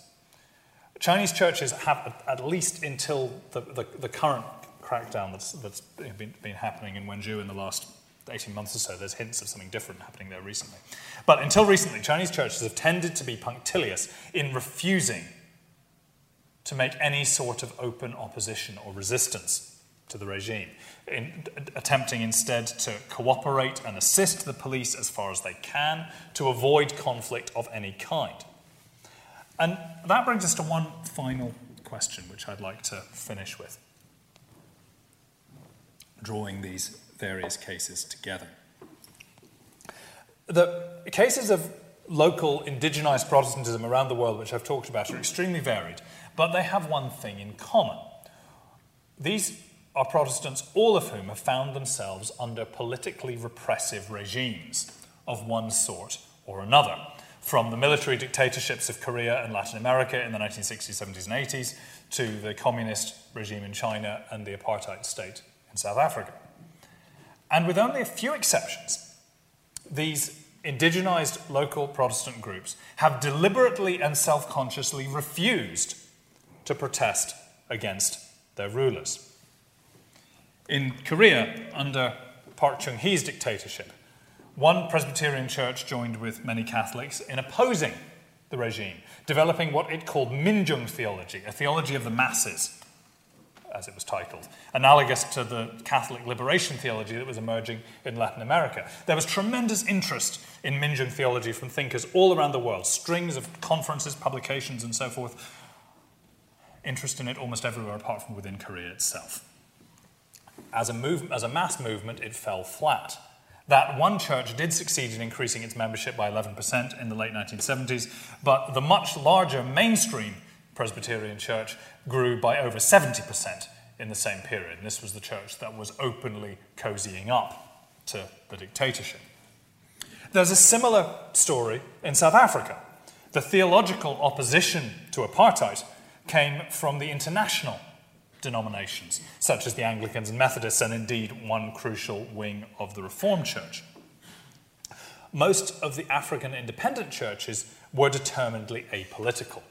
Chinese 1.01 1.32
churches 1.32 1.72
have, 1.72 2.22
at 2.28 2.47
least 2.47 2.84
until 2.84 3.32
the, 3.51 3.61
the, 3.61 3.86
the 3.99 4.09
current 4.09 4.45
crackdown 4.80 5.32
that's, 5.32 5.53
that's 5.53 5.80
been, 5.80 6.34
been, 6.43 6.55
happening 6.55 6.97
in 6.97 7.07
Wenzhou 7.07 7.40
in 7.40 7.49
the 7.49 7.55
last 7.55 7.86
18 8.30 8.55
months 8.55 8.76
or 8.76 8.78
so, 8.78 8.97
there's 8.97 9.14
hints 9.14 9.43
of 9.43 9.49
something 9.49 9.68
different 9.70 10.01
happening 10.01 10.28
there 10.28 10.43
recently. 10.43 10.78
But 11.26 11.43
until 11.43 11.64
recently, 11.64 12.01
Chinese 12.01 12.30
churches 12.30 12.61
have 12.61 12.74
tended 12.74 13.16
to 13.16 13.24
be 13.24 13.36
punctilious 13.36 14.12
in 14.32 14.55
refusing 14.55 15.24
to 16.64 16.74
make 16.74 16.93
any 17.01 17.24
sort 17.24 17.62
of 17.62 17.72
open 17.80 18.14
opposition 18.14 18.78
or 18.84 18.93
resistance 18.93 19.82
to 20.09 20.18
the 20.18 20.26
regime, 20.26 20.68
in, 21.09 21.45
attempting 21.74 22.22
instead 22.22 22.66
to 22.66 22.93
cooperate 23.09 23.80
and 23.84 23.97
assist 23.97 24.45
the 24.45 24.53
police 24.53 24.95
as 24.95 25.11
far 25.11 25.30
as 25.30 25.40
they 25.40 25.57
can 25.62 26.07
to 26.34 26.49
avoid 26.49 26.95
conflict 26.97 27.51
of 27.57 27.68
any 27.72 27.93
kind. 27.99 28.45
And 29.63 29.79
that 30.09 30.25
brings 30.25 30.45
us 30.45 30.55
to 30.55 30.63
one 30.63 30.89
final 31.05 31.55
question, 31.85 32.25
which 32.29 32.49
I'd 32.49 32.61
like 32.61 32.83
to 32.83 32.97
finish 32.97 33.61
with, 33.61 33.79
drawing 36.21 36.63
these 36.63 36.99
various 37.17 37.57
cases 37.57 38.03
together. 38.03 38.49
The 40.47 41.05
cases 41.13 41.49
of 41.49 41.73
local 42.09 42.63
indigenized 42.63 43.29
Protestantism 43.29 43.85
around 43.85 44.09
the 44.09 44.17
world, 44.17 44.41
which 44.41 44.53
I've 44.53 44.65
talked 44.65 44.89
about, 44.89 45.13
are 45.13 45.17
extremely 45.17 45.61
varied. 45.61 46.03
But 46.35 46.51
they 46.51 46.65
have 46.65 46.89
one 46.89 47.09
thing 47.09 47.39
in 47.39 47.53
common. 47.53 47.99
These 49.17 49.63
are 49.95 50.05
Protestants, 50.05 50.65
all 50.75 50.97
of 50.97 51.11
whom 51.11 51.29
have 51.29 51.39
found 51.39 51.77
themselves 51.77 52.33
under 52.41 52.65
politically 52.65 53.37
repressive 53.37 54.11
regimes 54.11 54.91
of 55.29 55.47
one 55.47 55.71
sort 55.71 56.19
or 56.47 56.63
another, 56.63 56.97
from 57.43 57.70
the 57.70 57.76
military 57.76 58.16
dictatorships 58.16 58.88
of 58.88 59.01
Korea 59.01 59.45
and 59.45 59.53
Latin 59.53 59.76
America 59.76 60.24
in 60.24 60.32
the 60.32 60.38
1960s, 60.38 60.90
70s, 60.90 61.26
and 61.30 61.47
80s 61.47 61.74
to 62.12 62.40
the 62.40 62.55
communist 62.55 63.14
regime 63.34 63.64
in 63.64 63.72
China 63.72 64.24
and 64.30 64.47
the 64.47 64.57
apartheid 64.57 65.05
state 65.05 65.43
in 65.70 65.76
South 65.76 65.99
Africa. 65.99 66.32
And 67.51 67.66
with 67.66 67.76
only 67.76 68.01
a 68.01 68.07
few 68.07 68.32
exceptions, 68.32 69.14
these 69.90 70.43
indigenized 70.64 71.51
local 71.51 71.88
Protestant 71.88 72.40
groups 72.40 72.76
have 72.97 73.20
deliberately 73.20 74.01
and 74.01 74.16
self 74.16 74.49
consciously 74.49 75.07
refused 75.09 75.97
to 76.64 76.74
protest 76.74 77.34
against 77.68 78.18
their 78.55 78.68
rulers. 78.68 79.28
In 80.68 80.95
Korea, 81.05 81.68
under 81.74 82.14
Park 82.57 82.78
Chung 82.78 82.99
hee's 82.99 83.24
dictatorship, 83.24 83.93
one 84.55 84.89
Presbyterian 84.89 85.49
church 85.49 85.87
joined 85.87 86.19
with 86.19 86.45
many 86.45 86.63
Catholics 86.63 87.21
in 87.21 87.39
opposing 87.39 87.93
the 88.51 88.59
regime, 88.59 88.99
developing 89.27 89.73
what 89.73 89.91
it 89.91 90.05
called 90.05 90.31
Minjung 90.31 90.89
theology, 90.89 91.43
a 91.47 91.53
theology 91.53 91.95
of 91.95 92.05
the 92.05 92.11
masses, 92.11 92.79
as 93.75 93.89
it 93.89 93.95
was 93.95 94.05
titled, 94.05 94.47
analogous 94.75 95.25
to 95.25 95.43
the 95.43 95.71
Catholic 95.85 96.27
liberation 96.27 96.77
theology 96.77 97.17
that 97.17 97.27
was 97.27 97.39
emerging 97.39 97.81
in 98.05 98.17
Latin 98.17 98.43
America. 98.43 98.87
There 99.07 99.17
was 99.17 99.25
tremendous 99.25 99.87
interest 99.87 100.45
in 100.63 100.75
Minjung 100.75 101.11
theology 101.11 101.53
from 101.53 101.71
thinkers 101.71 102.07
all 102.13 102.37
around 102.37 102.53
the 102.53 102.59
world, 102.59 102.87
strings 102.87 103.39
of 103.39 103.61
conferences, 103.63 104.15
publications, 104.15 104.85
and 104.85 104.95
so 104.95 105.09
forth. 105.09 105.59
Interest 106.85 107.19
in 107.21 107.29
it 107.29 107.39
almost 107.39 107.65
everywhere 107.65 107.95
apart 107.95 108.23
from 108.23 108.37
within 108.37 108.59
Korea 108.59 108.91
itself. 108.91 109.49
As 110.75 110.91
a, 110.91 110.93
move, 110.93 111.33
as 111.33 111.43
a 111.43 111.49
mass 111.49 111.81
movement, 111.81 112.21
it 112.21 112.35
fell 112.35 112.65
flat. 112.65 113.17
That 113.69 113.99
one 113.99 114.19
church 114.19 114.57
did 114.57 114.73
succeed 114.73 115.13
in 115.13 115.21
increasing 115.21 115.63
its 115.63 115.77
membership 115.77 116.17
by 116.17 116.31
11% 116.31 117.01
in 117.01 117.09
the 117.09 117.15
late 117.15 117.33
1970s, 117.33 118.13
but 118.43 118.73
the 118.75 118.81
much 118.81 119.17
larger 119.17 119.63
mainstream 119.63 120.35
Presbyterian 120.75 121.39
church 121.39 121.77
grew 122.09 122.41
by 122.41 122.59
over 122.59 122.79
70% 122.79 123.69
in 123.99 124.09
the 124.09 124.15
same 124.15 124.41
period. 124.43 124.79
And 124.79 124.87
this 124.87 125.03
was 125.03 125.13
the 125.13 125.21
church 125.21 125.59
that 125.59 125.77
was 125.77 125.93
openly 126.01 126.59
cozying 126.77 127.29
up 127.29 127.89
to 128.07 128.29
the 128.49 128.57
dictatorship. 128.57 129.21
There's 130.33 130.51
a 130.51 130.57
similar 130.57 131.15
story 131.35 131.83
in 132.03 132.15
South 132.15 132.35
Africa. 132.35 132.79
The 133.33 133.41
theological 133.41 134.19
opposition 134.21 134.91
to 135.13 135.21
apartheid 135.21 135.85
came 136.27 136.63
from 136.71 136.99
the 136.99 137.11
international 137.11 137.79
denominations, 138.43 139.20
such 139.38 139.66
as 139.66 139.74
the 139.74 139.84
Anglicans 139.84 140.28
and 140.28 140.38
Methodists, 140.38 140.82
and 140.82 140.93
indeed 140.93 141.49
one 141.49 141.72
crucial 141.72 142.26
wing 142.34 142.66
of 142.78 142.95
the 142.95 143.03
Reformed 143.03 143.47
Church. 143.47 143.82
Most 145.32 145.82
of 145.82 145.97
the 145.97 146.11
African 146.12 146.53
independent 146.53 147.11
churches 147.11 147.74
were 147.95 148.11
determinedly 148.11 148.84
apolitical. 148.93 149.62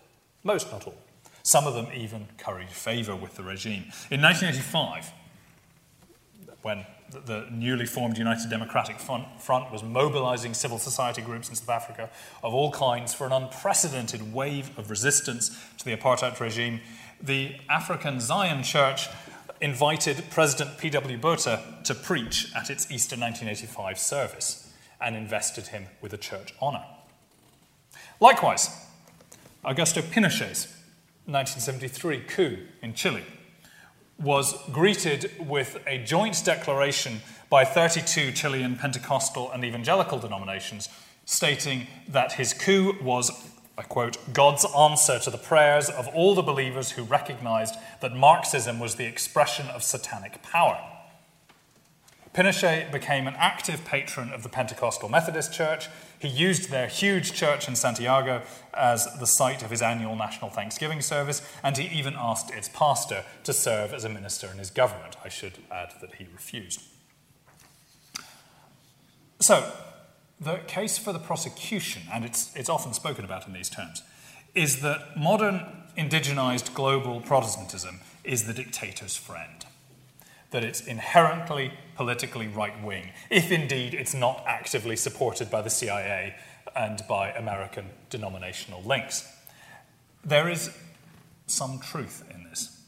Most, 0.43 0.71
not 0.71 0.87
all. 0.87 0.97
Some 1.43 1.67
of 1.67 1.75
them 1.75 1.87
even 1.93 2.27
curried 2.37 2.69
favour 2.69 3.15
with 3.15 3.35
the 3.35 3.43
regime. 3.43 3.91
In 4.09 4.21
1985, 4.21 5.11
when 6.63 6.85
the 7.11 7.47
newly 7.51 7.85
formed 7.85 8.17
United 8.17 8.49
Democratic 8.49 8.97
Front 8.99 9.71
was 9.71 9.83
mobilizing 9.83 10.53
civil 10.53 10.77
society 10.77 11.21
groups 11.21 11.49
in 11.49 11.55
South 11.55 11.69
Africa 11.69 12.09
of 12.43 12.53
all 12.53 12.71
kinds 12.71 13.13
for 13.13 13.25
an 13.25 13.33
unprecedented 13.33 14.33
wave 14.33 14.77
of 14.77 14.89
resistance 14.89 15.57
to 15.77 15.85
the 15.85 15.95
apartheid 15.95 16.39
regime, 16.39 16.79
the 17.21 17.55
African 17.69 18.19
Zion 18.19 18.63
Church 18.63 19.07
invited 19.59 20.23
President 20.31 20.77
P.W. 20.77 21.17
Botha 21.17 21.83
to 21.83 21.93
preach 21.93 22.51
at 22.55 22.69
its 22.69 22.91
Easter 22.91 23.15
1985 23.15 23.99
service 23.99 24.73
and 24.99 25.15
invested 25.15 25.67
him 25.67 25.85
with 26.01 26.13
a 26.13 26.17
church 26.17 26.53
honor. 26.59 26.83
Likewise, 28.19 28.69
Augusto 29.63 30.01
Pinochet's 30.01 30.67
1973 31.25 32.21
coup 32.21 32.57
in 32.81 32.93
Chile 32.93 33.23
was 34.21 34.55
greeted 34.71 35.31
with 35.39 35.79
a 35.87 35.97
joint 35.99 36.41
declaration 36.45 37.21
by 37.49 37.65
32 37.65 38.31
Chilean 38.31 38.75
Pentecostal 38.75 39.51
and 39.51 39.63
evangelical 39.65 40.19
denominations 40.19 40.89
stating 41.25 41.87
that 42.07 42.33
his 42.33 42.53
coup 42.53 42.95
was 43.01 43.31
I 43.77 43.83
quote, 43.83 44.17
God's 44.31 44.65
answer 44.77 45.17
to 45.17 45.31
the 45.31 45.37
prayers 45.37 45.89
of 45.89 46.07
all 46.09 46.35
the 46.35 46.41
believers 46.41 46.91
who 46.91 47.03
recognized 47.03 47.75
that 48.01 48.15
Marxism 48.15 48.79
was 48.79 48.95
the 48.95 49.05
expression 49.05 49.67
of 49.69 49.81
satanic 49.81 50.43
power. 50.43 50.79
Pinochet 52.33 52.91
became 52.91 53.27
an 53.27 53.35
active 53.37 53.83
patron 53.83 54.31
of 54.31 54.43
the 54.43 54.49
Pentecostal 54.49 55.09
Methodist 55.09 55.51
Church. 55.53 55.89
He 56.21 56.27
used 56.27 56.69
their 56.69 56.85
huge 56.85 57.33
church 57.33 57.67
in 57.67 57.75
Santiago 57.75 58.43
as 58.75 59.07
the 59.19 59.25
site 59.25 59.63
of 59.63 59.71
his 59.71 59.81
annual 59.81 60.15
National 60.15 60.51
Thanksgiving 60.51 61.01
service, 61.01 61.41
and 61.63 61.75
he 61.75 61.87
even 61.97 62.13
asked 62.15 62.51
its 62.51 62.69
pastor 62.69 63.25
to 63.43 63.51
serve 63.51 63.91
as 63.91 64.05
a 64.05 64.09
minister 64.09 64.47
in 64.51 64.59
his 64.59 64.69
government. 64.69 65.15
I 65.25 65.29
should 65.29 65.53
add 65.71 65.93
that 65.99 66.15
he 66.15 66.27
refused. 66.31 66.83
So, 69.39 69.71
the 70.39 70.57
case 70.67 70.99
for 70.99 71.11
the 71.11 71.19
prosecution, 71.19 72.03
and 72.13 72.23
it's, 72.23 72.55
it's 72.55 72.69
often 72.69 72.93
spoken 72.93 73.25
about 73.25 73.47
in 73.47 73.53
these 73.53 73.69
terms, 73.69 74.03
is 74.53 74.81
that 74.81 75.17
modern 75.17 75.65
indigenized 75.97 76.75
global 76.75 77.21
Protestantism 77.21 77.99
is 78.23 78.45
the 78.45 78.53
dictator's 78.53 79.15
friend. 79.15 79.65
That 80.51 80.63
it's 80.63 80.81
inherently 80.81 81.73
politically 81.95 82.47
right 82.47 82.81
wing, 82.83 83.11
if 83.29 83.51
indeed 83.51 83.93
it's 83.93 84.13
not 84.13 84.43
actively 84.45 84.95
supported 84.95 85.49
by 85.49 85.61
the 85.61 85.69
CIA 85.69 86.35
and 86.75 87.01
by 87.07 87.31
American 87.31 87.85
denominational 88.09 88.81
links. 88.83 89.27
There 90.23 90.49
is 90.49 90.71
some 91.47 91.79
truth 91.79 92.23
in 92.33 92.43
this. 92.43 92.81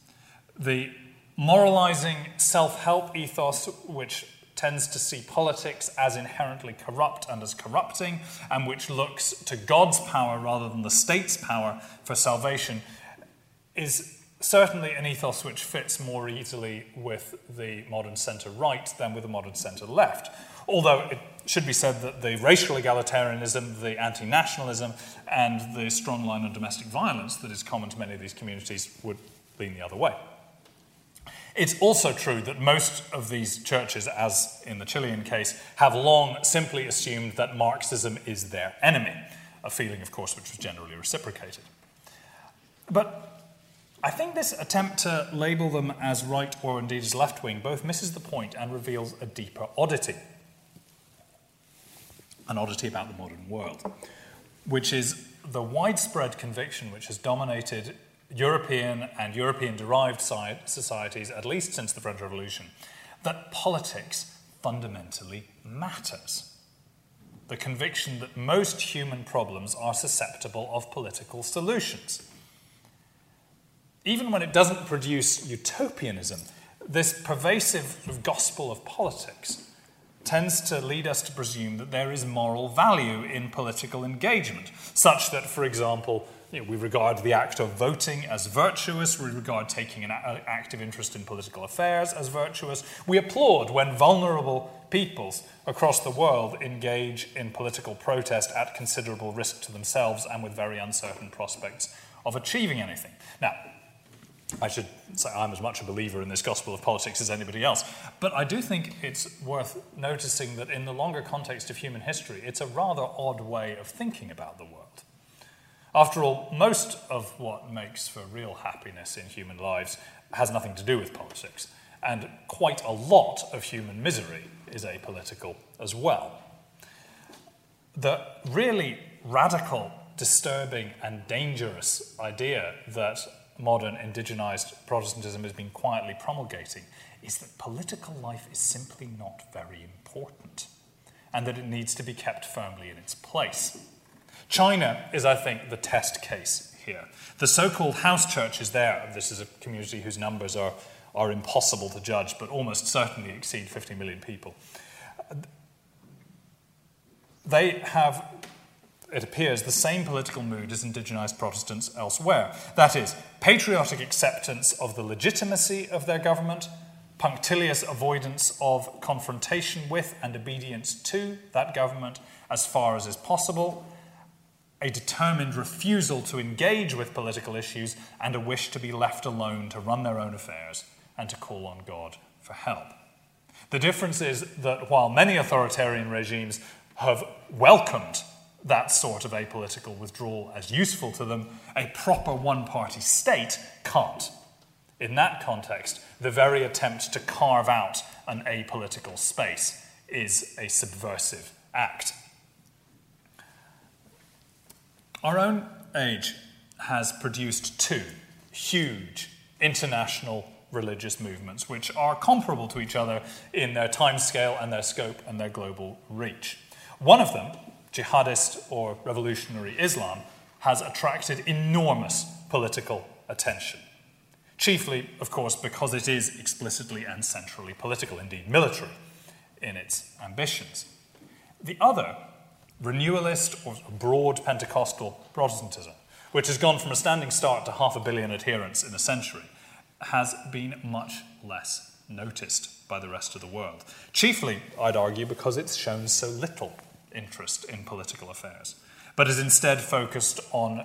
The 0.58 0.92
moralizing 1.36 2.18
self 2.38 2.80
help 2.84 3.16
ethos, 3.16 3.68
which 3.88 4.26
tends 4.56 4.88
to 4.88 5.00
see 5.00 5.24
politics 5.28 5.90
as 5.98 6.16
inherently 6.16 6.74
corrupt 6.74 7.26
and 7.30 7.42
as 7.42 7.54
corrupting, 7.54 8.20
and 8.52 8.68
which 8.68 8.90
looks 8.90 9.34
to 9.46 9.58
God's 9.58 10.00
power 10.00 10.40
rather 10.40 10.70
than 10.70 10.84
the 10.84 10.90
state's 10.90 11.38
power 11.38 11.82
for 12.04 12.16
salvation, 12.16 12.82
is 13.76 14.23
certainly 14.44 14.92
an 14.92 15.06
ethos 15.06 15.44
which 15.44 15.64
fits 15.64 16.00
more 16.00 16.28
easily 16.28 16.86
with 16.96 17.36
the 17.56 17.84
modern 17.90 18.16
centre 18.16 18.50
right 18.50 18.94
than 18.98 19.14
with 19.14 19.24
the 19.24 19.30
modern 19.30 19.56
centre 19.56 19.86
left. 19.86 20.30
Although 20.68 21.08
it 21.12 21.20
should 21.46 21.66
be 21.66 21.74
said 21.74 22.02
that 22.02 22.22
the 22.22 22.38
racial 22.38 22.76
egalitarianism, 22.76 23.80
the 23.82 24.02
anti 24.02 24.26
nationalism, 24.26 24.94
and 25.28 25.76
the 25.76 25.90
strong 25.90 26.26
line 26.26 26.44
on 26.44 26.54
domestic 26.54 26.88
violence 26.88 27.38
that 27.38 27.52
is 27.52 27.64
common 27.64 27.90
to 27.90 28.00
many 28.00 28.14
of 28.14 28.20
these 28.20 28.34
communities 28.34 28.98
would 29.04 29.18
lean 29.60 29.74
the 29.74 29.82
other 29.82 29.96
way. 29.96 30.16
It's 31.56 31.80
also 31.80 32.12
true 32.12 32.42
that 32.42 32.60
most 32.60 33.04
of 33.14 33.30
these 33.30 33.64
churches, 33.64 34.08
as 34.08 34.64
in 34.66 34.80
the 34.80 34.86
Chilean 34.86 35.24
case, 35.24 35.60
have 35.76 35.94
long 35.94 36.38
simply 36.44 36.88
assumed 36.88 37.34
that 37.34 37.56
Marxism 37.56 38.18
is 38.26 38.50
their 38.50 38.74
enemy, 38.82 39.16
a 39.64 39.70
feeling, 39.70 40.02
of 40.02 40.12
course, 40.12 40.36
which 40.36 40.50
was 40.50 40.58
generally 40.58 40.96
reciprocated. 40.96 41.64
But 42.90 43.33
I 44.06 44.10
think 44.10 44.36
this 44.36 44.52
attempt 44.52 44.98
to 45.00 45.30
label 45.32 45.70
them 45.70 45.94
as 46.02 46.26
right 46.26 46.54
or 46.62 46.78
indeed 46.78 47.04
as 47.04 47.16
left 47.16 47.42
wing 47.42 47.62
both 47.64 47.86
misses 47.86 48.14
the 48.14 48.20
point 48.20 48.54
and 48.54 48.74
reveals 48.74 49.16
a 49.22 49.26
deeper 49.26 49.68
oddity. 49.78 50.16
An 52.50 52.58
oddity 52.58 52.90
about 52.90 53.08
the 53.10 53.18
modern 53.18 53.48
world, 53.48 53.82
which 54.66 54.92
is 54.92 55.30
the 55.50 55.64
widespread 55.64 56.38
conviction 56.38 56.92
which 56.92 57.08
has 57.08 57.18
dominated 57.18 57.96
European 58.36 59.10
and 59.18 59.38
European 59.38 59.78
derived 59.78 60.20
societies, 60.20 61.32
at 61.32 61.46
least 61.46 61.74
since 61.74 61.94
the 61.94 62.02
French 62.02 62.20
Revolution, 62.20 62.66
that 63.24 63.52
politics 63.52 64.38
fundamentally 64.62 65.46
matters. 65.64 66.58
The 67.48 67.56
conviction 67.56 68.20
that 68.20 68.36
most 68.36 68.82
human 68.82 69.24
problems 69.24 69.76
are 69.76 69.94
susceptible 69.94 70.70
of 70.74 70.92
political 70.92 71.42
solutions. 71.42 72.28
Even 74.06 74.32
when 74.32 74.42
it 74.42 74.52
doesn't 74.52 74.86
produce 74.86 75.48
utopianism, 75.48 76.42
this 76.88 77.22
pervasive 77.22 78.20
gospel 78.24 78.72
of 78.72 78.84
politics 78.84 79.70
tends 80.26 80.62
to 80.62 80.80
lead 80.80 81.08
us 81.08 81.22
to 81.22 81.32
presume 81.32 81.78
that 81.78 81.92
there 81.92 82.12
is 82.12 82.26
moral 82.26 82.68
value 82.70 83.24
in 83.24 83.50
political 83.50 84.04
engagement, 84.04 84.72
such 84.94 85.32
that, 85.32 85.46
for 85.46 85.64
example, 85.64 86.28
you 86.52 86.60
know, 86.60 86.70
we 86.70 86.76
regard 86.76 87.18
the 87.20 87.34
act 87.34 87.60
of 87.60 87.70
voting 87.74 88.26
as 88.26 88.46
virtuous. 88.46 89.20
We 89.20 89.32
regard 89.32 89.70
taking 89.70 90.04
an 90.04 90.12
active 90.12 90.82
interest 90.82 91.16
in 91.16 91.24
political 91.24 91.64
affairs 91.64 92.14
as 92.14 92.28
virtuous. 92.28 92.84
We 93.08 93.18
applaud 93.18 93.72
when 93.72 93.98
vulnerable 93.98 94.86
peoples 94.92 95.44
across 95.66 96.02
the 96.02 96.12
world 96.12 96.58
engage 96.62 97.30
in 97.36 97.50
political 97.50 97.96
protest 97.96 98.52
at 98.56 98.76
considerable 98.76 99.32
risk 99.32 99.62
to 99.64 99.72
themselves 99.72 100.28
and 100.32 100.44
with 100.44 100.54
very 100.54 100.78
uncertain 100.78 101.30
prospects 101.30 101.96
of 102.24 102.36
achieving 102.36 102.80
anything. 102.80 103.12
Now, 103.42 103.56
I 104.62 104.68
should 104.68 104.88
say 105.16 105.30
I'm 105.36 105.52
as 105.52 105.62
much 105.62 105.82
a 105.82 105.86
believer 105.86 106.22
in 106.22 106.30
this 106.30 106.42
gospel 106.42 106.74
of 106.74 106.82
politics 106.82 107.20
as 107.22 107.30
anybody 107.30 107.64
else. 107.64 107.84
But 108.20 108.34
I 108.34 108.44
do 108.44 108.62
think 108.62 108.96
it's 109.02 109.42
worth 109.42 109.82
noticing 109.98 110.56
that 110.56 110.70
in 110.70 110.86
the 110.86 110.94
longer 110.94 111.22
context 111.22 111.70
of 111.70 111.78
human 111.78 112.02
history, 112.02 112.42
it's 112.46 112.62
a 112.62 112.68
rather 112.68 113.02
odd 113.02 113.42
way 113.42 113.76
of 113.78 113.88
thinking 113.88 114.32
about 114.32 114.58
the 114.58 114.66
world. 114.66 115.04
After 115.96 116.24
all, 116.24 116.50
most 116.52 116.98
of 117.10 117.40
what 117.40 117.72
makes 117.72 118.08
for 118.08 118.22
real 118.32 118.56
happiness 118.56 119.18
in 119.18 119.28
human 119.28 119.58
lives 119.58 119.98
has 120.34 120.50
nothing 120.50 120.74
to 120.76 120.84
do 120.84 120.98
with 120.98 121.14
politics, 121.14 121.68
and 122.02 122.28
quite 122.48 122.84
a 122.84 122.92
lot 122.92 123.44
of 123.54 123.64
human 123.64 124.02
misery 124.02 124.46
is 124.72 124.84
apolitical 124.86 125.56
as 125.80 125.94
well. 125.94 126.40
the 127.96 128.20
really 128.50 128.98
radical, 129.24 129.92
disturbing, 130.18 130.92
and 131.02 131.26
dangerous 131.28 132.16
idea 132.20 132.76
that 132.88 133.20
modern 133.58 133.96
indigenized 133.96 134.74
Protestantism 134.88 135.44
has 135.44 135.54
been 135.54 135.70
quietly 135.70 136.16
promulgating 136.20 136.84
is 137.22 137.38
that 137.38 137.58
political 137.58 138.14
life 138.16 138.48
is 138.52 138.58
simply 138.58 139.08
not 139.18 139.54
very 139.54 139.84
important 139.84 140.68
and 141.34 141.48
that 141.48 141.58
it 141.58 141.66
needs 141.66 141.96
to 141.96 142.04
be 142.04 142.14
kept 142.14 142.46
firmly 142.46 142.90
in 142.90 142.98
its 142.98 143.16
place. 143.16 143.78
China 144.50 145.10
is, 145.14 145.26
I 145.26 145.36
think, 145.36 145.70
the 145.70 145.78
test 145.78 146.22
case 146.22 146.76
here. 146.86 147.06
The 147.40 147.48
so 147.48 147.70
called 147.70 147.96
house 147.96 148.32
churches 148.32 148.72
there, 148.72 149.12
this 149.16 149.32
is 149.32 149.40
a 149.40 149.46
community 149.62 150.02
whose 150.02 150.18
numbers 150.18 150.56
are, 150.56 150.74
are 151.16 151.32
impossible 151.32 151.90
to 151.90 152.02
judge, 152.02 152.38
but 152.40 152.50
almost 152.50 152.88
certainly 152.88 153.32
exceed 153.32 153.70
50 153.70 153.96
million 153.96 154.20
people. 154.20 154.54
They 157.46 157.80
have, 157.80 158.24
it 159.14 159.24
appears, 159.24 159.64
the 159.64 159.72
same 159.72 160.06
political 160.06 160.42
mood 160.42 160.72
as 160.72 160.84
indigenized 160.84 161.38
Protestants 161.38 161.96
elsewhere. 161.96 162.56
That 162.76 162.96
is, 162.96 163.16
patriotic 163.40 164.00
acceptance 164.00 164.74
of 164.74 164.96
the 164.96 165.04
legitimacy 165.04 165.88
of 165.90 166.06
their 166.06 166.20
government 166.20 166.68
punctilious 167.24 167.84
avoidance 167.84 168.58
of 168.60 169.00
confrontation 169.00 169.88
with 169.88 170.14
and 170.22 170.36
obedience 170.36 170.94
to 170.94 171.38
that 171.54 171.74
government 171.74 172.20
as 172.50 172.66
far 172.66 172.98
as 172.98 173.08
is 173.08 173.16
possible, 173.16 173.86
a 174.82 174.90
determined 174.90 175.56
refusal 175.56 176.22
to 176.22 176.38
engage 176.38 176.94
with 176.94 177.14
political 177.14 177.56
issues, 177.56 177.96
and 178.20 178.36
a 178.36 178.40
wish 178.42 178.72
to 178.72 178.78
be 178.78 178.92
left 178.92 179.26
alone 179.26 179.70
to 179.70 179.80
run 179.80 180.04
their 180.04 180.20
own 180.20 180.34
affairs 180.34 180.84
and 181.18 181.30
to 181.30 181.38
call 181.38 181.66
on 181.66 181.80
God 181.86 182.18
for 182.42 182.52
help. 182.52 182.88
The 183.70 183.80
difference 183.80 184.20
is 184.20 184.42
that 184.58 184.90
while 184.90 185.08
many 185.08 185.38
authoritarian 185.38 186.10
regimes 186.10 186.60
have 186.96 187.24
welcomed 187.50 188.22
that 188.66 188.92
sort 188.92 189.26
of 189.26 189.32
apolitical 189.32 189.98
withdrawal 189.98 190.52
as 190.56 190.72
useful 190.72 191.12
to 191.14 191.26
them, 191.26 191.50
a 191.76 191.92
proper 191.94 192.34
one 192.34 192.66
party 192.66 193.02
state 193.02 193.60
can't. 193.84 194.30
In 195.00 195.16
that 195.16 195.44
context, 195.44 196.00
the 196.22 196.32
very 196.32 196.64
attempt 196.64 197.12
to 197.14 197.20
carve 197.20 197.68
out 197.68 198.00
an 198.28 198.44
apolitical 198.48 199.18
space 199.18 199.86
is 200.08 200.56
a 200.60 200.70
subversive 200.70 201.52
act. 201.74 202.14
Our 205.24 205.40
own 205.40 205.68
age 205.96 206.36
has 206.80 207.14
produced 207.22 207.80
two 207.80 208.04
huge 208.52 209.30
international 209.60 210.46
religious 210.72 211.20
movements 211.20 211.70
which 211.70 211.96
are 211.96 212.16
comparable 212.16 212.68
to 212.68 212.80
each 212.80 212.96
other 212.96 213.22
in 213.54 213.74
their 213.74 213.88
timescale 213.88 214.62
and 214.62 214.72
their 214.72 214.82
scope 214.82 215.22
and 215.28 215.40
their 215.40 215.50
global 215.50 216.00
reach. 216.10 216.58
One 217.00 217.22
of 217.22 217.34
them, 217.34 217.56
jihadist 217.94 218.64
or 218.70 218.98
revolutionary 219.06 219.76
Islam, 219.80 220.20
has 220.60 220.82
attracted 220.82 221.40
enormous 221.48 222.26
political 222.50 223.08
attention. 223.30 223.80
Chiefly, 224.58 225.10
of 225.20 225.30
course, 225.30 225.56
because 225.56 225.94
it 225.94 226.08
is 226.08 226.40
explicitly 226.40 227.06
and 227.06 227.24
centrally 227.24 227.74
political, 227.74 228.20
indeed 228.20 228.50
military, 228.50 228.92
in 229.62 229.76
its 229.76 230.16
ambitions. 230.24 230.86
The 231.62 231.78
other, 231.82 232.16
renewalist 232.82 233.66
or 233.66 233.76
broad 234.00 234.44
Pentecostal 234.46 235.26
Protestantism, 235.34 235.94
which 236.32 236.48
has 236.48 236.58
gone 236.58 236.80
from 236.80 236.92
a 236.92 236.96
standing 236.96 237.32
start 237.32 237.66
to 237.66 237.72
half 237.72 237.96
a 237.96 238.00
billion 238.00 238.32
adherents 238.32 238.84
in 238.84 238.94
a 238.94 239.00
century, 239.00 239.44
has 240.02 240.36
been 240.52 240.76
much 240.84 241.14
less 241.44 241.98
noticed 242.10 242.88
by 242.88 243.00
the 243.00 243.08
rest 243.08 243.36
of 243.36 243.42
the 243.42 243.48
world. 243.48 243.84
Chiefly, 244.12 244.62
I'd 244.80 244.96
argue, 244.96 245.26
because 245.26 245.58
it's 245.58 245.76
shown 245.76 246.08
so 246.08 246.30
little 246.30 246.74
interest 247.14 247.66
in 247.66 247.84
political 247.84 248.30
affairs, 248.30 248.76
but 249.16 249.28
is 249.28 249.40
instead 249.40 249.80
focused 249.80 250.40
on 250.52 250.84